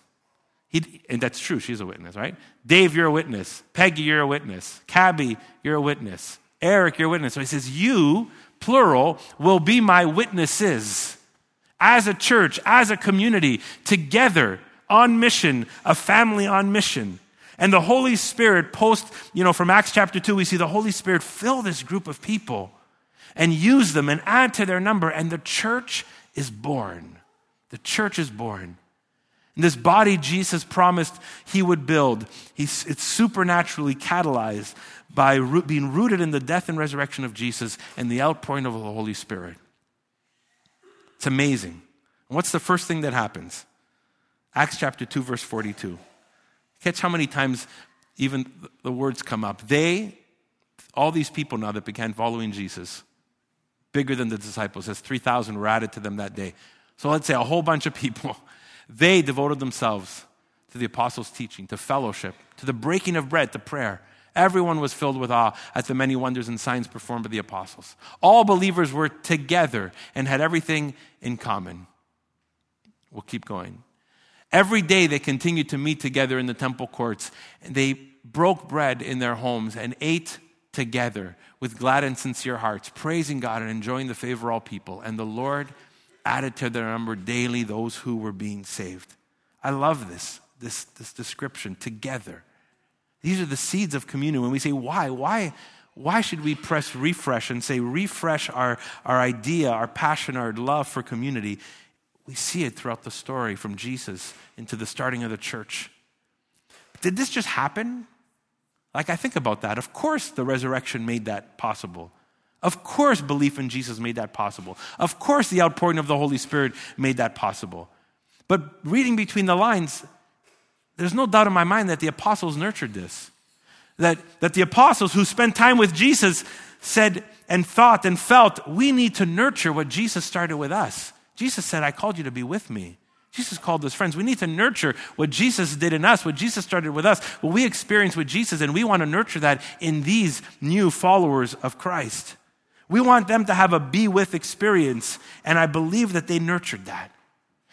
He, 0.70 1.02
and 1.10 1.20
that's 1.22 1.38
true, 1.38 1.60
she's 1.60 1.82
a 1.82 1.86
witness, 1.86 2.16
right? 2.16 2.38
Dave, 2.66 2.96
you're 2.96 3.08
a 3.08 3.12
witness. 3.12 3.62
Peggy, 3.74 4.04
you're 4.04 4.22
a 4.22 4.28
witness. 4.28 4.80
Cabby, 4.88 5.36
you're 5.64 5.76
a 5.76 5.82
witness. 5.82 6.40
Eric, 6.62 6.98
you're 6.98 7.10
a 7.10 7.12
witness. 7.12 7.34
So 7.34 7.42
he 7.42 7.46
says, 7.46 7.70
You, 7.70 8.32
plural, 8.62 9.20
will 9.38 9.60
be 9.60 9.82
my 9.82 10.06
witnesses 10.06 11.18
as 11.78 12.08
a 12.08 12.14
church, 12.14 12.58
as 12.66 12.90
a 12.90 12.96
community, 12.98 13.60
together 13.84 14.62
on 14.90 15.20
mission, 15.20 15.68
a 15.86 15.96
family 15.96 16.48
on 16.48 16.72
mission. 16.72 17.20
And 17.58 17.74
the 17.74 17.82
Holy 17.82 18.16
Spirit, 18.16 18.72
post, 18.72 19.12
you 19.34 19.44
know, 19.44 19.54
from 19.54 19.70
Acts 19.70 19.92
chapter 19.92 20.20
2, 20.20 20.36
we 20.36 20.46
see 20.46 20.58
the 20.58 20.68
Holy 20.68 20.92
Spirit 20.92 21.22
fill 21.22 21.62
this 21.62 21.84
group 21.84 22.08
of 22.08 22.22
people 22.22 22.72
and 23.36 23.54
use 23.54 23.94
them 23.94 24.10
and 24.10 24.22
add 24.26 24.54
to 24.56 24.66
their 24.66 24.80
number. 24.80 25.10
And 25.10 25.30
the 25.30 25.38
church 25.38 26.06
is 26.36 26.50
born. 26.50 27.18
The 27.70 27.78
church 27.80 28.18
is 28.18 28.30
born. 28.30 28.78
And 29.56 29.64
this 29.64 29.76
body 29.76 30.16
Jesus 30.16 30.64
promised 30.64 31.16
he 31.46 31.62
would 31.62 31.86
build, 31.86 32.26
he's, 32.54 32.86
it's 32.86 33.04
supernaturally 33.04 33.94
catalyzed 33.94 34.74
by 35.14 35.36
root, 35.36 35.68
being 35.68 35.92
rooted 35.92 36.22
in 36.22 36.32
the 36.32 36.40
death 36.40 36.70
and 36.70 36.78
resurrection 36.78 37.26
of 37.26 37.34
Jesus 37.34 37.78
and 37.98 38.10
the 38.10 38.22
outpouring 38.22 38.66
of 38.66 38.74
the 38.74 38.80
Holy 38.80 39.14
Spirit. 39.14 39.58
It's 41.18 41.28
amazing. 41.28 41.82
What's 42.30 42.54
the 42.54 42.60
first 42.60 42.88
thing 42.88 43.02
that 43.02 43.12
happens? 43.12 43.66
Acts 44.56 44.78
chapter 44.78 45.06
2, 45.06 45.22
verse 45.22 45.44
42. 45.44 45.98
Catch 46.82 47.02
how 47.02 47.10
many 47.10 47.28
times 47.28 47.68
even 48.18 48.52
the 48.84 48.92
words 48.92 49.22
come 49.22 49.44
up. 49.44 49.68
They, 49.68 50.18
all 50.94 51.12
these 51.12 51.30
people 51.30 51.58
now 51.58 51.72
that 51.72 51.86
began 51.86 52.14
following 52.14 52.52
Jesus, 52.52 53.04
bigger 53.92 54.16
than 54.16 54.30
the 54.30 54.38
disciples, 54.38 54.90
as 54.90 55.00
3,000 55.00 55.58
were 55.58 55.68
added 55.68 55.92
to 55.94 56.00
them 56.00 56.18
that 56.18 56.36
day. 56.36 56.54
So 56.98 57.10
let's 57.10 57.28
say 57.28 57.34
a 57.34 57.44
whole 57.44 57.62
bunch 57.62 57.86
of 57.86 57.94
people, 57.94 58.38
they 58.90 59.22
devoted 59.22 59.60
themselves 59.60 60.26
to 60.72 60.78
the 60.78 60.86
apostles' 60.86 61.30
teaching, 61.30 61.68
to 61.68 61.78
fellowship, 61.78 62.36
to 62.58 62.66
the 62.66 62.74
breaking 62.74 63.16
of 63.16 63.30
bread, 63.30 63.52
to 63.54 63.60
prayer. 63.60 64.02
Everyone 64.36 64.80
was 64.80 64.94
filled 64.94 65.18
with 65.18 65.32
awe 65.32 65.58
at 65.74 65.86
the 65.86 65.96
many 65.96 66.16
wonders 66.16 66.48
and 66.48 66.60
signs 66.60 66.88
performed 66.88 67.24
by 67.24 67.30
the 67.30 67.40
apostles. 67.40 67.96
All 68.22 68.44
believers 68.44 68.94
were 68.94 69.10
together 69.10 69.92
and 70.14 70.28
had 70.28 70.40
everything 70.40 70.94
in 71.22 71.38
common. 71.38 71.88
We'll 73.12 73.24
keep 73.24 73.46
going. 73.46 73.84
Every 74.52 74.82
day 74.82 75.08
they 75.08 75.20
continued 75.20 75.70
to 75.70 75.78
meet 75.78 76.00
together 76.00 76.40
in 76.40 76.48
the 76.48 76.54
temple 76.54 76.88
courts. 76.88 77.32
They 77.68 77.94
broke 78.26 78.68
bread 78.68 79.02
in 79.02 79.20
their 79.20 79.36
homes 79.36 79.76
and 79.76 79.96
ate 80.02 80.40
together 80.72 81.36
with 81.60 81.78
glad 81.78 82.04
and 82.04 82.18
sincere 82.18 82.58
hearts, 82.58 82.90
praising 82.94 83.40
God 83.40 83.62
and 83.62 83.70
enjoying 83.70 84.08
the 84.08 84.16
favor 84.16 84.50
of 84.50 84.54
all 84.54 84.60
people. 84.60 85.02
And 85.02 85.20
the 85.20 85.26
Lord 85.26 85.70
added 86.26 86.56
to 86.58 86.70
their 86.70 86.86
number 86.86 87.16
daily 87.16 87.64
those 87.64 87.98
who 87.98 88.18
were 88.18 88.32
being 88.32 88.64
saved. 88.66 89.16
I 89.64 89.72
love 89.72 90.10
this, 90.10 90.40
this, 90.60 90.86
this 90.86 91.14
description 91.14 91.76
together. 91.76 92.44
These 93.22 93.42
are 93.42 93.46
the 93.46 93.58
seeds 93.58 93.96
of 93.96 94.08
communion. 94.08 94.42
When 94.42 94.52
we 94.52 94.60
say, 94.60 94.72
why? 94.72 95.10
Why? 95.10 95.54
Why 95.96 96.22
should 96.22 96.44
we 96.44 96.56
press 96.56 96.96
refresh 96.96 97.50
and 97.50 97.64
say, 97.64 97.80
refresh 97.80 98.50
our, 98.50 98.80
our 99.06 99.20
idea, 99.20 99.70
our 99.70 99.88
passion, 99.88 100.38
our 100.38 100.54
love 100.54 100.88
for 100.88 101.04
community? 101.04 101.60
We 102.30 102.36
see 102.36 102.64
it 102.64 102.76
throughout 102.76 103.02
the 103.02 103.10
story 103.10 103.56
from 103.56 103.76
Jesus 103.76 104.36
into 104.56 104.76
the 104.76 104.86
starting 104.86 105.24
of 105.24 105.32
the 105.32 105.38
church. 105.38 105.90
Did 107.02 107.18
this 107.18 107.32
just 107.32 107.48
happen? 107.48 108.06
Like, 108.94 109.10
I 109.10 109.16
think 109.16 109.36
about 109.36 109.62
that. 109.62 109.80
Of 109.80 109.94
course, 109.94 110.30
the 110.30 110.44
resurrection 110.44 111.08
made 111.08 111.26
that 111.26 111.58
possible. 111.58 112.12
Of 112.62 112.84
course, 112.84 113.20
belief 113.20 113.58
in 113.58 113.68
Jesus 113.68 113.98
made 113.98 114.18
that 114.18 114.32
possible. 114.32 114.78
Of 115.00 115.18
course, 115.18 115.50
the 115.50 115.64
outpouring 115.64 115.98
of 115.98 116.06
the 116.06 116.16
Holy 116.16 116.38
Spirit 116.38 116.74
made 116.98 117.18
that 117.18 117.34
possible. 117.34 117.90
But 118.48 118.62
reading 118.84 119.16
between 119.16 119.48
the 119.48 119.56
lines, 119.56 120.06
there's 120.98 121.16
no 121.16 121.26
doubt 121.26 121.48
in 121.48 121.54
my 121.54 121.64
mind 121.64 121.90
that 121.90 122.00
the 122.00 122.08
apostles 122.08 122.58
nurtured 122.58 122.94
this. 122.94 123.32
That, 123.98 124.20
that 124.40 124.54
the 124.54 124.62
apostles 124.62 125.14
who 125.14 125.26
spent 125.26 125.56
time 125.56 125.80
with 125.80 125.96
Jesus 125.96 126.44
said 126.80 127.24
and 127.48 127.66
thought 127.66 128.06
and 128.06 128.20
felt, 128.20 128.68
we 128.68 128.92
need 128.92 129.16
to 129.16 129.26
nurture 129.26 129.74
what 129.74 129.90
Jesus 129.90 130.26
started 130.26 130.58
with 130.58 130.72
us. 130.72 131.12
Jesus 131.40 131.66
said, 131.66 131.84
I 131.84 131.92
called 131.92 132.18
you 132.18 132.26
to 132.26 132.32
be 132.32 132.44
with 132.44 132.70
me. 132.70 132.98
Jesus 133.32 133.58
called 133.58 133.86
us 133.86 133.94
friends. 133.94 134.18
We 134.18 134.24
need 134.24 134.40
to 134.40 134.48
nurture 134.48 134.94
what 135.16 135.30
Jesus 135.30 135.74
did 135.78 135.94
in 135.94 136.04
us, 136.04 136.26
what 136.26 136.36
Jesus 136.36 136.66
started 136.66 136.92
with 136.92 137.06
us, 137.06 137.24
what 137.36 137.54
we 137.54 137.66
experienced 137.66 138.18
with 138.18 138.28
Jesus, 138.28 138.60
and 138.60 138.74
we 138.74 138.84
want 138.84 139.04
to 139.04 139.06
nurture 139.06 139.40
that 139.40 139.62
in 139.80 140.04
these 140.04 140.42
new 140.60 140.92
followers 140.92 141.54
of 141.54 141.78
Christ. 141.78 142.36
We 142.90 143.00
want 143.00 143.30
them 143.30 143.46
to 143.46 143.54
have 143.54 143.72
a 143.72 143.80
be 143.80 144.10
with 144.10 144.36
experience, 144.36 145.18
and 145.46 145.58
I 145.58 145.66
believe 145.66 146.12
that 146.12 146.28
they 146.28 146.40
nurtured 146.40 146.88
that. 146.88 147.10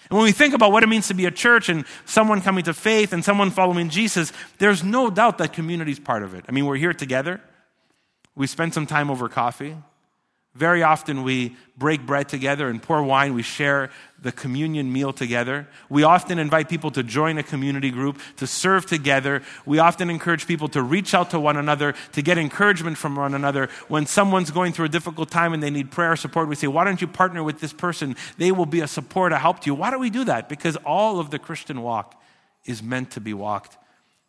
And 0.08 0.16
when 0.16 0.26
we 0.26 0.32
think 0.32 0.54
about 0.54 0.70
what 0.70 0.84
it 0.84 0.88
means 0.88 1.08
to 1.08 1.14
be 1.14 1.26
a 1.26 1.32
church 1.32 1.68
and 1.68 1.86
someone 2.04 2.42
coming 2.42 2.62
to 2.64 2.72
faith 2.72 3.12
and 3.12 3.24
someone 3.24 3.50
following 3.50 3.88
Jesus, 3.88 4.32
there's 4.58 4.84
no 4.84 5.10
doubt 5.10 5.38
that 5.38 5.52
community 5.52 5.90
is 5.90 5.98
part 5.98 6.22
of 6.22 6.34
it. 6.34 6.44
I 6.48 6.52
mean, 6.52 6.66
we're 6.66 6.76
here 6.76 6.94
together. 6.94 7.40
We 8.36 8.46
spend 8.46 8.74
some 8.74 8.86
time 8.86 9.10
over 9.10 9.28
coffee. 9.28 9.74
Very 10.56 10.82
often 10.82 11.22
we 11.22 11.54
break 11.76 12.06
bread 12.06 12.30
together 12.30 12.68
and 12.68 12.82
pour 12.82 13.02
wine. 13.02 13.34
We 13.34 13.42
share 13.42 13.90
the 14.22 14.32
communion 14.32 14.90
meal 14.90 15.12
together. 15.12 15.68
We 15.90 16.02
often 16.02 16.38
invite 16.38 16.70
people 16.70 16.90
to 16.92 17.02
join 17.02 17.36
a 17.36 17.42
community 17.42 17.90
group, 17.90 18.18
to 18.36 18.46
serve 18.46 18.86
together. 18.86 19.42
We 19.66 19.78
often 19.80 20.08
encourage 20.08 20.46
people 20.46 20.68
to 20.68 20.80
reach 20.80 21.12
out 21.12 21.30
to 21.30 21.40
one 21.40 21.58
another, 21.58 21.94
to 22.12 22.22
get 22.22 22.38
encouragement 22.38 22.96
from 22.96 23.16
one 23.16 23.34
another. 23.34 23.68
When 23.88 24.06
someone's 24.06 24.50
going 24.50 24.72
through 24.72 24.86
a 24.86 24.88
difficult 24.88 25.30
time 25.30 25.52
and 25.52 25.62
they 25.62 25.68
need 25.68 25.90
prayer 25.90 26.12
or 26.12 26.16
support, 26.16 26.48
we 26.48 26.54
say, 26.54 26.68
Why 26.68 26.84
don't 26.84 27.02
you 27.02 27.06
partner 27.06 27.42
with 27.42 27.60
this 27.60 27.74
person? 27.74 28.16
They 28.38 28.50
will 28.50 28.66
be 28.66 28.80
a 28.80 28.88
support, 28.88 29.32
a 29.32 29.38
help 29.38 29.60
to 29.60 29.66
you. 29.66 29.74
Why 29.74 29.90
do 29.90 29.98
we 29.98 30.08
do 30.08 30.24
that? 30.24 30.48
Because 30.48 30.76
all 30.86 31.20
of 31.20 31.30
the 31.30 31.38
Christian 31.38 31.82
walk 31.82 32.18
is 32.64 32.82
meant 32.82 33.10
to 33.10 33.20
be 33.20 33.34
walked 33.34 33.76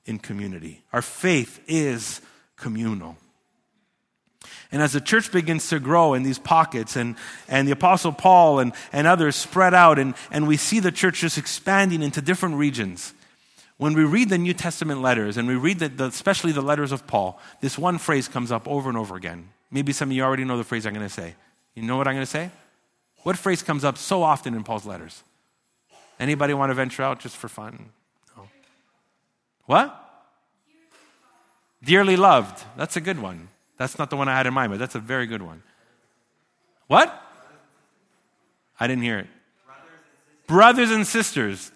in 0.05 0.19
community. 0.19 0.83
Our 0.91 1.01
faith 1.01 1.61
is 1.67 2.21
communal. 2.57 3.15
And 4.71 4.81
as 4.81 4.93
the 4.93 5.01
church 5.01 5.31
begins 5.31 5.69
to 5.69 5.79
grow 5.79 6.13
in 6.13 6.23
these 6.23 6.39
pockets, 6.39 6.95
and, 6.95 7.15
and 7.47 7.67
the 7.67 7.71
Apostle 7.71 8.11
Paul 8.11 8.59
and, 8.59 8.73
and 8.91 9.07
others 9.07 9.35
spread 9.35 9.73
out, 9.73 9.97
and, 9.99 10.13
and 10.31 10.47
we 10.47 10.57
see 10.57 10.79
the 10.79 10.91
church 10.91 11.21
just 11.21 11.37
expanding 11.37 12.01
into 12.01 12.21
different 12.21 12.55
regions, 12.55 13.13
when 13.77 13.93
we 13.93 14.03
read 14.03 14.29
the 14.29 14.37
New 14.37 14.53
Testament 14.53 15.01
letters, 15.01 15.37
and 15.37 15.47
we 15.47 15.55
read 15.55 15.79
the, 15.79 15.89
the, 15.89 16.05
especially 16.05 16.51
the 16.51 16.61
letters 16.61 16.91
of 16.91 17.05
Paul, 17.07 17.39
this 17.61 17.77
one 17.77 17.97
phrase 17.97 18.27
comes 18.27 18.51
up 18.51 18.67
over 18.67 18.89
and 18.89 18.97
over 18.97 19.15
again. 19.15 19.49
Maybe 19.69 19.93
some 19.93 20.09
of 20.09 20.15
you 20.15 20.23
already 20.23 20.43
know 20.43 20.57
the 20.57 20.63
phrase 20.63 20.85
I'm 20.85 20.93
going 20.93 21.05
to 21.05 21.13
say. 21.13 21.35
You 21.75 21.83
know 21.83 21.95
what 21.97 22.07
I'm 22.07 22.15
going 22.15 22.25
to 22.25 22.31
say? 22.31 22.49
What 23.23 23.37
phrase 23.37 23.61
comes 23.61 23.83
up 23.83 23.97
so 23.97 24.23
often 24.23 24.55
in 24.55 24.63
Paul's 24.63 24.85
letters? 24.85 25.23
Anybody 26.19 26.53
want 26.53 26.71
to 26.71 26.73
venture 26.73 27.03
out 27.03 27.19
just 27.19 27.37
for 27.37 27.47
fun? 27.47 27.89
No. 28.35 28.47
What? 29.65 30.03
Dearly 31.83 32.15
loved. 32.15 32.63
That's 32.75 32.95
a 32.95 33.01
good 33.01 33.19
one. 33.19 33.49
That's 33.77 33.97
not 33.97 34.09
the 34.09 34.17
one 34.17 34.27
I 34.27 34.35
had 34.35 34.47
in 34.47 34.53
mind, 34.53 34.71
but 34.71 34.79
that's 34.79 34.95
a 34.95 34.99
very 34.99 35.27
good 35.27 35.41
one. 35.41 35.63
What? 36.87 37.23
I 38.79 38.87
didn't 38.87 39.03
hear 39.03 39.19
it. 39.19 39.27
Brothers 40.47 40.91
and 40.91 41.05
sisters. 41.05 41.71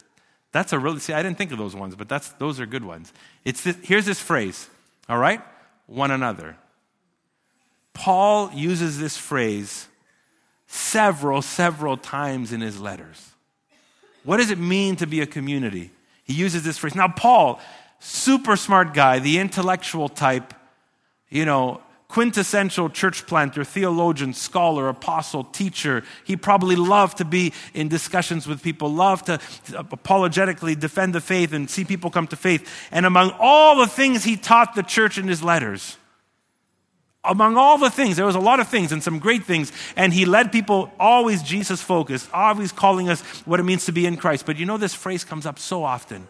That's 0.51 0.73
a 0.73 0.79
really, 0.79 0.99
see, 0.99 1.13
I 1.13 1.23
didn't 1.23 1.37
think 1.37 1.51
of 1.51 1.57
those 1.57 1.75
ones, 1.75 1.95
but 1.95 2.09
that's, 2.09 2.29
those 2.33 2.59
are 2.59 2.65
good 2.65 2.83
ones. 2.83 3.13
It's 3.45 3.63
this, 3.63 3.77
here's 3.83 4.05
this 4.05 4.19
phrase, 4.19 4.69
all 5.07 5.17
right? 5.17 5.41
One 5.87 6.11
another. 6.11 6.57
Paul 7.93 8.51
uses 8.53 8.99
this 8.99 9.17
phrase 9.17 9.87
several, 10.67 11.41
several 11.41 11.97
times 11.97 12.51
in 12.51 12.61
his 12.61 12.79
letters. 12.79 13.31
What 14.23 14.37
does 14.37 14.51
it 14.51 14.57
mean 14.57 14.95
to 14.97 15.07
be 15.07 15.21
a 15.21 15.25
community? 15.25 15.91
He 16.23 16.33
uses 16.33 16.63
this 16.63 16.77
phrase. 16.77 16.95
Now, 16.95 17.07
Paul, 17.07 17.59
super 17.99 18.55
smart 18.55 18.93
guy, 18.93 19.19
the 19.19 19.39
intellectual 19.39 20.09
type, 20.09 20.53
you 21.29 21.45
know, 21.45 21.81
quintessential 22.11 22.89
church 22.89 23.25
planter, 23.25 23.63
theologian, 23.63 24.33
scholar, 24.33 24.89
apostle, 24.89 25.45
teacher. 25.45 26.03
He 26.25 26.35
probably 26.35 26.75
loved 26.75 27.17
to 27.19 27.25
be 27.25 27.53
in 27.73 27.87
discussions 27.87 28.45
with 28.45 28.61
people, 28.61 28.93
loved 28.93 29.27
to 29.27 29.39
apologetically 29.75 30.75
defend 30.75 31.15
the 31.15 31.21
faith 31.21 31.53
and 31.53 31.69
see 31.69 31.85
people 31.85 32.11
come 32.11 32.27
to 32.27 32.35
faith. 32.35 32.69
And 32.91 33.05
among 33.05 33.31
all 33.39 33.77
the 33.77 33.87
things 33.87 34.25
he 34.25 34.35
taught 34.35 34.75
the 34.75 34.83
church 34.83 35.17
in 35.17 35.27
his 35.29 35.41
letters, 35.41 35.97
among 37.23 37.55
all 37.55 37.77
the 37.77 37.89
things, 37.89 38.17
there 38.17 38.25
was 38.25 38.35
a 38.35 38.39
lot 38.39 38.59
of 38.59 38.67
things 38.67 38.91
and 38.91 39.01
some 39.01 39.17
great 39.19 39.45
things, 39.45 39.71
and 39.95 40.11
he 40.11 40.25
led 40.25 40.51
people 40.51 40.91
always 40.99 41.41
Jesus 41.41 41.81
focused, 41.81 42.29
always 42.33 42.73
calling 42.73 43.09
us 43.09 43.21
what 43.45 43.59
it 43.59 43.63
means 43.63 43.85
to 43.85 43.91
be 43.93 44.05
in 44.05 44.17
Christ. 44.17 44.45
But 44.45 44.57
you 44.57 44.65
know, 44.65 44.77
this 44.77 44.93
phrase 44.93 45.23
comes 45.23 45.45
up 45.45 45.59
so 45.59 45.83
often 45.83 46.27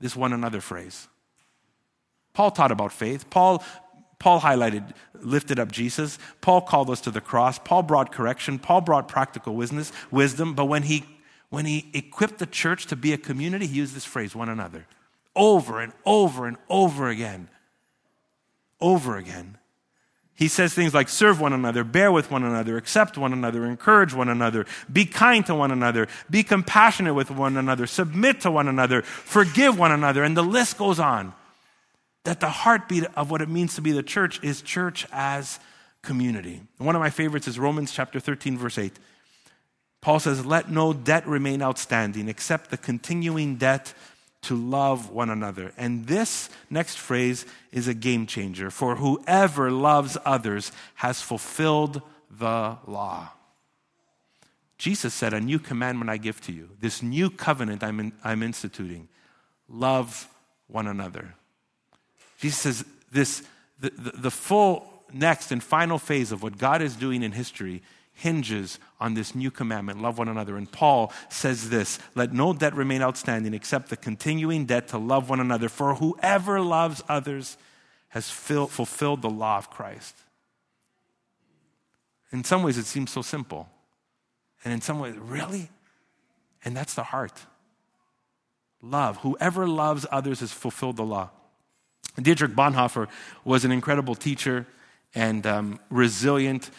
this 0.00 0.16
one 0.16 0.32
another 0.32 0.60
phrase. 0.60 1.08
Paul 2.32 2.50
taught 2.50 2.70
about 2.70 2.92
faith. 2.92 3.30
Paul, 3.30 3.64
Paul 4.18 4.40
highlighted, 4.40 4.92
lifted 5.14 5.58
up 5.58 5.70
Jesus. 5.70 6.18
Paul 6.40 6.62
called 6.62 6.90
us 6.90 7.00
to 7.02 7.10
the 7.10 7.20
cross. 7.20 7.58
Paul 7.58 7.82
brought 7.82 8.12
correction. 8.12 8.58
Paul 8.58 8.80
brought 8.80 9.08
practical 9.08 9.54
wisdom. 9.54 10.54
But 10.54 10.64
when 10.64 10.84
he, 10.84 11.04
when 11.50 11.66
he 11.66 11.90
equipped 11.92 12.38
the 12.38 12.46
church 12.46 12.86
to 12.86 12.96
be 12.96 13.12
a 13.12 13.18
community, 13.18 13.66
he 13.66 13.76
used 13.76 13.94
this 13.94 14.04
phrase, 14.04 14.34
one 14.34 14.48
another, 14.48 14.86
over 15.34 15.80
and 15.80 15.92
over 16.04 16.46
and 16.46 16.56
over 16.68 17.08
again. 17.08 17.48
Over 18.80 19.16
again. 19.16 19.58
He 20.36 20.48
says 20.48 20.74
things 20.74 20.92
like 20.92 21.08
serve 21.08 21.40
one 21.40 21.54
another, 21.54 21.82
bear 21.82 22.12
with 22.12 22.30
one 22.30 22.44
another, 22.44 22.76
accept 22.76 23.16
one 23.16 23.32
another, 23.32 23.64
encourage 23.64 24.12
one 24.12 24.28
another, 24.28 24.66
be 24.92 25.06
kind 25.06 25.44
to 25.46 25.54
one 25.54 25.70
another, 25.70 26.08
be 26.28 26.42
compassionate 26.42 27.14
with 27.14 27.30
one 27.30 27.56
another, 27.56 27.86
submit 27.86 28.42
to 28.42 28.50
one 28.50 28.68
another, 28.68 29.00
forgive 29.00 29.78
one 29.78 29.92
another, 29.92 30.22
and 30.22 30.36
the 30.36 30.42
list 30.42 30.76
goes 30.76 31.00
on. 31.00 31.32
That 32.26 32.40
the 32.40 32.50
heartbeat 32.50 33.04
of 33.14 33.30
what 33.30 33.40
it 33.40 33.48
means 33.48 33.76
to 33.76 33.80
be 33.80 33.92
the 33.92 34.02
church 34.02 34.42
is 34.42 34.60
church 34.60 35.06
as 35.12 35.60
community. 36.02 36.60
One 36.78 36.96
of 36.96 37.00
my 37.00 37.10
favorites 37.10 37.46
is 37.46 37.56
Romans 37.56 37.92
chapter 37.92 38.18
13, 38.18 38.58
verse 38.58 38.78
8. 38.78 38.92
Paul 40.00 40.18
says, 40.18 40.44
Let 40.44 40.68
no 40.68 40.92
debt 40.92 41.24
remain 41.24 41.62
outstanding 41.62 42.28
except 42.28 42.70
the 42.70 42.76
continuing 42.76 43.56
debt 43.56 43.94
to 44.42 44.56
love 44.56 45.10
one 45.10 45.30
another. 45.30 45.72
And 45.76 46.08
this 46.08 46.50
next 46.68 46.98
phrase 46.98 47.46
is 47.70 47.86
a 47.86 47.94
game 47.94 48.26
changer. 48.26 48.70
For 48.70 48.96
whoever 48.96 49.70
loves 49.70 50.18
others 50.24 50.72
has 50.96 51.22
fulfilled 51.22 52.02
the 52.28 52.76
law. 52.88 53.28
Jesus 54.78 55.14
said, 55.14 55.32
A 55.32 55.40
new 55.40 55.60
commandment 55.60 56.10
I 56.10 56.16
give 56.16 56.40
to 56.42 56.52
you, 56.52 56.70
this 56.80 57.02
new 57.02 57.30
covenant 57.30 57.84
I'm, 57.84 58.00
in, 58.00 58.12
I'm 58.24 58.42
instituting 58.42 59.08
love 59.68 60.28
one 60.66 60.88
another. 60.88 61.34
Jesus 62.38 62.60
says, 62.60 62.84
this, 63.12 63.42
the, 63.80 63.90
the, 63.90 64.10
the 64.12 64.30
full 64.30 64.86
next 65.12 65.52
and 65.52 65.62
final 65.62 65.98
phase 65.98 66.32
of 66.32 66.42
what 66.42 66.58
God 66.58 66.82
is 66.82 66.96
doing 66.96 67.22
in 67.22 67.32
history 67.32 67.82
hinges 68.12 68.78
on 68.98 69.12
this 69.12 69.34
new 69.34 69.50
commandment 69.50 70.00
love 70.00 70.18
one 70.18 70.28
another. 70.28 70.56
And 70.56 70.70
Paul 70.70 71.12
says 71.28 71.68
this 71.68 71.98
let 72.14 72.32
no 72.32 72.52
debt 72.52 72.74
remain 72.74 73.02
outstanding 73.02 73.54
except 73.54 73.90
the 73.90 73.96
continuing 73.96 74.64
debt 74.64 74.88
to 74.88 74.98
love 74.98 75.28
one 75.28 75.40
another. 75.40 75.68
For 75.68 75.94
whoever 75.94 76.60
loves 76.60 77.02
others 77.08 77.58
has 78.08 78.30
fill, 78.30 78.66
fulfilled 78.66 79.22
the 79.22 79.30
law 79.30 79.58
of 79.58 79.70
Christ. 79.70 80.16
In 82.32 82.42
some 82.42 82.62
ways, 82.62 82.78
it 82.78 82.86
seems 82.86 83.10
so 83.10 83.22
simple. 83.22 83.68
And 84.64 84.72
in 84.72 84.80
some 84.80 84.98
ways, 84.98 85.16
really? 85.16 85.70
And 86.64 86.76
that's 86.76 86.94
the 86.94 87.04
heart. 87.04 87.40
Love. 88.82 89.18
Whoever 89.18 89.68
loves 89.68 90.06
others 90.10 90.40
has 90.40 90.52
fulfilled 90.52 90.96
the 90.96 91.04
law. 91.04 91.30
Dietrich 92.20 92.52
Bonhoeffer 92.52 93.08
was 93.44 93.64
an 93.64 93.72
incredible 93.72 94.14
teacher 94.14 94.66
and 95.14 95.46
um, 95.46 95.80
resilient 95.90 96.70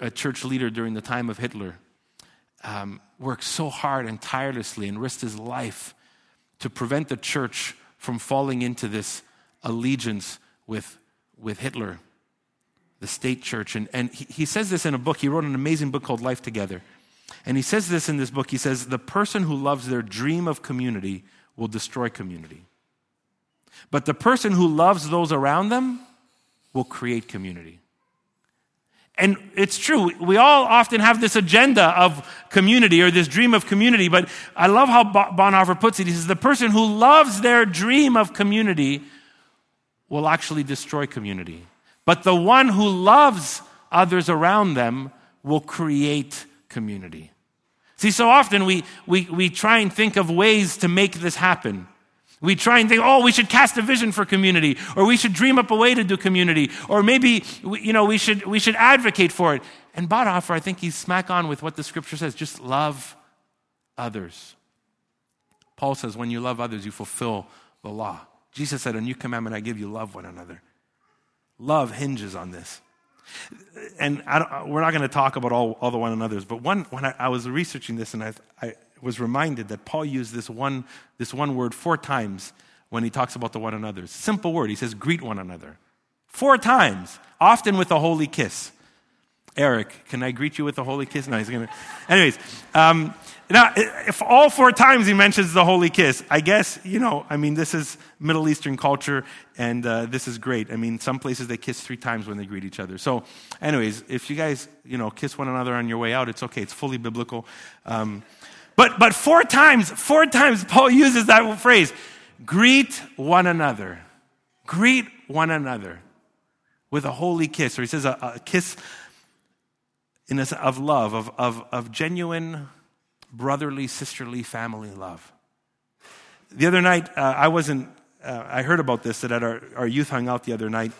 a 0.00 0.10
church 0.10 0.44
leader 0.44 0.70
during 0.70 0.94
the 0.94 1.00
time 1.00 1.30
of 1.30 1.38
Hitler. 1.38 1.76
Um, 2.62 3.00
worked 3.18 3.44
so 3.44 3.68
hard 3.68 4.06
and 4.06 4.20
tirelessly 4.20 4.88
and 4.88 5.00
risked 5.00 5.20
his 5.20 5.38
life 5.38 5.94
to 6.60 6.70
prevent 6.70 7.08
the 7.08 7.16
church 7.16 7.74
from 7.98 8.18
falling 8.18 8.62
into 8.62 8.88
this 8.88 9.22
allegiance 9.62 10.38
with, 10.66 10.98
with 11.38 11.60
Hitler, 11.60 12.00
the 13.00 13.06
state 13.06 13.42
church. 13.42 13.76
And, 13.76 13.88
and 13.92 14.12
he, 14.12 14.24
he 14.24 14.44
says 14.44 14.70
this 14.70 14.86
in 14.86 14.94
a 14.94 14.98
book. 14.98 15.18
He 15.18 15.28
wrote 15.28 15.44
an 15.44 15.54
amazing 15.54 15.90
book 15.90 16.02
called 16.02 16.20
Life 16.20 16.42
Together. 16.42 16.82
And 17.46 17.56
he 17.56 17.62
says 17.62 17.88
this 17.88 18.08
in 18.08 18.16
this 18.16 18.30
book. 18.30 18.50
He 18.50 18.56
says, 18.56 18.86
The 18.86 18.98
person 18.98 19.42
who 19.42 19.54
loves 19.54 19.88
their 19.88 20.02
dream 20.02 20.48
of 20.48 20.62
community 20.62 21.24
will 21.56 21.68
destroy 21.68 22.08
community. 22.08 22.64
But 23.90 24.06
the 24.06 24.14
person 24.14 24.52
who 24.52 24.66
loves 24.66 25.08
those 25.08 25.32
around 25.32 25.68
them 25.68 26.00
will 26.72 26.84
create 26.84 27.28
community. 27.28 27.80
And 29.16 29.36
it's 29.54 29.78
true, 29.78 30.10
we 30.20 30.38
all 30.38 30.64
often 30.64 31.00
have 31.00 31.20
this 31.20 31.36
agenda 31.36 31.84
of 31.96 32.28
community 32.50 33.00
or 33.00 33.12
this 33.12 33.28
dream 33.28 33.54
of 33.54 33.64
community, 33.64 34.08
but 34.08 34.28
I 34.56 34.66
love 34.66 34.88
how 34.88 35.04
Bonhoeffer 35.04 35.80
puts 35.80 36.00
it. 36.00 36.08
He 36.08 36.12
says, 36.12 36.26
the 36.26 36.34
person 36.34 36.72
who 36.72 36.84
loves 36.84 37.40
their 37.40 37.64
dream 37.64 38.16
of 38.16 38.34
community 38.34 39.02
will 40.08 40.26
actually 40.26 40.64
destroy 40.64 41.06
community. 41.06 41.64
But 42.04 42.24
the 42.24 42.34
one 42.34 42.68
who 42.68 42.88
loves 42.88 43.62
others 43.92 44.28
around 44.28 44.74
them 44.74 45.12
will 45.44 45.60
create 45.60 46.44
community. 46.68 47.30
See, 47.96 48.10
so 48.10 48.28
often 48.28 48.64
we, 48.64 48.82
we, 49.06 49.28
we 49.30 49.48
try 49.48 49.78
and 49.78 49.92
think 49.92 50.16
of 50.16 50.28
ways 50.28 50.78
to 50.78 50.88
make 50.88 51.14
this 51.14 51.36
happen. 51.36 51.86
We 52.44 52.54
try 52.56 52.78
and 52.78 52.88
think, 52.88 53.00
oh, 53.02 53.22
we 53.24 53.32
should 53.32 53.48
cast 53.48 53.78
a 53.78 53.82
vision 53.82 54.12
for 54.12 54.24
community, 54.24 54.76
or 54.96 55.06
we 55.06 55.16
should 55.16 55.32
dream 55.32 55.58
up 55.58 55.70
a 55.70 55.76
way 55.76 55.94
to 55.94 56.04
do 56.04 56.16
community, 56.16 56.70
or 56.88 57.02
maybe, 57.02 57.42
you 57.62 57.92
know, 57.92 58.04
we 58.04 58.18
should, 58.18 58.44
we 58.46 58.58
should 58.58 58.76
advocate 58.76 59.32
for 59.32 59.54
it. 59.54 59.62
And 59.94 60.08
Bonhoeffer, 60.08 60.50
I 60.50 60.60
think 60.60 60.80
he's 60.80 60.94
smack 60.94 61.30
on 61.30 61.48
with 61.48 61.62
what 61.62 61.76
the 61.76 61.82
scripture 61.82 62.16
says 62.16 62.34
just 62.34 62.60
love 62.60 63.16
others. 63.96 64.56
Paul 65.76 65.94
says, 65.94 66.16
when 66.16 66.30
you 66.30 66.40
love 66.40 66.60
others, 66.60 66.84
you 66.84 66.92
fulfill 66.92 67.46
the 67.82 67.90
law. 67.90 68.20
Jesus 68.52 68.82
said, 68.82 68.94
a 68.94 69.00
new 69.00 69.14
commandment 69.14 69.56
I 69.56 69.60
give 69.60 69.78
you 69.78 69.90
love 69.90 70.14
one 70.14 70.24
another. 70.24 70.62
Love 71.58 71.92
hinges 71.92 72.34
on 72.34 72.50
this. 72.50 72.80
And 73.98 74.18
we're 74.66 74.80
not 74.80 74.90
going 74.90 75.02
to 75.02 75.08
talk 75.08 75.36
about 75.36 75.50
all, 75.50 75.72
all 75.80 75.90
the 75.90 75.98
one 75.98 76.12
another's, 76.12 76.44
but 76.44 76.62
one, 76.62 76.84
when 76.90 77.04
I, 77.04 77.14
I 77.18 77.28
was 77.28 77.48
researching 77.48 77.96
this 77.96 78.14
and 78.14 78.22
I, 78.22 78.32
I, 78.60 78.74
was 79.04 79.20
reminded 79.20 79.68
that 79.68 79.84
Paul 79.84 80.04
used 80.04 80.32
this 80.34 80.50
one, 80.50 80.84
this 81.18 81.32
one 81.32 81.54
word 81.54 81.74
four 81.74 81.96
times 81.96 82.52
when 82.88 83.04
he 83.04 83.10
talks 83.10 83.36
about 83.36 83.52
the 83.52 83.60
one 83.60 83.74
another. 83.74 84.06
Simple 84.06 84.52
word. 84.52 84.70
He 84.70 84.76
says, 84.76 84.94
greet 84.94 85.22
one 85.22 85.38
another. 85.38 85.76
Four 86.26 86.58
times, 86.58 87.18
often 87.40 87.76
with 87.76 87.90
a 87.90 88.00
holy 88.00 88.26
kiss. 88.26 88.72
Eric, 89.56 89.92
can 90.08 90.22
I 90.24 90.32
greet 90.32 90.58
you 90.58 90.64
with 90.64 90.78
a 90.78 90.84
holy 90.84 91.06
kiss? 91.06 91.28
No, 91.28 91.38
he's 91.38 91.48
going 91.48 91.66
to. 91.66 91.72
Anyways, 92.08 92.36
um, 92.74 93.14
now, 93.48 93.72
if 93.76 94.20
all 94.20 94.50
four 94.50 94.72
times 94.72 95.06
he 95.06 95.14
mentions 95.14 95.52
the 95.52 95.64
holy 95.64 95.90
kiss, 95.90 96.24
I 96.28 96.40
guess, 96.40 96.80
you 96.82 96.98
know, 96.98 97.24
I 97.30 97.36
mean, 97.36 97.54
this 97.54 97.72
is 97.72 97.96
Middle 98.18 98.48
Eastern 98.48 98.76
culture, 98.76 99.24
and 99.56 99.86
uh, 99.86 100.06
this 100.06 100.26
is 100.26 100.38
great. 100.38 100.72
I 100.72 100.76
mean, 100.76 100.98
some 100.98 101.20
places 101.20 101.46
they 101.46 101.56
kiss 101.56 101.80
three 101.80 101.96
times 101.96 102.26
when 102.26 102.36
they 102.36 102.46
greet 102.46 102.64
each 102.64 102.80
other. 102.80 102.98
So, 102.98 103.22
anyways, 103.60 104.02
if 104.08 104.28
you 104.28 104.34
guys, 104.34 104.66
you 104.84 104.98
know, 104.98 105.10
kiss 105.10 105.38
one 105.38 105.46
another 105.46 105.74
on 105.74 105.88
your 105.88 105.98
way 105.98 106.14
out, 106.14 106.28
it's 106.28 106.42
okay. 106.42 106.62
It's 106.62 106.72
fully 106.72 106.96
biblical. 106.96 107.46
Um, 107.86 108.24
but, 108.76 108.98
but 108.98 109.14
four 109.14 109.42
times, 109.42 109.90
four 109.90 110.26
times 110.26 110.64
Paul 110.64 110.90
uses 110.90 111.26
that 111.26 111.60
phrase 111.60 111.92
greet 112.44 112.94
one 113.16 113.46
another. 113.46 114.00
Greet 114.66 115.06
one 115.28 115.50
another 115.50 116.00
with 116.90 117.04
a 117.04 117.12
holy 117.12 117.48
kiss. 117.48 117.78
Or 117.78 117.82
he 117.82 117.88
says 117.88 118.04
a, 118.04 118.18
a 118.20 118.38
kiss 118.40 118.76
in 120.28 120.38
a, 120.38 120.46
of 120.60 120.78
love, 120.78 121.14
of, 121.14 121.30
of, 121.38 121.64
of 121.70 121.90
genuine 121.90 122.68
brotherly, 123.32 123.86
sisterly 123.86 124.42
family 124.42 124.90
love. 124.90 125.32
The 126.50 126.66
other 126.66 126.80
night, 126.80 127.08
uh, 127.18 127.20
I 127.36 127.48
wasn't, 127.48 127.88
uh, 128.22 128.44
I 128.46 128.62
heard 128.62 128.80
about 128.80 129.02
this 129.02 129.20
that 129.22 129.32
at 129.32 129.42
our, 129.42 129.60
our 129.76 129.86
youth 129.86 130.08
hung 130.08 130.28
out 130.28 130.44
the 130.44 130.52
other 130.52 130.70
night 130.70 130.92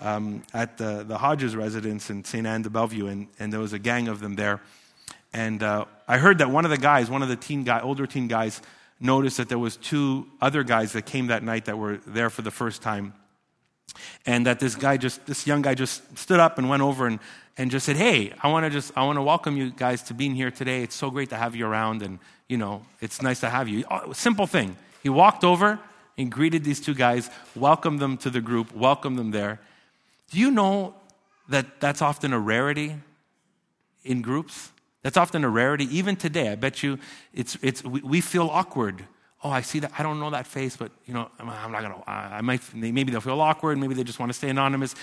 um, 0.00 0.42
at 0.52 0.78
the, 0.78 1.04
the 1.04 1.18
Hodges 1.18 1.56
residence 1.56 2.10
in 2.10 2.24
St. 2.24 2.46
Anne 2.46 2.62
de 2.62 2.70
Bellevue, 2.70 3.06
and, 3.06 3.28
and 3.38 3.52
there 3.52 3.60
was 3.60 3.72
a 3.72 3.78
gang 3.78 4.08
of 4.08 4.20
them 4.20 4.34
there. 4.34 4.60
And 5.36 5.62
uh, 5.62 5.84
I 6.08 6.16
heard 6.16 6.38
that 6.38 6.48
one 6.48 6.64
of 6.64 6.70
the 6.70 6.78
guys, 6.78 7.10
one 7.10 7.22
of 7.22 7.28
the 7.28 7.36
teen 7.36 7.62
guy, 7.62 7.80
older 7.80 8.06
teen 8.06 8.26
guys, 8.26 8.62
noticed 8.98 9.36
that 9.36 9.50
there 9.50 9.58
was 9.58 9.76
two 9.76 10.26
other 10.40 10.64
guys 10.64 10.94
that 10.94 11.04
came 11.04 11.26
that 11.26 11.42
night 11.42 11.66
that 11.66 11.76
were 11.76 11.98
there 12.06 12.30
for 12.30 12.40
the 12.40 12.50
first 12.50 12.80
time. 12.80 13.12
And 14.24 14.46
that 14.46 14.60
this 14.60 14.74
guy 14.74 14.96
just, 14.96 15.26
this 15.26 15.46
young 15.46 15.60
guy 15.60 15.74
just 15.74 16.16
stood 16.16 16.40
up 16.40 16.56
and 16.56 16.70
went 16.70 16.82
over 16.82 17.06
and, 17.06 17.20
and 17.58 17.70
just 17.70 17.84
said, 17.84 17.96
Hey, 17.96 18.32
I 18.42 18.48
want 18.48 18.64
to 18.64 18.70
just, 18.70 18.96
I 18.96 19.04
want 19.04 19.18
to 19.18 19.22
welcome 19.22 19.58
you 19.58 19.70
guys 19.72 20.02
to 20.04 20.14
being 20.14 20.34
here 20.34 20.50
today. 20.50 20.82
It's 20.82 20.96
so 20.96 21.10
great 21.10 21.28
to 21.28 21.36
have 21.36 21.54
you 21.54 21.66
around. 21.66 22.00
And, 22.00 22.18
you 22.48 22.56
know, 22.56 22.86
it's 23.02 23.20
nice 23.20 23.40
to 23.40 23.50
have 23.50 23.68
you. 23.68 23.84
Oh, 23.90 24.14
simple 24.14 24.46
thing. 24.46 24.74
He 25.02 25.10
walked 25.10 25.44
over 25.44 25.78
and 26.16 26.32
greeted 26.32 26.64
these 26.64 26.80
two 26.80 26.94
guys, 26.94 27.28
welcomed 27.54 28.00
them 28.00 28.16
to 28.18 28.30
the 28.30 28.40
group, 28.40 28.74
welcomed 28.74 29.18
them 29.18 29.32
there. 29.32 29.60
Do 30.30 30.38
you 30.38 30.50
know 30.50 30.94
that 31.50 31.78
that's 31.78 32.00
often 32.00 32.32
a 32.32 32.38
rarity 32.38 32.96
in 34.02 34.22
groups? 34.22 34.70
That's 35.06 35.16
often 35.16 35.44
a 35.44 35.48
rarity. 35.48 35.84
Even 35.96 36.16
today, 36.16 36.50
I 36.50 36.56
bet 36.56 36.82
you 36.82 36.98
it's, 37.32 37.56
it's, 37.62 37.84
we, 37.84 38.00
we 38.00 38.20
feel 38.20 38.48
awkward. 38.48 39.04
Oh, 39.44 39.50
I 39.50 39.60
see 39.60 39.78
that. 39.78 39.92
I 39.96 40.02
don't 40.02 40.18
know 40.18 40.30
that 40.30 40.48
face, 40.48 40.76
but, 40.76 40.90
you 41.04 41.14
know, 41.14 41.30
I'm 41.38 41.70
not 41.70 41.80
going 41.80 41.94
to, 41.94 42.10
I 42.10 42.40
might, 42.40 42.60
maybe 42.74 43.12
they'll 43.12 43.20
feel 43.20 43.40
awkward. 43.40 43.78
Maybe 43.78 43.94
they 43.94 44.02
just 44.02 44.18
want 44.18 44.30
to 44.30 44.36
stay 44.36 44.48
anonymous. 44.48 44.96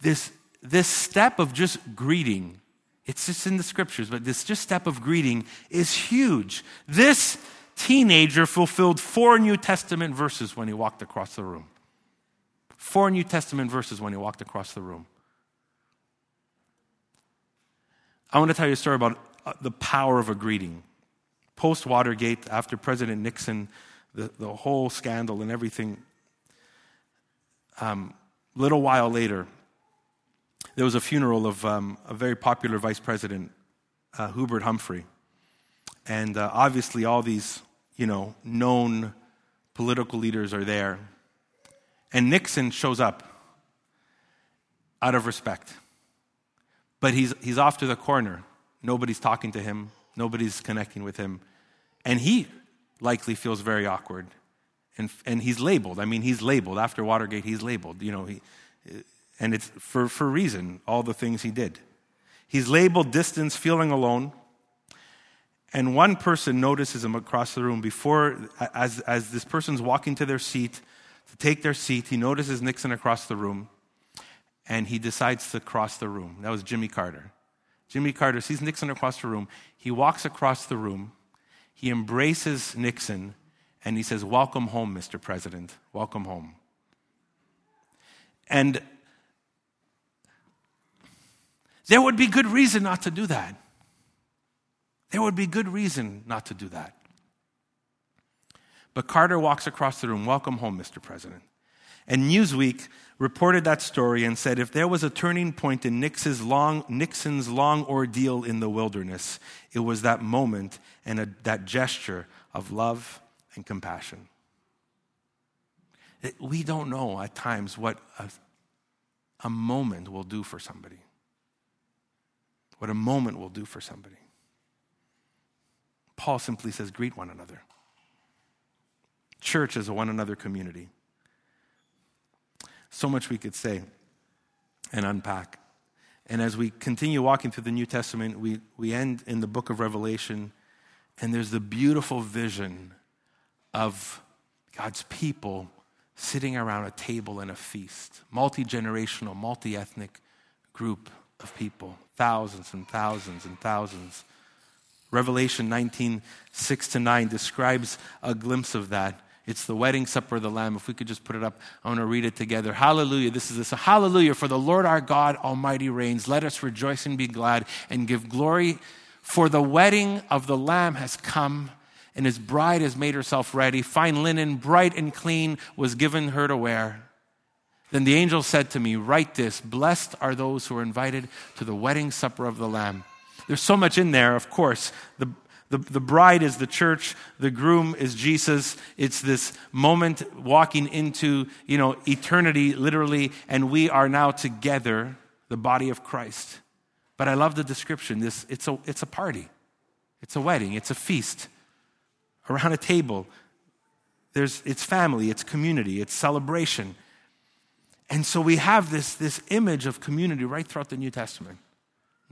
This, 0.00 0.32
this 0.60 0.88
step 0.88 1.38
of 1.38 1.52
just 1.52 1.78
greeting, 1.94 2.60
it's 3.06 3.26
just 3.26 3.46
in 3.46 3.56
the 3.56 3.62
scriptures, 3.62 4.10
but 4.10 4.24
this 4.24 4.42
just 4.42 4.60
step 4.60 4.88
of 4.88 5.00
greeting 5.00 5.44
is 5.70 5.94
huge. 5.94 6.64
This 6.88 7.38
teenager 7.76 8.46
fulfilled 8.46 8.98
four 8.98 9.38
New 9.38 9.56
Testament 9.56 10.16
verses 10.16 10.56
when 10.56 10.66
he 10.66 10.74
walked 10.74 11.00
across 11.00 11.36
the 11.36 11.44
room. 11.44 11.66
Four 12.76 13.08
New 13.08 13.22
Testament 13.22 13.70
verses 13.70 14.00
when 14.00 14.12
he 14.12 14.16
walked 14.16 14.40
across 14.40 14.74
the 14.74 14.82
room. 14.82 15.06
I 18.32 18.40
want 18.40 18.50
to 18.50 18.54
tell 18.54 18.66
you 18.66 18.72
a 18.72 18.76
story 18.76 18.96
about 18.96 19.16
the 19.60 19.70
power 19.70 20.18
of 20.18 20.28
a 20.28 20.34
greeting. 20.34 20.82
Post 21.56 21.86
Watergate, 21.86 22.48
after 22.50 22.76
President 22.76 23.22
Nixon, 23.22 23.68
the, 24.14 24.30
the 24.38 24.52
whole 24.52 24.90
scandal 24.90 25.42
and 25.42 25.50
everything, 25.50 26.02
um, 27.80 28.14
little 28.54 28.82
while 28.82 29.10
later, 29.10 29.46
there 30.76 30.84
was 30.84 30.94
a 30.94 31.00
funeral 31.00 31.46
of 31.46 31.64
um, 31.64 31.98
a 32.08 32.14
very 32.14 32.34
popular 32.34 32.78
vice 32.78 33.00
president, 33.00 33.52
uh, 34.18 34.32
Hubert 34.32 34.62
Humphrey. 34.62 35.04
And 36.06 36.36
uh, 36.36 36.50
obviously, 36.52 37.04
all 37.04 37.22
these, 37.22 37.62
you 37.96 38.06
know, 38.06 38.34
known 38.44 39.14
political 39.74 40.18
leaders 40.18 40.52
are 40.52 40.64
there. 40.64 40.98
And 42.12 42.30
Nixon 42.30 42.70
shows 42.70 43.00
up 43.00 43.22
out 45.00 45.14
of 45.14 45.26
respect. 45.26 45.74
But 47.00 47.14
he's, 47.14 47.34
he's 47.42 47.58
off 47.58 47.78
to 47.78 47.86
the 47.86 47.96
corner. 47.96 48.44
Nobody's 48.84 49.18
talking 49.18 49.50
to 49.52 49.60
him, 49.60 49.90
nobody's 50.14 50.60
connecting 50.60 51.02
with 51.02 51.16
him. 51.16 51.40
And 52.04 52.20
he 52.20 52.46
likely 53.00 53.34
feels 53.34 53.62
very 53.62 53.86
awkward. 53.86 54.26
And, 54.96 55.10
and 55.26 55.42
he's 55.42 55.58
labeled. 55.58 55.98
I 55.98 56.04
mean, 56.04 56.22
he's 56.22 56.40
labeled. 56.40 56.78
After 56.78 57.02
Watergate, 57.02 57.44
he's 57.44 57.62
labeled. 57.62 58.00
You 58.00 58.12
know, 58.12 58.24
he, 58.26 58.40
and 59.40 59.54
it's 59.54 59.66
for, 59.78 60.06
for 60.06 60.28
reason, 60.28 60.80
all 60.86 61.02
the 61.02 61.14
things 61.14 61.42
he 61.42 61.50
did. 61.50 61.80
He's 62.46 62.68
labeled 62.68 63.10
distance, 63.10 63.56
feeling 63.56 63.90
alone. 63.90 64.32
And 65.72 65.96
one 65.96 66.14
person 66.14 66.60
notices 66.60 67.04
him 67.04 67.16
across 67.16 67.54
the 67.54 67.64
room 67.64 67.80
before, 67.80 68.38
as, 68.74 69.00
as 69.00 69.30
this 69.30 69.44
person's 69.44 69.82
walking 69.82 70.14
to 70.16 70.26
their 70.26 70.38
seat, 70.38 70.80
to 71.30 71.36
take 71.38 71.62
their 71.62 71.74
seat, 71.74 72.08
he 72.08 72.16
notices 72.16 72.62
Nixon 72.62 72.92
across 72.92 73.26
the 73.26 73.34
room 73.34 73.68
and 74.68 74.86
he 74.86 74.98
decides 74.98 75.50
to 75.50 75.60
cross 75.60 75.96
the 75.96 76.08
room. 76.08 76.36
That 76.42 76.50
was 76.50 76.62
Jimmy 76.62 76.88
Carter. 76.88 77.32
Jimmy 77.88 78.12
Carter 78.12 78.40
sees 78.40 78.60
Nixon 78.60 78.90
across 78.90 79.20
the 79.20 79.28
room. 79.28 79.48
He 79.76 79.90
walks 79.90 80.24
across 80.24 80.66
the 80.66 80.76
room. 80.76 81.12
He 81.72 81.90
embraces 81.90 82.76
Nixon 82.76 83.34
and 83.84 83.96
he 83.96 84.02
says, 84.02 84.24
Welcome 84.24 84.68
home, 84.68 84.94
Mr. 84.94 85.20
President. 85.20 85.74
Welcome 85.92 86.24
home. 86.24 86.54
And 88.48 88.80
there 91.86 92.00
would 92.00 92.16
be 92.16 92.26
good 92.26 92.46
reason 92.46 92.82
not 92.82 93.02
to 93.02 93.10
do 93.10 93.26
that. 93.26 93.60
There 95.10 95.22
would 95.22 95.34
be 95.34 95.46
good 95.46 95.68
reason 95.68 96.24
not 96.26 96.46
to 96.46 96.54
do 96.54 96.68
that. 96.70 96.96
But 98.94 99.06
Carter 99.06 99.38
walks 99.38 99.66
across 99.66 100.00
the 100.00 100.08
room. 100.08 100.24
Welcome 100.24 100.58
home, 100.58 100.78
Mr. 100.78 101.02
President. 101.02 101.42
And 102.06 102.30
Newsweek 102.30 102.88
reported 103.18 103.64
that 103.64 103.80
story 103.80 104.24
and 104.24 104.36
said 104.36 104.58
if 104.58 104.72
there 104.72 104.88
was 104.88 105.04
a 105.04 105.10
turning 105.10 105.52
point 105.52 105.86
in 105.86 106.00
Nixon's 106.00 106.42
long, 106.42 106.84
Nixon's 106.88 107.48
long 107.48 107.84
ordeal 107.84 108.44
in 108.44 108.60
the 108.60 108.68
wilderness, 108.68 109.38
it 109.72 109.80
was 109.80 110.02
that 110.02 110.22
moment 110.22 110.78
and 111.06 111.20
a, 111.20 111.28
that 111.44 111.64
gesture 111.64 112.26
of 112.52 112.72
love 112.72 113.20
and 113.54 113.64
compassion. 113.64 114.28
It, 116.22 116.34
we 116.40 116.62
don't 116.62 116.90
know 116.90 117.20
at 117.20 117.34
times 117.34 117.78
what 117.78 117.98
a, 118.18 118.28
a 119.40 119.50
moment 119.50 120.10
will 120.10 120.24
do 120.24 120.42
for 120.42 120.58
somebody, 120.58 120.98
what 122.78 122.90
a 122.90 122.94
moment 122.94 123.38
will 123.38 123.50
do 123.50 123.64
for 123.64 123.80
somebody. 123.80 124.16
Paul 126.16 126.38
simply 126.38 126.70
says, 126.70 126.90
greet 126.90 127.16
one 127.16 127.28
another. 127.28 127.62
Church 129.40 129.76
is 129.76 129.88
a 129.88 129.92
one 129.92 130.08
another 130.08 130.36
community. 130.36 130.88
So 132.94 133.08
much 133.08 133.28
we 133.28 133.38
could 133.38 133.56
say 133.56 133.82
and 134.92 135.04
unpack. 135.04 135.58
And 136.26 136.40
as 136.40 136.56
we 136.56 136.70
continue 136.70 137.22
walking 137.22 137.50
through 137.50 137.64
the 137.64 137.72
New 137.72 137.86
Testament, 137.86 138.38
we, 138.38 138.60
we 138.76 138.94
end 138.94 139.24
in 139.26 139.40
the 139.40 139.48
book 139.48 139.68
of 139.68 139.80
Revelation, 139.80 140.52
and 141.20 141.34
there's 141.34 141.50
the 141.50 141.58
beautiful 141.58 142.20
vision 142.20 142.94
of 143.74 144.22
God's 144.76 145.02
people 145.08 145.68
sitting 146.14 146.56
around 146.56 146.84
a 146.84 146.92
table 146.92 147.40
in 147.40 147.50
a 147.50 147.56
feast, 147.56 148.20
multi 148.30 148.64
generational, 148.64 149.34
multi 149.34 149.76
ethnic 149.76 150.20
group 150.72 151.10
of 151.40 151.52
people, 151.56 151.98
thousands 152.14 152.72
and 152.72 152.86
thousands 152.86 153.44
and 153.44 153.58
thousands. 153.60 154.22
Revelation 155.10 155.68
19, 155.68 156.22
6 156.52 156.88
to 156.88 157.00
9 157.00 157.26
describes 157.26 157.98
a 158.22 158.36
glimpse 158.36 158.76
of 158.76 158.90
that. 158.90 159.20
It's 159.46 159.66
the 159.66 159.76
wedding 159.76 160.06
supper 160.06 160.36
of 160.36 160.42
the 160.42 160.50
Lamb. 160.50 160.76
If 160.76 160.88
we 160.88 160.94
could 160.94 161.06
just 161.06 161.22
put 161.22 161.36
it 161.36 161.44
up, 161.44 161.60
I 161.84 161.88
want 161.88 162.00
to 162.00 162.06
read 162.06 162.24
it 162.24 162.34
together. 162.34 162.72
Hallelujah. 162.72 163.30
This 163.30 163.50
is 163.50 163.58
this. 163.58 163.70
Hallelujah. 163.70 164.34
For 164.34 164.48
the 164.48 164.58
Lord 164.58 164.86
our 164.86 165.02
God 165.02 165.36
Almighty 165.36 165.90
reigns. 165.90 166.26
Let 166.26 166.44
us 166.44 166.62
rejoice 166.62 167.04
and 167.04 167.18
be 167.18 167.26
glad 167.26 167.66
and 167.90 168.08
give 168.08 168.28
glory. 168.28 168.78
For 169.20 169.48
the 169.48 169.62
wedding 169.62 170.22
of 170.30 170.46
the 170.46 170.56
Lamb 170.56 170.94
has 170.94 171.16
come, 171.16 171.70
and 172.14 172.24
his 172.24 172.38
bride 172.38 172.80
has 172.80 172.96
made 172.96 173.14
herself 173.14 173.54
ready. 173.54 173.82
Fine 173.82 174.22
linen, 174.22 174.56
bright 174.56 174.96
and 174.96 175.12
clean, 175.12 175.58
was 175.76 175.94
given 175.94 176.28
her 176.30 176.48
to 176.48 176.56
wear. 176.56 177.08
Then 177.90 178.04
the 178.04 178.14
angel 178.14 178.42
said 178.42 178.70
to 178.70 178.80
me, 178.80 178.96
Write 178.96 179.34
this 179.34 179.60
Blessed 179.60 180.14
are 180.20 180.34
those 180.34 180.66
who 180.66 180.76
are 180.78 180.82
invited 180.82 181.28
to 181.56 181.64
the 181.64 181.74
wedding 181.74 182.10
supper 182.10 182.46
of 182.46 182.56
the 182.56 182.68
Lamb. 182.68 183.04
There's 183.46 183.60
so 183.60 183.76
much 183.76 183.98
in 183.98 184.10
there, 184.10 184.36
of 184.36 184.48
course. 184.48 184.90
The, 185.18 185.28
the, 185.70 185.78
the 185.78 186.00
bride 186.00 186.42
is 186.42 186.58
the 186.58 186.66
church, 186.66 187.14
the 187.40 187.50
groom 187.50 187.94
is 187.98 188.14
Jesus. 188.14 188.76
It's 188.96 189.20
this 189.20 189.52
moment 189.72 190.22
walking 190.38 190.88
into, 190.88 191.46
you 191.66 191.78
know, 191.78 191.96
eternity, 192.06 192.74
literally, 192.74 193.32
and 193.48 193.70
we 193.70 193.90
are 193.90 194.08
now 194.08 194.30
together, 194.30 195.16
the 195.48 195.56
body 195.56 195.88
of 195.88 196.04
Christ. 196.04 196.60
But 197.16 197.28
I 197.28 197.34
love 197.34 197.54
the 197.54 197.64
description. 197.64 198.18
This, 198.20 198.46
it's, 198.48 198.68
a, 198.68 198.78
it's 198.84 199.02
a 199.02 199.06
party, 199.06 199.48
it's 200.22 200.36
a 200.36 200.40
wedding, 200.40 200.74
it's 200.74 200.90
a 200.90 200.94
feast 200.94 201.48
around 202.48 202.72
a 202.72 202.76
table. 202.76 203.26
There's, 204.32 204.62
it's 204.66 204.82
family, 204.84 205.30
it's 205.30 205.44
community, 205.44 206.00
it's 206.00 206.12
celebration. 206.12 206.96
And 208.10 208.26
so 208.26 208.40
we 208.40 208.56
have 208.56 208.90
this, 208.90 209.14
this 209.14 209.40
image 209.48 209.86
of 209.86 210.00
community 210.00 210.44
right 210.44 210.66
throughout 210.66 210.90
the 210.90 210.96
New 210.96 211.10
Testament. 211.10 211.58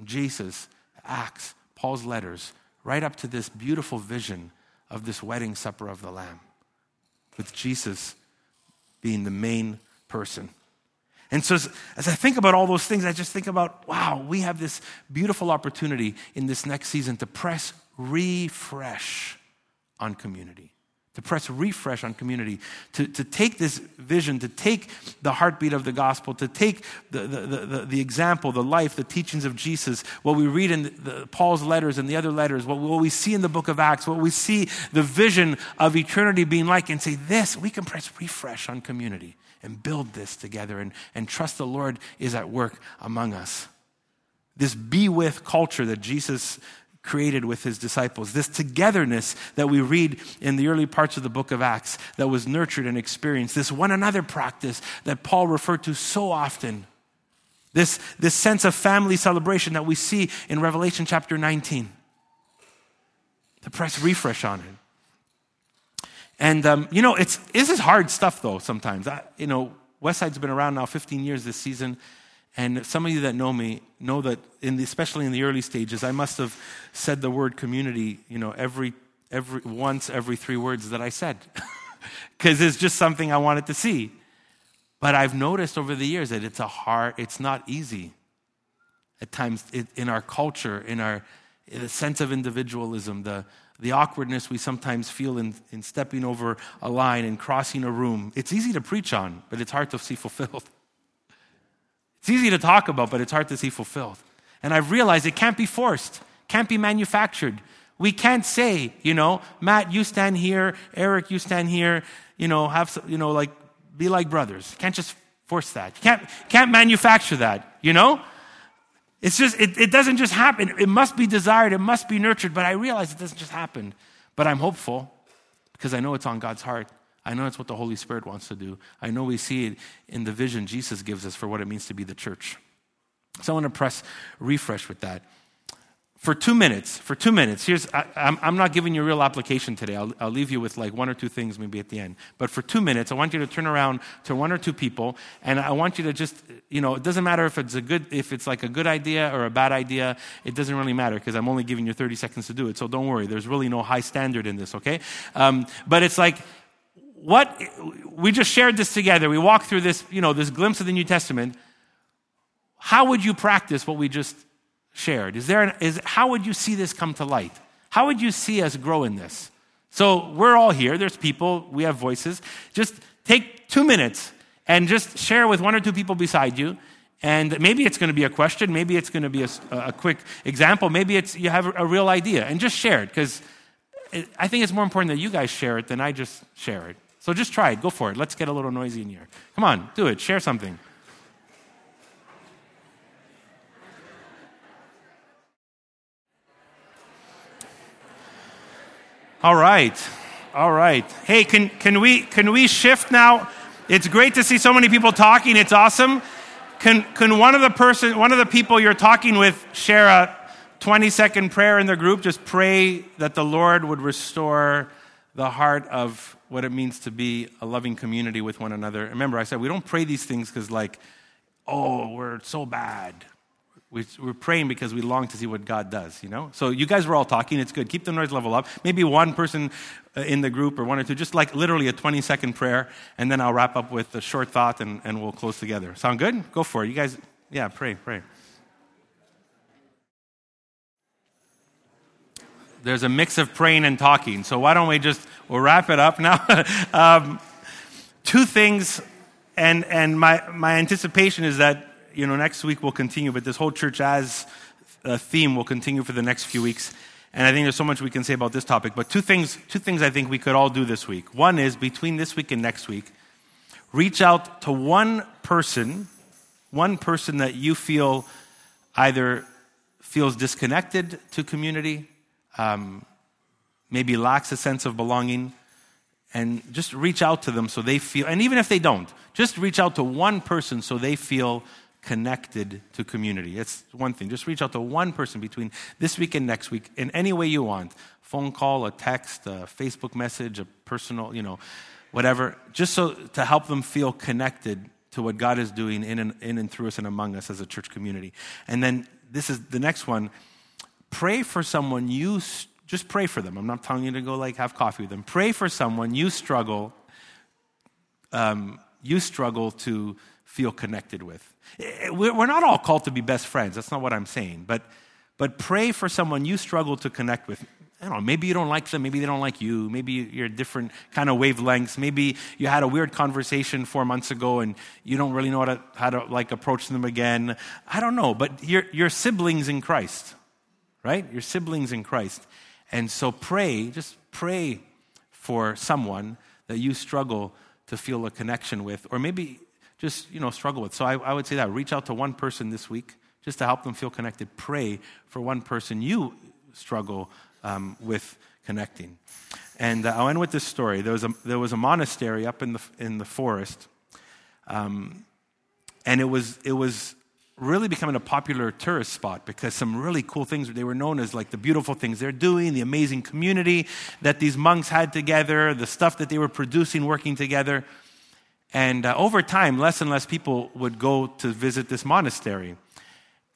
Jesus, 0.05 0.69
Acts, 1.05 1.55
Paul's 1.75 2.05
letters, 2.05 2.53
right 2.85 3.03
up 3.03 3.17
to 3.17 3.27
this 3.27 3.49
beautiful 3.49 3.99
vision 3.99 4.51
of 4.91 5.05
this 5.05 5.23
wedding 5.23 5.55
supper 5.55 5.89
of 5.89 6.03
the 6.03 6.11
Lamb, 6.11 6.41
with 7.37 7.53
Jesus 7.53 8.15
being 9.01 9.25
the 9.25 9.31
main 9.31 9.79
person. 10.09 10.49
And 11.31 11.43
so, 11.43 11.55
as, 11.55 11.69
as, 11.97 12.09
I 12.09 12.13
think 12.13 12.37
about 12.37 12.55
all 12.55 12.67
those 12.67 12.85
things, 12.85 13.07
I 13.07 13.13
just 13.13 13.33
think 13.33 13.47
about 13.47 13.89
wow, 13.89 14.25
we 14.29 14.41
have 14.41 14.61
this 14.61 14.81
beautiful 15.11 15.51
opportunity 15.51 16.15
in 16.35 16.47
this 16.47 16.67
next 16.67 16.89
season 16.89 17.17
to 17.19 17.27
press 17.27 17.73
refresh 17.97 19.39
on 19.99 20.15
community 20.15 20.73
to 21.15 21.21
press 21.21 21.51
refresh 21.51 22.05
on 22.05 22.15
community, 22.15 22.59
to, 22.95 23.07
to 23.07 23.23
take 23.23 23.59
this 23.59 23.79
vision, 23.79 24.39
to 24.39 24.49
take 24.49 24.89
the 25.21 25.33
heartbeat 25.33 25.75
of 25.75 25.85
the 25.85 25.93
gospel, 25.93 26.33
to 26.35 26.49
take 26.49 26.85
the, 27.11 27.27
the, 27.27 27.47
the, 27.67 27.85
the 27.85 28.01
example, 28.01 28.51
the 28.51 28.63
life, 28.63 28.97
the 28.97 29.05
teachings 29.05 29.45
of 29.45 29.55
Jesus, 29.55 30.03
what 30.23 30.37
we 30.37 30.47
read 30.47 30.71
in 30.71 30.85
the, 30.85 31.29
Paul's 31.31 31.63
letters 31.63 31.99
and 31.99 32.09
the 32.09 32.17
other 32.17 32.31
letters, 32.31 32.65
what, 32.65 32.79
what 32.79 33.01
we 33.01 33.11
see 33.11 33.35
in 33.35 33.43
the 33.43 33.49
book 33.49 33.69
of 33.69 33.79
Acts, 33.79 34.07
what 34.07 34.19
we 34.19 34.31
see 34.31 34.69
the 34.93 35.03
vision 35.03 35.59
of 35.79 35.97
eternity 35.97 36.45
being 36.45 36.67
like, 36.67 36.89
and 36.89 37.03
say, 37.03 37.15
this, 37.15 37.57
we 37.57 37.69
can 37.69 37.85
press 37.85 38.11
refresh 38.19 38.71
on 38.71 38.81
community 38.81 39.37
and 39.63 39.83
build 39.83 40.15
this 40.15 40.35
together 40.35 40.81
and, 40.81 40.93
and 41.15 41.29
trust 41.29 41.59
the 41.59 41.67
Lord 41.67 41.99
is 42.19 42.35
at 42.35 42.49
work 42.49 42.81
among 43.01 43.35
us. 43.35 43.69
This 44.57 44.75
be 44.75 45.09
with 45.09 45.45
culture 45.45 45.87
that 45.87 46.01
Jesus 46.01 46.59
created 47.03 47.45
with 47.45 47.65
his 47.65 47.79
disciples. 47.79 48.33
This 48.33 48.49
togetherness 48.49 49.35
that 49.57 49.69
we 49.69 49.81
read 49.81 50.21
in 50.41 50.57
the 50.57 50.69
early 50.69 50.87
parts 50.87 51.17
of 51.17 51.23
the 51.23 51.29
book 51.29 51.51
of 51.51 51.61
Acts 51.61 51.99
that 52.17 52.29
was 52.29 52.47
nurtured 52.47 52.87
and 52.87 52.97
experienced. 52.97 53.55
This 53.55 53.73
one 53.73 53.91
another 53.91 54.23
practice 54.23 54.81
that 55.05 55.23
Paul 55.23 55.49
referred 55.49 55.83
to 55.85 55.95
so 55.95 56.31
often. 56.31 56.87
This, 57.73 57.99
this 58.19 58.35
sense 58.35 58.65
of 58.65 58.75
family 58.75 59.17
celebration 59.17 59.73
that 59.73 59.87
we 59.87 59.95
see 59.95 60.31
in 60.49 60.61
Revelation 60.61 61.05
chapter 61.07 61.37
19. 61.37 61.91
To 63.63 63.71
press 63.71 64.01
refresh 64.01 64.45
on 64.45 64.61
it. 64.61 66.03
And, 66.39 66.67
um, 66.67 66.89
you 66.91 67.03
know, 67.03 67.15
it's, 67.15 67.37
this 67.53 67.71
is 67.71 67.79
hard 67.79 68.11
stuff, 68.11 68.43
though, 68.43 68.59
sometimes. 68.59 69.07
I, 69.07 69.23
you 69.37 69.47
know, 69.47 69.73
Westside's 70.03 70.39
been 70.39 70.51
around 70.51 70.75
now 70.75 70.87
15 70.87 71.25
years 71.25 71.45
this 71.45 71.57
season. 71.57 71.97
And 72.57 72.85
some 72.85 73.07
of 73.07 73.13
you 73.13 73.21
that 73.23 73.35
know 73.35 73.53
me 73.53 73.81
know 73.99 74.21
that, 74.23 74.39
in 74.61 74.77
the, 74.77 74.85
especially 74.85 75.25
in 75.25 75.33
the 75.33 75.43
early 75.43 75.63
stages, 75.63 76.05
I 76.05 76.13
must 76.13 76.39
have 76.39 76.57
said 76.93 77.23
the 77.23 77.31
word 77.31 77.57
community, 77.57 78.21
you 78.29 78.39
know, 78.39 78.51
every, 78.53 78.93
every 79.31 79.63
once 79.63 80.11
every 80.11 80.37
three 80.37 80.59
words 80.59 80.91
that 80.91 81.01
I 81.01 81.09
said, 81.09 81.39
because 82.39 82.61
it's 82.61 82.77
just 82.77 82.97
something 82.97 83.33
I 83.33 83.39
wanted 83.39 83.67
to 83.67 83.75
see. 83.75 84.13
But 85.01 85.15
I've 85.15 85.35
noticed 85.35 85.79
over 85.79 85.95
the 85.95 86.07
years 86.07 86.29
that 86.29 86.45
it's 86.45 86.61
a 86.61 86.69
hard, 86.69 87.15
it's 87.17 87.41
not 87.41 87.63
easy 87.67 88.13
at 89.21 89.33
times 89.33 89.65
in 89.97 90.09
our 90.09 90.21
culture, 90.21 90.81
in 90.81 91.01
our 91.01 91.25
the 91.71 91.89
sense 91.89 92.21
of 92.21 92.33
individualism, 92.33 93.23
the, 93.23 93.45
the 93.81 93.93
awkwardness 93.93 94.51
we 94.51 94.59
sometimes 94.59 95.09
feel 95.11 95.39
in, 95.39 95.55
in 95.71 95.83
stepping 95.83 96.25
over 96.25 96.57
a 96.83 96.89
line 96.91 97.25
and 97.25 97.39
crossing 97.39 97.85
a 97.85 97.91
room. 97.91 98.33
It's 98.35 98.53
easy 98.53 98.73
to 98.73 98.81
preach 98.81 99.13
on, 99.13 99.43
but 99.49 99.61
it's 99.61 99.71
hard 99.71 99.91
to 99.91 99.99
see 99.99 100.15
fulfilled. 100.27 100.65
It's 102.23 102.31
easy 102.31 102.51
to 102.51 102.59
talk 102.59 102.87
about, 102.87 103.11
but 103.11 103.21
it's 103.21 103.33
hard 103.33 103.49
to 103.49 103.57
see 103.57 103.69
fulfilled. 103.69 104.17
And 104.63 104.73
I've 104.73 104.93
realized 104.93 105.27
it 105.27 105.35
can't 105.35 105.57
be 105.57 105.67
forced, 105.67 106.23
can't 106.47 106.69
be 106.69 106.79
manufactured. 106.79 107.61
We 107.99 108.13
can't 108.13 108.47
say, 108.47 108.93
you 109.03 109.13
know, 109.13 109.43
Matt, 109.61 109.93
you 109.93 110.05
stand 110.05 110.37
here, 110.37 110.77
Eric, 110.95 111.33
you 111.33 111.41
stand 111.41 111.69
here, 111.69 112.05
you 112.37 112.47
know, 112.47 112.69
have, 112.69 112.97
you 113.09 113.19
know, 113.19 113.33
like, 113.33 113.51
be 113.97 114.09
like 114.09 114.31
brothers. 114.31 114.77
Can't 114.79 114.95
just 114.95 115.17
force 115.47 115.73
that. 115.73 116.01
Can't, 116.01 116.23
can't 116.49 116.71
manufacture 116.71 117.37
that, 117.39 117.79
you 117.83 117.93
know? 117.93 118.21
It's 119.21 119.37
just, 119.37 119.61
it, 119.61 119.77
it 119.77 119.91
doesn't 119.91 120.17
just 120.17 120.33
happen. 120.33 120.73
It 120.79 120.89
must 120.89 121.17
be 121.17 121.27
desired, 121.27 121.73
it 121.73 121.79
must 121.79 122.09
be 122.09 122.21
nurtured, 122.21 122.55
but 122.55 122.65
I 122.65 122.73
realize 122.73 123.13
it 123.13 123.19
doesn't 123.19 123.39
just 123.39 123.51
happen. 123.51 123.95
But 124.37 124.47
I'm 124.47 124.59
hopeful 124.59 125.13
because 125.73 125.93
I 125.93 125.99
know 125.99 126.15
it's 126.15 126.27
on 126.27 126.39
God's 126.39 126.63
heart. 126.63 126.89
I 127.25 127.35
know 127.35 127.47
it's 127.47 127.59
what 127.59 127.69
the 127.69 127.77
Holy 127.77 127.97
Spirit 127.97 128.27
wants 128.27 128.49
to 128.49 128.57
do. 128.57 128.79
I 129.01 129.11
know 129.11 129.25
we 129.25 129.37
see 129.37 129.67
it 129.67 129.79
in 130.09 130.25
the 130.25 130.33
vision 130.33 130.67
Jesus 130.67 131.03
gives 131.03 131.25
us 131.25 131.35
for 131.35 131.47
what 131.47 131.61
it 131.61 131.67
means 131.67 131.87
to 131.87 131.95
be 131.95 132.05
the 132.05 132.15
church. 132.15 132.57
So 133.43 133.53
I 133.53 133.55
want 133.55 133.65
to 133.65 133.71
press 133.71 134.03
refresh 134.41 134.89
with 134.89 135.01
that 135.01 135.23
for 136.23 136.37
two 136.37 136.55
minutes, 136.55 136.99
for 136.99 137.17
two 137.17 137.33
minutes, 137.33 137.67
here's, 137.67 137.93
I, 137.93 138.07
am 138.15 138.57
not 138.57 138.73
giving 138.73 138.95
you 138.95 139.03
a 139.03 139.05
real 139.05 139.25
application 139.25 139.75
today. 139.75 139.97
I'll, 139.97 140.13
I'll, 140.21 140.31
leave 140.31 140.53
you 140.53 140.61
with 140.61 140.77
like 140.77 140.95
one 140.95 141.09
or 141.09 141.15
two 141.15 141.29
things 141.29 141.59
maybe 141.59 141.81
at 141.81 141.89
the 141.89 141.99
end. 141.99 142.15
But 142.39 142.49
for 142.49 142.63
two 142.63 142.81
minutes, 142.81 143.11
I 143.11 143.17
want 143.17 143.33
you 143.33 143.41
to 143.41 143.47
turn 143.49 143.67
around 143.67 143.99
to 144.25 144.37
one 144.37 144.53
or 144.53 144.57
two 144.57 144.73
people 144.73 145.17
and 145.43 145.59
I 145.59 145.73
want 145.73 145.99
you 145.99 146.05
to 146.05 146.13
just, 146.13 146.37
you 146.71 146.81
know, 146.81 146.95
it 146.95 147.03
doesn't 147.03 147.25
matter 147.25 147.45
if 147.45 147.59
it's 147.59 147.75
a 147.75 147.81
good, 147.81 148.07
if 148.13 148.33
it's 148.33 148.47
like 148.47 148.63
a 148.63 148.69
good 148.69 148.87
idea 148.87 149.35
or 149.35 149.47
a 149.47 149.51
bad 149.51 149.73
idea. 149.73 150.17
It 150.45 150.55
doesn't 150.55 150.77
really 150.77 150.93
matter 150.93 151.17
because 151.17 151.35
I'm 151.35 151.49
only 151.49 151.65
giving 151.65 151.89
you 151.89 151.93
30 151.93 152.15
seconds 152.15 152.47
to 152.47 152.55
do 152.55 152.69
it. 152.69 152.79
So 152.79 152.87
don't 152.87 153.09
worry. 153.09 153.27
There's 153.27 153.49
really 153.49 153.69
no 153.69 153.83
high 153.83 153.99
standard 153.99 154.47
in 154.47 154.55
this, 154.55 154.77
okay? 154.77 155.01
Um, 155.35 155.67
but 155.89 156.05
it's 156.05 156.19
like, 156.19 156.39
what, 157.25 157.61
we 158.11 158.33
just 158.33 158.51
shared 158.51 158.77
this 158.77 158.93
together. 158.93 159.29
We 159.31 159.39
walked 159.39 159.67
through 159.67 159.83
this, 159.83 160.05
you 160.11 160.21
know, 160.21 160.33
this 160.33 160.51
glimpse 160.51 160.81
of 160.81 160.87
the 160.87 160.93
New 160.93 161.05
Testament. 161.05 161.57
How 162.79 163.07
would 163.07 163.25
you 163.25 163.33
practice 163.33 163.87
what 163.87 163.97
we 163.97 164.09
just 164.09 164.37
shared? 164.93 165.37
Is 165.37 165.47
there 165.47 165.63
an, 165.63 165.75
is, 165.81 166.01
how 166.05 166.29
would 166.29 166.45
you 166.45 166.53
see 166.53 166.75
this 166.75 166.93
come 166.93 167.15
to 167.15 167.25
light? 167.25 167.53
How 167.91 168.07
would 168.07 168.21
you 168.21 168.33
see 168.33 168.63
us 168.63 168.77
grow 168.77 169.05
in 169.05 169.17
this? 169.17 169.51
So 169.91 170.31
we're 170.31 170.57
all 170.57 170.71
here. 170.71 170.99
There's 170.99 171.17
people. 171.17 171.69
We 171.71 171.85
have 171.85 171.97
voices. 171.97 172.43
Just 172.73 172.95
take 173.25 173.69
two 173.69 173.85
minutes 173.85 174.33
and 174.67 174.89
just 174.89 175.19
share 175.19 175.47
with 175.47 175.61
one 175.61 175.75
or 175.75 175.81
two 175.81 175.93
people 175.93 176.15
beside 176.15 176.59
you. 176.59 176.77
And 177.23 177.61
maybe 177.61 177.85
it's 177.85 177.99
going 177.99 178.09
to 178.09 178.15
be 178.15 178.25
a 178.25 178.31
question. 178.31 178.73
Maybe 178.73 178.97
it's 178.97 179.11
going 179.11 179.23
to 179.23 179.31
be 179.31 179.45
a, 179.45 179.49
a 179.71 179.93
quick 179.93 180.19
example. 180.45 180.91
Maybe 180.91 181.17
it's 181.17 181.37
you 181.37 181.51
have 181.51 181.73
a, 181.77 181.87
real 181.87 182.09
idea 182.09 182.45
and 182.45 182.59
just 182.59 182.77
share 182.77 183.03
it 183.03 183.11
because 183.11 183.43
I 184.39 184.49
think 184.49 184.65
it's 184.65 184.73
more 184.73 184.83
important 184.83 185.11
that 185.11 185.19
you 185.19 185.31
guys 185.31 185.51
share 185.51 185.79
it 185.79 185.87
than 185.87 186.01
I 186.01 186.13
just 186.13 186.43
share 186.55 186.89
it. 186.89 186.97
So 187.23 187.33
just 187.33 187.53
try 187.53 187.71
it. 187.71 187.81
Go 187.81 187.89
for 187.89 188.11
it. 188.11 188.17
Let's 188.17 188.35
get 188.35 188.49
a 188.49 188.53
little 188.53 188.73
noisy 188.73 189.03
in 189.03 189.09
here. 189.09 189.29
Come 189.55 189.63
on, 189.63 189.89
do 189.95 190.09
it. 190.09 190.21
Share 190.21 190.41
something. 190.41 190.77
All 199.41 199.55
right. 199.55 199.97
All 200.53 200.73
right. 200.73 201.09
Hey, 201.25 201.45
can, 201.45 201.69
can, 201.69 202.01
we, 202.01 202.23
can 202.23 202.51
we 202.51 202.67
shift 202.67 203.13
now? 203.13 203.49
It's 203.89 204.09
great 204.09 204.35
to 204.35 204.43
see 204.43 204.59
so 204.59 204.73
many 204.73 204.89
people 204.89 205.13
talking. 205.13 205.57
It's 205.57 205.73
awesome. 205.73 206.23
Can, 206.81 207.05
can 207.15 207.39
one 207.39 207.55
of 207.55 207.61
the 207.61 207.71
person, 207.71 208.19
one 208.19 208.33
of 208.33 208.39
the 208.39 208.47
people 208.47 208.81
you're 208.81 208.95
talking 208.95 209.39
with 209.39 209.65
share 209.73 210.09
a 210.09 210.37
20 210.81 211.09
second 211.09 211.53
prayer 211.53 211.79
in 211.79 211.87
the 211.87 211.95
group? 211.95 212.21
Just 212.21 212.45
pray 212.45 213.05
that 213.19 213.37
the 213.37 213.45
Lord 213.45 213.85
would 213.85 214.01
restore 214.01 214.89
the 215.37 215.51
heart 215.51 215.87
of 215.87 216.37
what 216.53 216.65
it 216.65 216.71
means 216.71 217.01
to 217.01 217.11
be 217.11 217.49
a 217.61 217.67
loving 217.67 217.97
community 217.97 218.41
with 218.41 218.61
one 218.61 218.73
another. 218.73 219.07
Remember, 219.07 219.39
I 219.39 219.45
said 219.45 219.59
we 219.61 219.69
don't 219.69 219.85
pray 219.85 220.05
these 220.05 220.25
things 220.25 220.49
because, 220.51 220.71
like, 220.71 220.99
oh, 221.67 222.09
we're 222.11 222.41
so 222.43 222.67
bad. 222.67 223.25
We, 223.91 224.07
are 224.23 224.35
praying 224.35 224.69
because 224.69 224.95
we 224.95 225.01
long 225.03 225.29
to 225.29 225.37
see 225.37 225.47
what 225.47 225.65
God 225.65 225.91
does, 225.91 226.23
you 226.23 226.29
know? 226.29 226.51
So 226.53 226.71
you 226.71 226.87
guys 226.87 227.07
were 227.07 227.15
all 227.15 227.25
talking. 227.25 227.59
It's 227.59 227.73
good. 227.73 227.89
Keep 227.89 228.05
the 228.05 228.13
noise 228.13 228.31
level 228.31 228.55
up. 228.55 228.67
Maybe 228.85 229.05
one 229.05 229.35
person 229.35 229.71
uh, 230.17 230.23
in 230.23 230.41
the 230.41 230.51
group 230.51 230.79
or 230.79 230.85
one 230.85 230.99
or 230.99 231.05
two, 231.05 231.15
just 231.15 231.35
like 231.35 231.55
literally 231.55 231.89
a 231.89 231.93
20 231.93 232.21
second 232.21 232.55
prayer, 232.55 232.89
and 233.19 233.31
then 233.31 233.41
I'll 233.41 233.53
wrap 233.53 233.77
up 233.77 233.91
with 233.91 234.15
a 234.15 234.21
short 234.21 234.51
thought 234.51 234.81
and, 234.81 235.01
and 235.05 235.23
we'll 235.23 235.33
close 235.33 235.59
together. 235.59 235.95
Sound 235.95 236.19
good? 236.19 236.53
Go 236.53 236.63
for 236.63 236.85
it. 236.85 236.89
You 236.89 236.95
guys, 236.95 237.19
yeah, 237.51 237.69
pray, 237.69 237.95
pray. 237.95 238.23
There's 242.83 243.03
a 243.03 243.09
mix 243.09 243.39
of 243.39 243.55
praying 243.55 243.85
and 243.85 243.99
talking. 243.99 244.45
So 244.45 244.59
why 244.59 244.75
don't 244.75 244.89
we 244.89 244.99
just, 244.99 245.21
we'll 245.49 245.61
wrap 245.61 245.89
it 245.91 245.99
up 245.99 246.19
now. 246.19 246.45
um, 246.93 247.41
two 248.25 248.45
things, 248.45 249.01
and, 249.57 249.85
and 249.85 250.19
my, 250.19 250.43
my 250.53 250.79
anticipation 250.79 251.45
is 251.45 251.59
that 251.59 251.89
you 252.15 252.27
know, 252.27 252.37
next 252.37 252.65
week 252.65 252.83
we'll 252.83 252.93
continue, 252.93 253.33
but 253.33 253.45
this 253.45 253.57
whole 253.57 253.71
church 253.71 254.01
as 254.01 254.47
a 255.05 255.19
theme 255.19 255.57
will 255.57 255.65
continue 255.65 256.03
for 256.03 256.13
the 256.13 256.23
next 256.23 256.45
few 256.45 256.63
weeks. 256.63 256.93
And 257.33 257.47
I 257.47 257.53
think 257.53 257.65
there's 257.65 257.77
so 257.77 257.85
much 257.85 258.03
we 258.03 258.11
can 258.11 258.25
say 258.25 258.35
about 258.35 258.53
this 258.53 258.65
topic. 258.65 258.95
But 258.95 259.09
two 259.09 259.23
things, 259.23 259.59
two 259.69 259.79
things 259.79 260.03
I 260.03 260.11
think 260.11 260.29
we 260.29 260.39
could 260.39 260.55
all 260.55 260.69
do 260.69 260.85
this 260.85 261.09
week. 261.09 261.35
One 261.35 261.59
is 261.59 261.77
between 261.77 262.17
this 262.17 262.37
week 262.37 262.51
and 262.51 262.61
next 262.61 262.89
week, 262.89 263.07
reach 263.93 264.21
out 264.21 264.63
to 264.63 264.73
one 264.73 265.27
person, 265.43 266.09
one 266.71 266.99
person 266.99 267.39
that 267.39 267.55
you 267.55 267.75
feel 267.75 268.27
either 268.95 269.47
feels 270.01 270.37
disconnected 270.37 271.19
to 271.33 271.43
community, 271.43 272.09
um, 272.59 273.05
maybe 273.91 274.17
lacks 274.17 274.53
a 274.53 274.57
sense 274.57 274.87
of 274.87 274.97
belonging, 274.97 275.53
and 276.35 276.63
just 276.73 276.95
reach 276.95 277.23
out 277.23 277.43
to 277.43 277.51
them 277.51 277.69
so 277.69 277.83
they 277.83 277.99
feel, 277.99 278.27
and 278.27 278.41
even 278.41 278.59
if 278.59 278.69
they 278.69 278.79
don't, 278.79 279.13
just 279.35 279.59
reach 279.59 279.79
out 279.79 279.97
to 279.97 280.05
one 280.05 280.41
person 280.41 280.83
so 280.83 280.99
they 280.99 281.17
feel 281.17 281.63
connected 282.03 282.81
to 282.95 283.05
community. 283.05 283.59
It's 283.59 283.85
one 283.93 284.13
thing. 284.13 284.29
Just 284.29 284.47
reach 284.47 284.61
out 284.61 284.73
to 284.73 284.81
one 284.81 285.13
person 285.13 285.41
between 285.41 285.71
this 286.01 286.19
week 286.19 286.35
and 286.35 286.47
next 286.47 286.71
week 286.71 286.91
in 286.97 287.11
any 287.13 287.33
way 287.33 287.47
you 287.47 287.63
want 287.63 287.95
phone 288.21 288.51
call, 288.51 288.87
a 288.87 288.91
text, 288.91 289.47
a 289.47 289.67
Facebook 289.67 290.15
message, 290.15 290.59
a 290.59 290.65
personal, 290.87 291.35
you 291.35 291.43
know, 291.43 291.59
whatever, 292.13 292.57
just 292.73 292.95
so 292.95 293.13
to 293.13 293.45
help 293.45 293.67
them 293.67 293.83
feel 293.83 294.11
connected 294.11 294.89
to 295.11 295.21
what 295.21 295.37
God 295.37 295.59
is 295.59 295.71
doing 295.71 296.03
in 296.03 296.19
and, 296.19 296.35
in 296.41 296.57
and 296.57 296.71
through 296.71 296.87
us 296.87 296.97
and 296.97 297.07
among 297.07 297.37
us 297.37 297.51
as 297.51 297.61
a 297.61 297.67
church 297.67 297.91
community. 297.91 298.33
And 298.67 298.83
then 298.83 299.07
this 299.31 299.51
is 299.51 299.61
the 299.67 299.79
next 299.79 300.07
one 300.07 300.31
pray 301.13 301.45
for 301.45 301.63
someone 301.63 302.09
you 302.09 302.41
just 302.87 303.07
pray 303.09 303.27
for 303.27 303.41
them. 303.41 303.57
I'm 303.57 303.67
not 303.67 303.85
telling 303.85 304.03
you 304.05 304.11
to 304.13 304.21
go 304.21 304.35
like 304.35 304.57
have 304.57 304.75
coffee 304.75 305.05
with 305.05 305.11
them. 305.11 305.23
Pray 305.23 305.53
for 305.53 305.69
someone 305.69 306.15
you 306.15 306.29
struggle. 306.29 306.93
Um, 308.33 308.81
you 309.03 309.21
struggle 309.21 309.71
to 309.71 310.17
feel 310.45 310.73
connected 310.73 311.23
with. 311.23 311.43
Eh, 311.79 312.11
we're 312.11 312.47
not 312.47 312.63
all 312.63 312.79
called 312.79 313.05
to 313.05 313.11
be 313.11 313.21
best 313.21 313.47
friends. 313.47 313.77
That's 313.77 313.91
not 313.91 314.03
what 314.03 314.13
I'm 314.13 314.27
saying. 314.27 314.65
But, 314.67 314.83
but 315.39 315.59
pray 315.59 315.93
for 315.93 316.09
someone 316.09 316.45
you 316.45 316.57
struggle 316.57 316.97
to 316.99 317.09
connect 317.09 317.49
with. 317.49 317.65
I 318.03 318.07
don't 318.07 318.15
know, 318.15 318.21
maybe 318.21 318.49
you 318.49 318.55
don't 318.55 318.69
like 318.69 318.91
them, 318.91 319.03
maybe 319.03 319.21
they 319.21 319.27
don't 319.27 319.41
like 319.41 319.61
you, 319.61 319.89
maybe 319.89 320.13
you're 320.13 320.49
different 320.49 320.91
kind 321.13 321.31
of 321.31 321.39
wavelengths, 321.39 321.97
maybe 321.97 322.37
you 322.59 322.67
had 322.67 322.83
a 322.83 322.89
weird 322.89 323.13
conversation 323.13 323.85
four 323.85 324.05
months 324.05 324.33
ago 324.33 324.59
and 324.59 324.75
you 325.05 325.17
don't 325.17 325.33
really 325.33 325.51
know 325.51 325.61
how 325.61 325.65
to, 325.67 325.81
how 325.95 326.11
to 326.11 326.25
like 326.25 326.51
approach 326.51 326.89
them 326.89 327.05
again. 327.05 327.57
I 327.87 328.01
don't 328.01 328.17
know, 328.17 328.35
but 328.35 328.65
you're, 328.65 328.87
you're 328.93 329.09
siblings 329.09 329.69
in 329.69 329.81
Christ, 329.81 330.35
right? 331.03 331.27
You're 331.33 331.43
siblings 331.43 331.93
in 331.93 332.03
Christ. 332.03 332.47
And 332.91 333.11
so 333.11 333.33
pray, 333.33 333.91
just 333.91 334.17
pray 334.31 334.81
for 335.31 335.75
someone 335.77 336.37
that 336.67 336.79
you 336.79 336.95
struggle 336.95 337.53
to 337.89 337.97
feel 337.97 338.25
a 338.27 338.31
connection 338.31 338.85
with, 338.85 339.07
or 339.11 339.19
maybe 339.19 339.59
just 339.99 340.31
you 340.31 340.41
know 340.41 340.51
struggle 340.51 340.83
with. 340.83 340.95
So 340.95 341.05
I, 341.05 341.17
I 341.17 341.33
would 341.33 341.47
say 341.47 341.57
that 341.57 341.71
reach 341.71 341.93
out 341.93 342.07
to 342.07 342.15
one 342.15 342.35
person 342.35 342.71
this 342.71 342.89
week 342.89 343.15
just 343.45 343.59
to 343.59 343.67
help 343.67 343.83
them 343.83 343.95
feel 343.95 344.11
connected. 344.11 344.57
Pray 344.57 345.01
for 345.27 345.41
one 345.41 345.63
person 345.63 346.01
you 346.01 346.35
struggle 346.73 347.31
um, 347.65 347.97
with 348.01 348.39
connecting. 348.65 349.19
And 349.79 350.07
uh, 350.07 350.15
I'll 350.17 350.29
end 350.29 350.39
with 350.39 350.53
this 350.53 350.65
story. 350.65 351.01
There 351.03 351.13
was 351.13 351.25
a, 351.25 351.35
there 351.45 351.59
was 351.59 351.73
a 351.73 351.77
monastery 351.77 352.47
up 352.47 352.63
in 352.63 352.75
the, 352.75 352.81
in 352.99 353.19
the 353.19 353.25
forest, 353.25 353.89
um, 354.67 355.25
and 356.07 356.21
it 356.21 356.25
was, 356.25 356.59
it 356.65 356.73
was 356.73 357.15
really 357.59 357.89
becoming 357.89 358.17
a 358.17 358.21
popular 358.21 358.71
tourist 358.71 359.13
spot 359.13 359.47
because 359.47 359.75
some 359.75 360.01
really 360.01 360.23
cool 360.23 360.45
things 360.45 360.73
they 360.73 360.85
were 360.85 360.95
known 360.95 361.21
as 361.21 361.35
like 361.35 361.51
the 361.51 361.57
beautiful 361.57 361.95
things 361.95 362.19
they're 362.19 362.33
doing 362.33 362.73
the 362.75 362.81
amazing 362.81 363.23
community 363.23 363.87
that 364.23 364.41
these 364.41 364.57
monks 364.57 364.89
had 364.89 365.13
together 365.13 365.75
the 365.75 365.87
stuff 365.87 366.17
that 366.19 366.29
they 366.29 366.39
were 366.39 366.49
producing 366.49 367.05
working 367.05 367.37
together 367.37 367.85
and 368.73 369.05
uh, 369.05 369.15
over 369.17 369.43
time, 369.43 369.79
less 369.79 370.01
and 370.01 370.11
less 370.11 370.25
people 370.25 370.71
would 370.75 370.99
go 370.99 371.27
to 371.27 371.49
visit 371.49 371.89
this 371.89 372.05
monastery. 372.05 372.77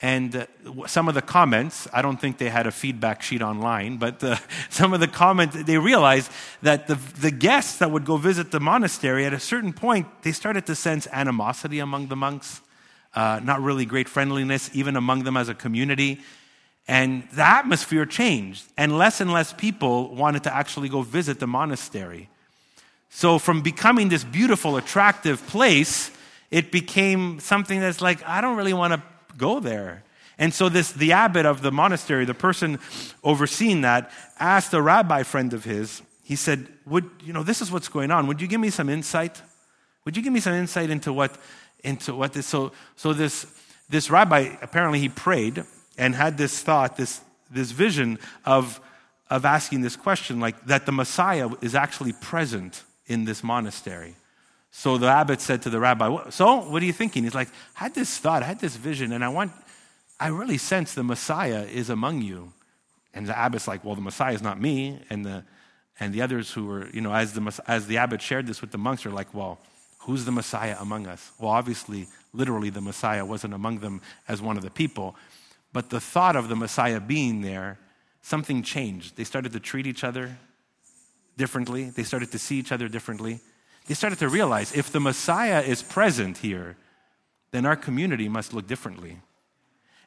And 0.03 0.37
uh, 0.37 0.47
some 0.87 1.09
of 1.09 1.15
the 1.15 1.23
comments, 1.23 1.89
I 1.91 2.03
don't 2.03 2.21
think 2.21 2.37
they 2.37 2.51
had 2.51 2.67
a 2.67 2.71
feedback 2.71 3.23
sheet 3.23 3.41
online, 3.41 3.97
but 3.97 4.23
uh, 4.23 4.37
some 4.69 4.93
of 4.93 5.01
the 5.01 5.09
comments, 5.09 5.57
they 5.65 5.79
realized 5.79 6.31
that 6.61 6.87
the, 6.87 6.97
the 7.19 7.31
guests 7.31 7.79
that 7.79 7.91
would 7.91 8.05
go 8.05 8.19
visit 8.19 8.51
the 8.51 8.61
monastery, 8.61 9.25
at 9.25 9.33
a 9.33 9.41
certain 9.41 9.73
point, 9.73 10.07
they 10.23 10.33
started 10.33 10.67
to 10.67 10.75
sense 10.75 11.09
animosity 11.13 11.79
among 11.79 12.09
the 12.09 12.17
monks. 12.17 12.61
Uh, 13.17 13.41
not 13.43 13.63
really 13.63 13.87
great 13.87 14.09
friendliness, 14.09 14.71
even 14.75 14.95
among 14.95 15.25
them 15.25 15.37
as 15.37 15.49
a 15.49 15.55
community. 15.55 16.21
And 16.87 17.27
the 17.33 17.45
atmosphere 17.45 18.07
changed, 18.07 18.65
and 18.77 18.97
less 18.97 19.21
and 19.21 19.33
less 19.33 19.53
people 19.53 20.15
wanted 20.15 20.45
to 20.45 20.55
actually 20.55 20.89
go 20.89 21.03
visit 21.03 21.41
the 21.41 21.47
monastery. 21.47 22.29
So, 23.09 23.39
from 23.39 23.63
becoming 23.63 24.09
this 24.09 24.23
beautiful, 24.23 24.77
attractive 24.77 25.45
place, 25.47 26.11
it 26.51 26.71
became 26.71 27.41
something 27.41 27.81
that's 27.81 28.01
like, 28.01 28.23
I 28.25 28.41
don't 28.41 28.57
really 28.57 28.75
want 28.75 28.93
to 28.93 29.03
go 29.37 29.59
there. 29.59 30.05
And 30.39 30.53
so, 30.53 30.69
this, 30.69 30.93
the 30.93 31.13
abbot 31.13 31.47
of 31.47 31.63
the 31.63 31.73
monastery, 31.73 32.25
the 32.25 32.35
person 32.35 32.79
overseeing 33.25 33.81
that, 33.81 34.13
asked 34.39 34.75
a 34.75 34.83
rabbi 34.83 35.23
friend 35.23 35.55
of 35.55 35.65
his, 35.65 36.03
he 36.23 36.37
said, 36.37 36.69
Would, 36.85 37.09
you 37.25 37.33
know, 37.33 37.43
this 37.43 37.63
is 37.63 37.73
what's 37.73 37.89
going 37.89 38.11
on. 38.11 38.27
Would 38.29 38.41
you 38.41 38.47
give 38.47 38.61
me 38.61 38.71
some 38.71 38.89
insight? 38.89 39.41
Would 40.05 40.17
you 40.17 40.23
give 40.23 40.33
me 40.33 40.41
some 40.41 40.55
insight 40.55 40.91
into 40.91 41.13
what, 41.13 41.37
into 41.87 42.15
what 42.15 42.33
this, 42.33 42.47
so, 42.47 42.73
so 42.97 43.13
this, 43.13 43.47
this 43.89 44.11
rabbi, 44.11 44.57
apparently 44.61 44.99
he 44.99 45.09
prayed 45.09 45.65
and 45.97 46.15
had 46.15 46.37
this 46.37 46.61
thought, 46.61 46.97
this, 46.97 47.21
this 47.51 47.71
vision 47.71 48.19
of, 48.45 48.81
of 49.31 49.45
asking 49.45 49.81
this 49.81 49.97
question, 49.97 50.41
like 50.41 50.67
that 50.67 50.87
the 50.87 50.93
Messiah 50.93 51.49
is 51.61 51.75
actually 51.75 52.13
present 52.13 52.83
in 53.07 53.25
this 53.25 53.43
monastery. 53.43 54.15
So 54.71 54.99
the 54.99 55.07
abbot 55.07 55.41
said 55.41 55.63
to 55.63 55.71
the 55.71 55.81
rabbi, 55.81 56.29
So, 56.31 56.69
what 56.69 56.83
are 56.83 56.85
you 56.85 56.93
thinking? 56.93 57.25
He's 57.25 57.35
like, 57.35 57.49
I 57.81 57.85
had 57.85 57.95
this 57.95 58.19
thought, 58.19 58.43
I 58.43 58.47
had 58.47 58.61
this 58.61 58.77
vision, 58.77 59.13
and 59.13 59.25
I 59.25 59.29
want, 59.29 59.53
I 60.21 60.29
really 60.29 60.59
sense 60.59 60.93
the 60.93 61.03
Messiah 61.03 61.63
is 61.63 61.89
among 61.89 62.21
you. 62.21 62.53
And 63.15 63.27
the 63.27 63.37
abbot's 63.37 63.67
like, 63.67 63.85
Well, 63.85 63.95
the 63.95 64.03
Messiah 64.03 64.35
is 64.35 64.43
not 64.43 64.61
me. 64.61 65.01
And 65.09 65.25
the, 65.25 65.45
and 65.99 66.13
the 66.13 66.21
others 66.21 66.53
who 66.53 66.67
were, 66.67 66.91
you 66.91 67.01
know, 67.01 67.15
as 67.15 67.33
the, 67.33 67.63
as 67.67 67.87
the 67.87 67.97
abbot 67.97 68.21
shared 68.21 68.47
this 68.47 68.61
with 68.61 68.71
the 68.71 68.79
monks, 68.79 69.07
are 69.07 69.11
like, 69.11 69.33
Well, 69.33 69.59
who's 70.07 70.25
the 70.25 70.33
Messiah 70.33 70.77
among 70.81 71.07
us? 71.07 71.33
Well, 71.39 71.51
obviously, 71.51 72.07
literally, 72.33 72.71
the 72.71 72.81
Messiah 72.81 73.25
wasn't 73.25 73.55
among 73.55 73.81
them 73.81 74.01
as 74.29 74.41
one 74.41 74.57
of 74.57 74.63
the 74.63 74.71
people. 74.71 75.17
But 75.73 75.91
the 75.91 76.01
thought 76.01 76.37
of 76.37 76.49
the 76.49 76.57
Messiah 76.57 77.01
being 77.01 77.43
there, 77.43 77.79
something 78.23 78.63
changed. 78.63 79.17
They 79.17 79.25
started 79.25 79.53
to 79.53 79.61
treat 79.61 79.87
each 79.87 80.05
other 80.05 80.39
differently, 81.37 81.91
they 81.91 82.03
started 82.03 82.33
to 82.33 82.39
see 82.39 82.57
each 82.59 82.73
other 82.73 82.89
differently. 82.89 83.41
They 83.87 83.95
started 83.95 84.19
to 84.21 84.29
realize 84.29 84.73
if 84.75 84.91
the 84.91 85.01
Messiah 85.01 85.61
is 85.61 85.83
present 85.83 86.39
here, 86.39 86.77
then 87.53 87.67
our 87.67 87.77
community 87.77 88.29
must 88.29 88.53
look 88.53 88.67
differently. 88.67 89.21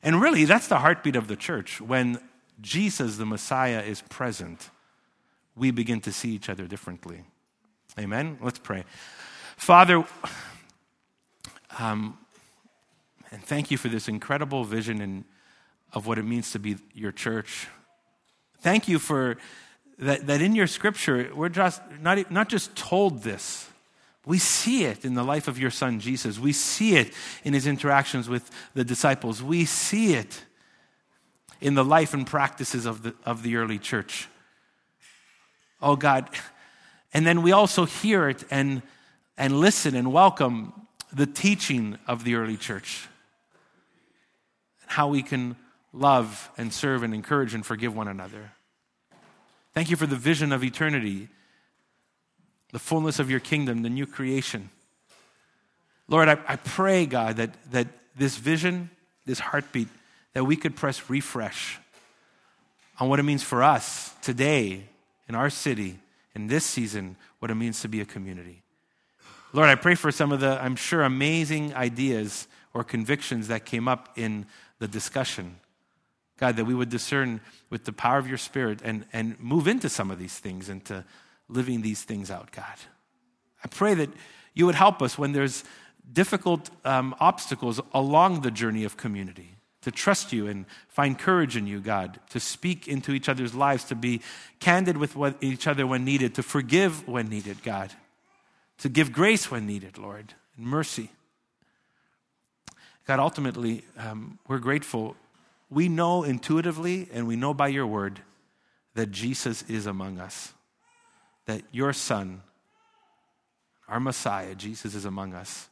And 0.04 0.22
really, 0.22 0.45
that's 0.45 0.68
the 0.68 0.80
heartbeat 0.80 1.16
of 1.16 1.28
the 1.28 1.36
church. 1.36 1.80
When 1.80 2.20
Jesus, 2.62 3.18
the 3.18 3.26
Messiah, 3.26 3.82
is 3.82 4.02
present, 4.10 4.70
we 5.56 5.72
begin 5.72 6.02
to 6.02 6.12
see 6.12 6.32
each 6.32 6.50
other 6.50 6.68
differently. 6.68 7.24
Amen? 7.97 8.38
Let's 8.41 8.60
pray. 8.60 8.84
Father, 9.60 10.05
um, 11.80 12.18
and 13.30 13.43
thank 13.43 13.70
you 13.70 13.78
for 13.78 13.89
this 13.89 14.07
incredible 14.07 14.64
vision 14.64 15.01
and 15.01 15.26
of 15.91 16.07
what 16.07 16.18
it 16.18 16.24
means 16.24 16.51
to 16.51 16.60
be 16.60 16.78
your 16.93 17.12
church. 17.12 17.68
Thank 18.62 18.88
you 18.88 18.99
for 18.99 19.38
that, 19.99 20.26
that 20.28 20.41
in 20.41 20.55
your 20.55 20.66
scripture, 20.66 21.30
we're 21.36 21.49
just 21.49 21.82
not, 22.01 22.32
not 22.32 22.47
just 22.47 22.74
told 22.78 23.22
this, 23.24 23.68
we 24.26 24.39
see 24.39 24.86
it 24.86 25.03
in 25.03 25.14
the 25.14 25.24
life 25.24 25.49
of 25.49 25.60
your 25.60 25.72
son 25.72 25.99
Jesus. 25.99 26.39
We 26.39 26.53
see 26.53 26.95
it 26.95 27.14
in 27.43 27.53
his 27.53 27.68
interactions 27.68 28.30
with 28.30 28.49
the 28.76 28.86
disciples. 28.86 29.43
We 29.43 29.66
see 29.66 30.14
it 30.14 30.45
in 31.60 31.74
the 31.74 31.84
life 31.84 32.14
and 32.14 32.26
practices 32.26 32.86
of 32.86 33.03
the, 33.03 33.14
of 33.26 33.43
the 33.43 33.57
early 33.57 33.78
church. 33.78 34.30
Oh 35.82 35.97
God. 35.97 36.30
And 37.14 37.28
then 37.28 37.41
we 37.41 37.51
also 37.51 37.84
hear 37.84 38.30
it 38.30 38.45
and, 38.49 38.84
and 39.40 39.58
listen 39.62 39.96
and 39.96 40.12
welcome 40.12 40.74
the 41.14 41.26
teaching 41.26 41.98
of 42.06 42.26
the 42.26 42.36
early 42.36 42.58
church. 42.58 43.08
and 44.82 44.92
How 44.92 45.08
we 45.08 45.24
can 45.24 45.56
love 45.94 46.52
and 46.58 46.74
serve 46.74 47.04
and 47.04 47.14
encourage 47.14 47.54
and 47.54 47.66
forgive 47.66 47.96
one 47.96 48.10
another. 48.10 48.52
Thank 49.74 49.90
you 49.90 49.96
for 49.96 50.06
the 50.06 50.18
vision 50.18 50.52
of 50.52 50.62
eternity, 50.62 51.30
the 52.74 52.80
fullness 52.80 53.18
of 53.18 53.32
your 53.32 53.40
kingdom, 53.40 53.82
the 53.82 53.90
new 53.90 54.06
creation. 54.06 54.70
Lord, 56.10 56.28
I, 56.28 56.38
I 56.46 56.58
pray, 56.58 57.06
God, 57.06 57.38
that, 57.38 57.52
that 57.72 57.88
this 58.18 58.36
vision, 58.36 58.90
this 59.26 59.40
heartbeat, 59.40 59.88
that 60.34 60.44
we 60.44 60.58
could 60.58 60.76
press 60.76 61.10
refresh 61.10 61.80
on 63.00 63.08
what 63.08 63.20
it 63.20 63.24
means 63.24 63.42
for 63.42 63.64
us 63.64 64.14
today 64.22 64.84
in 65.30 65.36
our 65.36 65.50
city, 65.50 65.98
in 66.36 66.48
this 66.48 66.66
season, 66.66 67.16
what 67.40 67.50
it 67.50 67.56
means 67.56 67.80
to 67.82 67.88
be 67.88 68.02
a 68.02 68.06
community. 68.06 68.64
Lord, 69.52 69.70
I 69.70 69.76
pray 69.76 69.95
for 69.95 70.12
some 70.12 70.32
of 70.32 70.39
the, 70.39 70.62
I'm 70.62 70.76
sure, 70.76 71.04
amazing 71.04 71.74
ideas 71.74 72.47
or 72.74 72.84
convictions 72.84 73.47
that 73.47 73.66
came 73.66 73.88
up 73.88 74.18
in 74.18 74.45
the 74.78 74.88
discussion. 74.88 75.58
God, 76.38 76.56
that 76.56 76.66
we 76.66 76.76
would 76.76 76.89
discern 76.89 77.41
with 77.70 77.86
the 77.86 77.91
power 77.91 78.18
of 78.18 78.28
your 78.28 78.38
Spirit 78.38 78.80
and, 78.84 79.06
and 79.12 79.39
move 79.39 79.68
into 79.68 79.89
some 79.89 80.12
of 80.12 80.20
these 80.20 80.38
things, 80.38 80.70
into 80.70 81.04
living 81.47 81.82
these 81.82 82.04
things 82.04 82.30
out, 82.30 82.52
God. 82.52 82.78
I 83.64 83.68
pray 83.68 83.93
that 83.95 84.10
you 84.54 84.66
would 84.68 84.76
help 84.76 85.02
us 85.02 85.18
when 85.18 85.34
there's 85.34 85.64
difficult 86.12 86.70
um, 86.86 87.16
obstacles 87.20 87.82
along 87.93 88.41
the 88.41 88.52
journey 88.52 88.84
of 88.84 88.97
community 88.97 89.56
to 89.82 89.91
trust 89.91 90.32
you 90.32 90.47
and 90.47 90.66
find 90.88 91.18
courage 91.18 91.56
in 91.56 91.66
you, 91.66 91.80
God, 91.80 92.20
to 92.30 92.39
speak 92.39 92.88
into 92.88 93.14
each 93.14 93.30
other's 93.30 93.56
lives, 93.56 93.84
to 93.86 93.95
be 93.95 94.22
candid 94.60 94.97
with 94.97 95.16
each 95.41 95.68
other 95.68 95.88
when 95.88 96.06
needed, 96.06 96.36
to 96.36 96.43
forgive 96.43 97.08
when 97.08 97.28
needed, 97.28 97.64
God, 97.64 97.91
to 98.80 98.90
give 98.90 99.12
grace 99.12 99.52
when 99.52 99.66
needed, 99.66 99.98
Lord, 99.98 100.34
and 100.58 100.66
mercy. 100.66 101.12
God, 103.06 103.20
ultimately, 103.20 103.84
um, 103.98 104.40
we're 104.48 104.60
grateful 104.60 105.16
we 105.70 105.88
know 105.88 106.24
intuitively 106.24 107.08
and 107.14 107.28
we 107.28 107.36
know 107.36 107.54
by 107.54 107.68
your 107.68 107.86
word 107.86 108.22
that 108.96 109.12
Jesus 109.12 109.64
is 109.64 109.86
among 109.86 110.20
us, 110.20 110.54
that 111.46 111.62
your 111.72 111.94
Son, 111.94 112.42
our 113.88 114.00
Messiah, 114.00 114.56
Jesus, 114.56 114.96
is 114.96 115.06
among 115.06 115.34
us. 115.34 115.70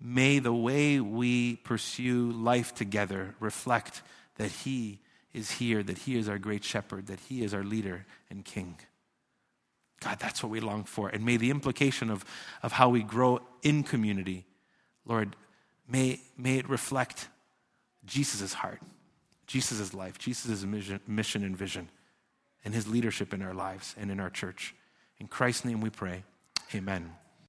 May 0.00 0.38
the 0.40 0.52
way 0.52 0.98
we 0.98 1.56
pursue 1.56 2.32
life 2.32 2.74
together 2.74 3.34
reflect 3.38 4.02
that 4.36 4.50
He 4.50 4.98
is 5.32 5.52
here, 5.52 5.82
that 5.82 5.98
He 5.98 6.18
is 6.18 6.28
our 6.28 6.38
great 6.38 6.64
shepherd, 6.64 7.06
that 7.06 7.20
He 7.20 7.44
is 7.44 7.54
our 7.54 7.64
leader 7.64 8.06
and 8.30 8.44
King. 8.44 8.78
God, 10.00 10.18
that's 10.18 10.42
what 10.42 10.50
we 10.50 10.60
long 10.60 10.84
for. 10.84 11.08
And 11.08 11.24
may 11.24 11.36
the 11.36 11.50
implication 11.50 12.10
of, 12.10 12.24
of 12.62 12.72
how 12.72 12.88
we 12.88 13.02
grow 13.02 13.40
in 13.62 13.82
community, 13.82 14.46
Lord, 15.04 15.36
may, 15.86 16.20
may 16.36 16.58
it 16.58 16.68
reflect 16.68 17.28
Jesus' 18.04 18.54
heart. 18.54 18.80
Jesus' 19.46 19.92
life, 19.92 20.16
Jesus' 20.16 20.64
mission 20.64 21.42
and 21.42 21.56
vision, 21.56 21.88
and 22.64 22.72
his 22.72 22.86
leadership 22.86 23.34
in 23.34 23.42
our 23.42 23.52
lives 23.52 23.96
and 23.98 24.08
in 24.08 24.20
our 24.20 24.30
church. 24.30 24.74
In 25.18 25.26
Christ's 25.26 25.64
name 25.64 25.80
we 25.80 25.90
pray. 25.90 26.22
Amen. 26.72 27.10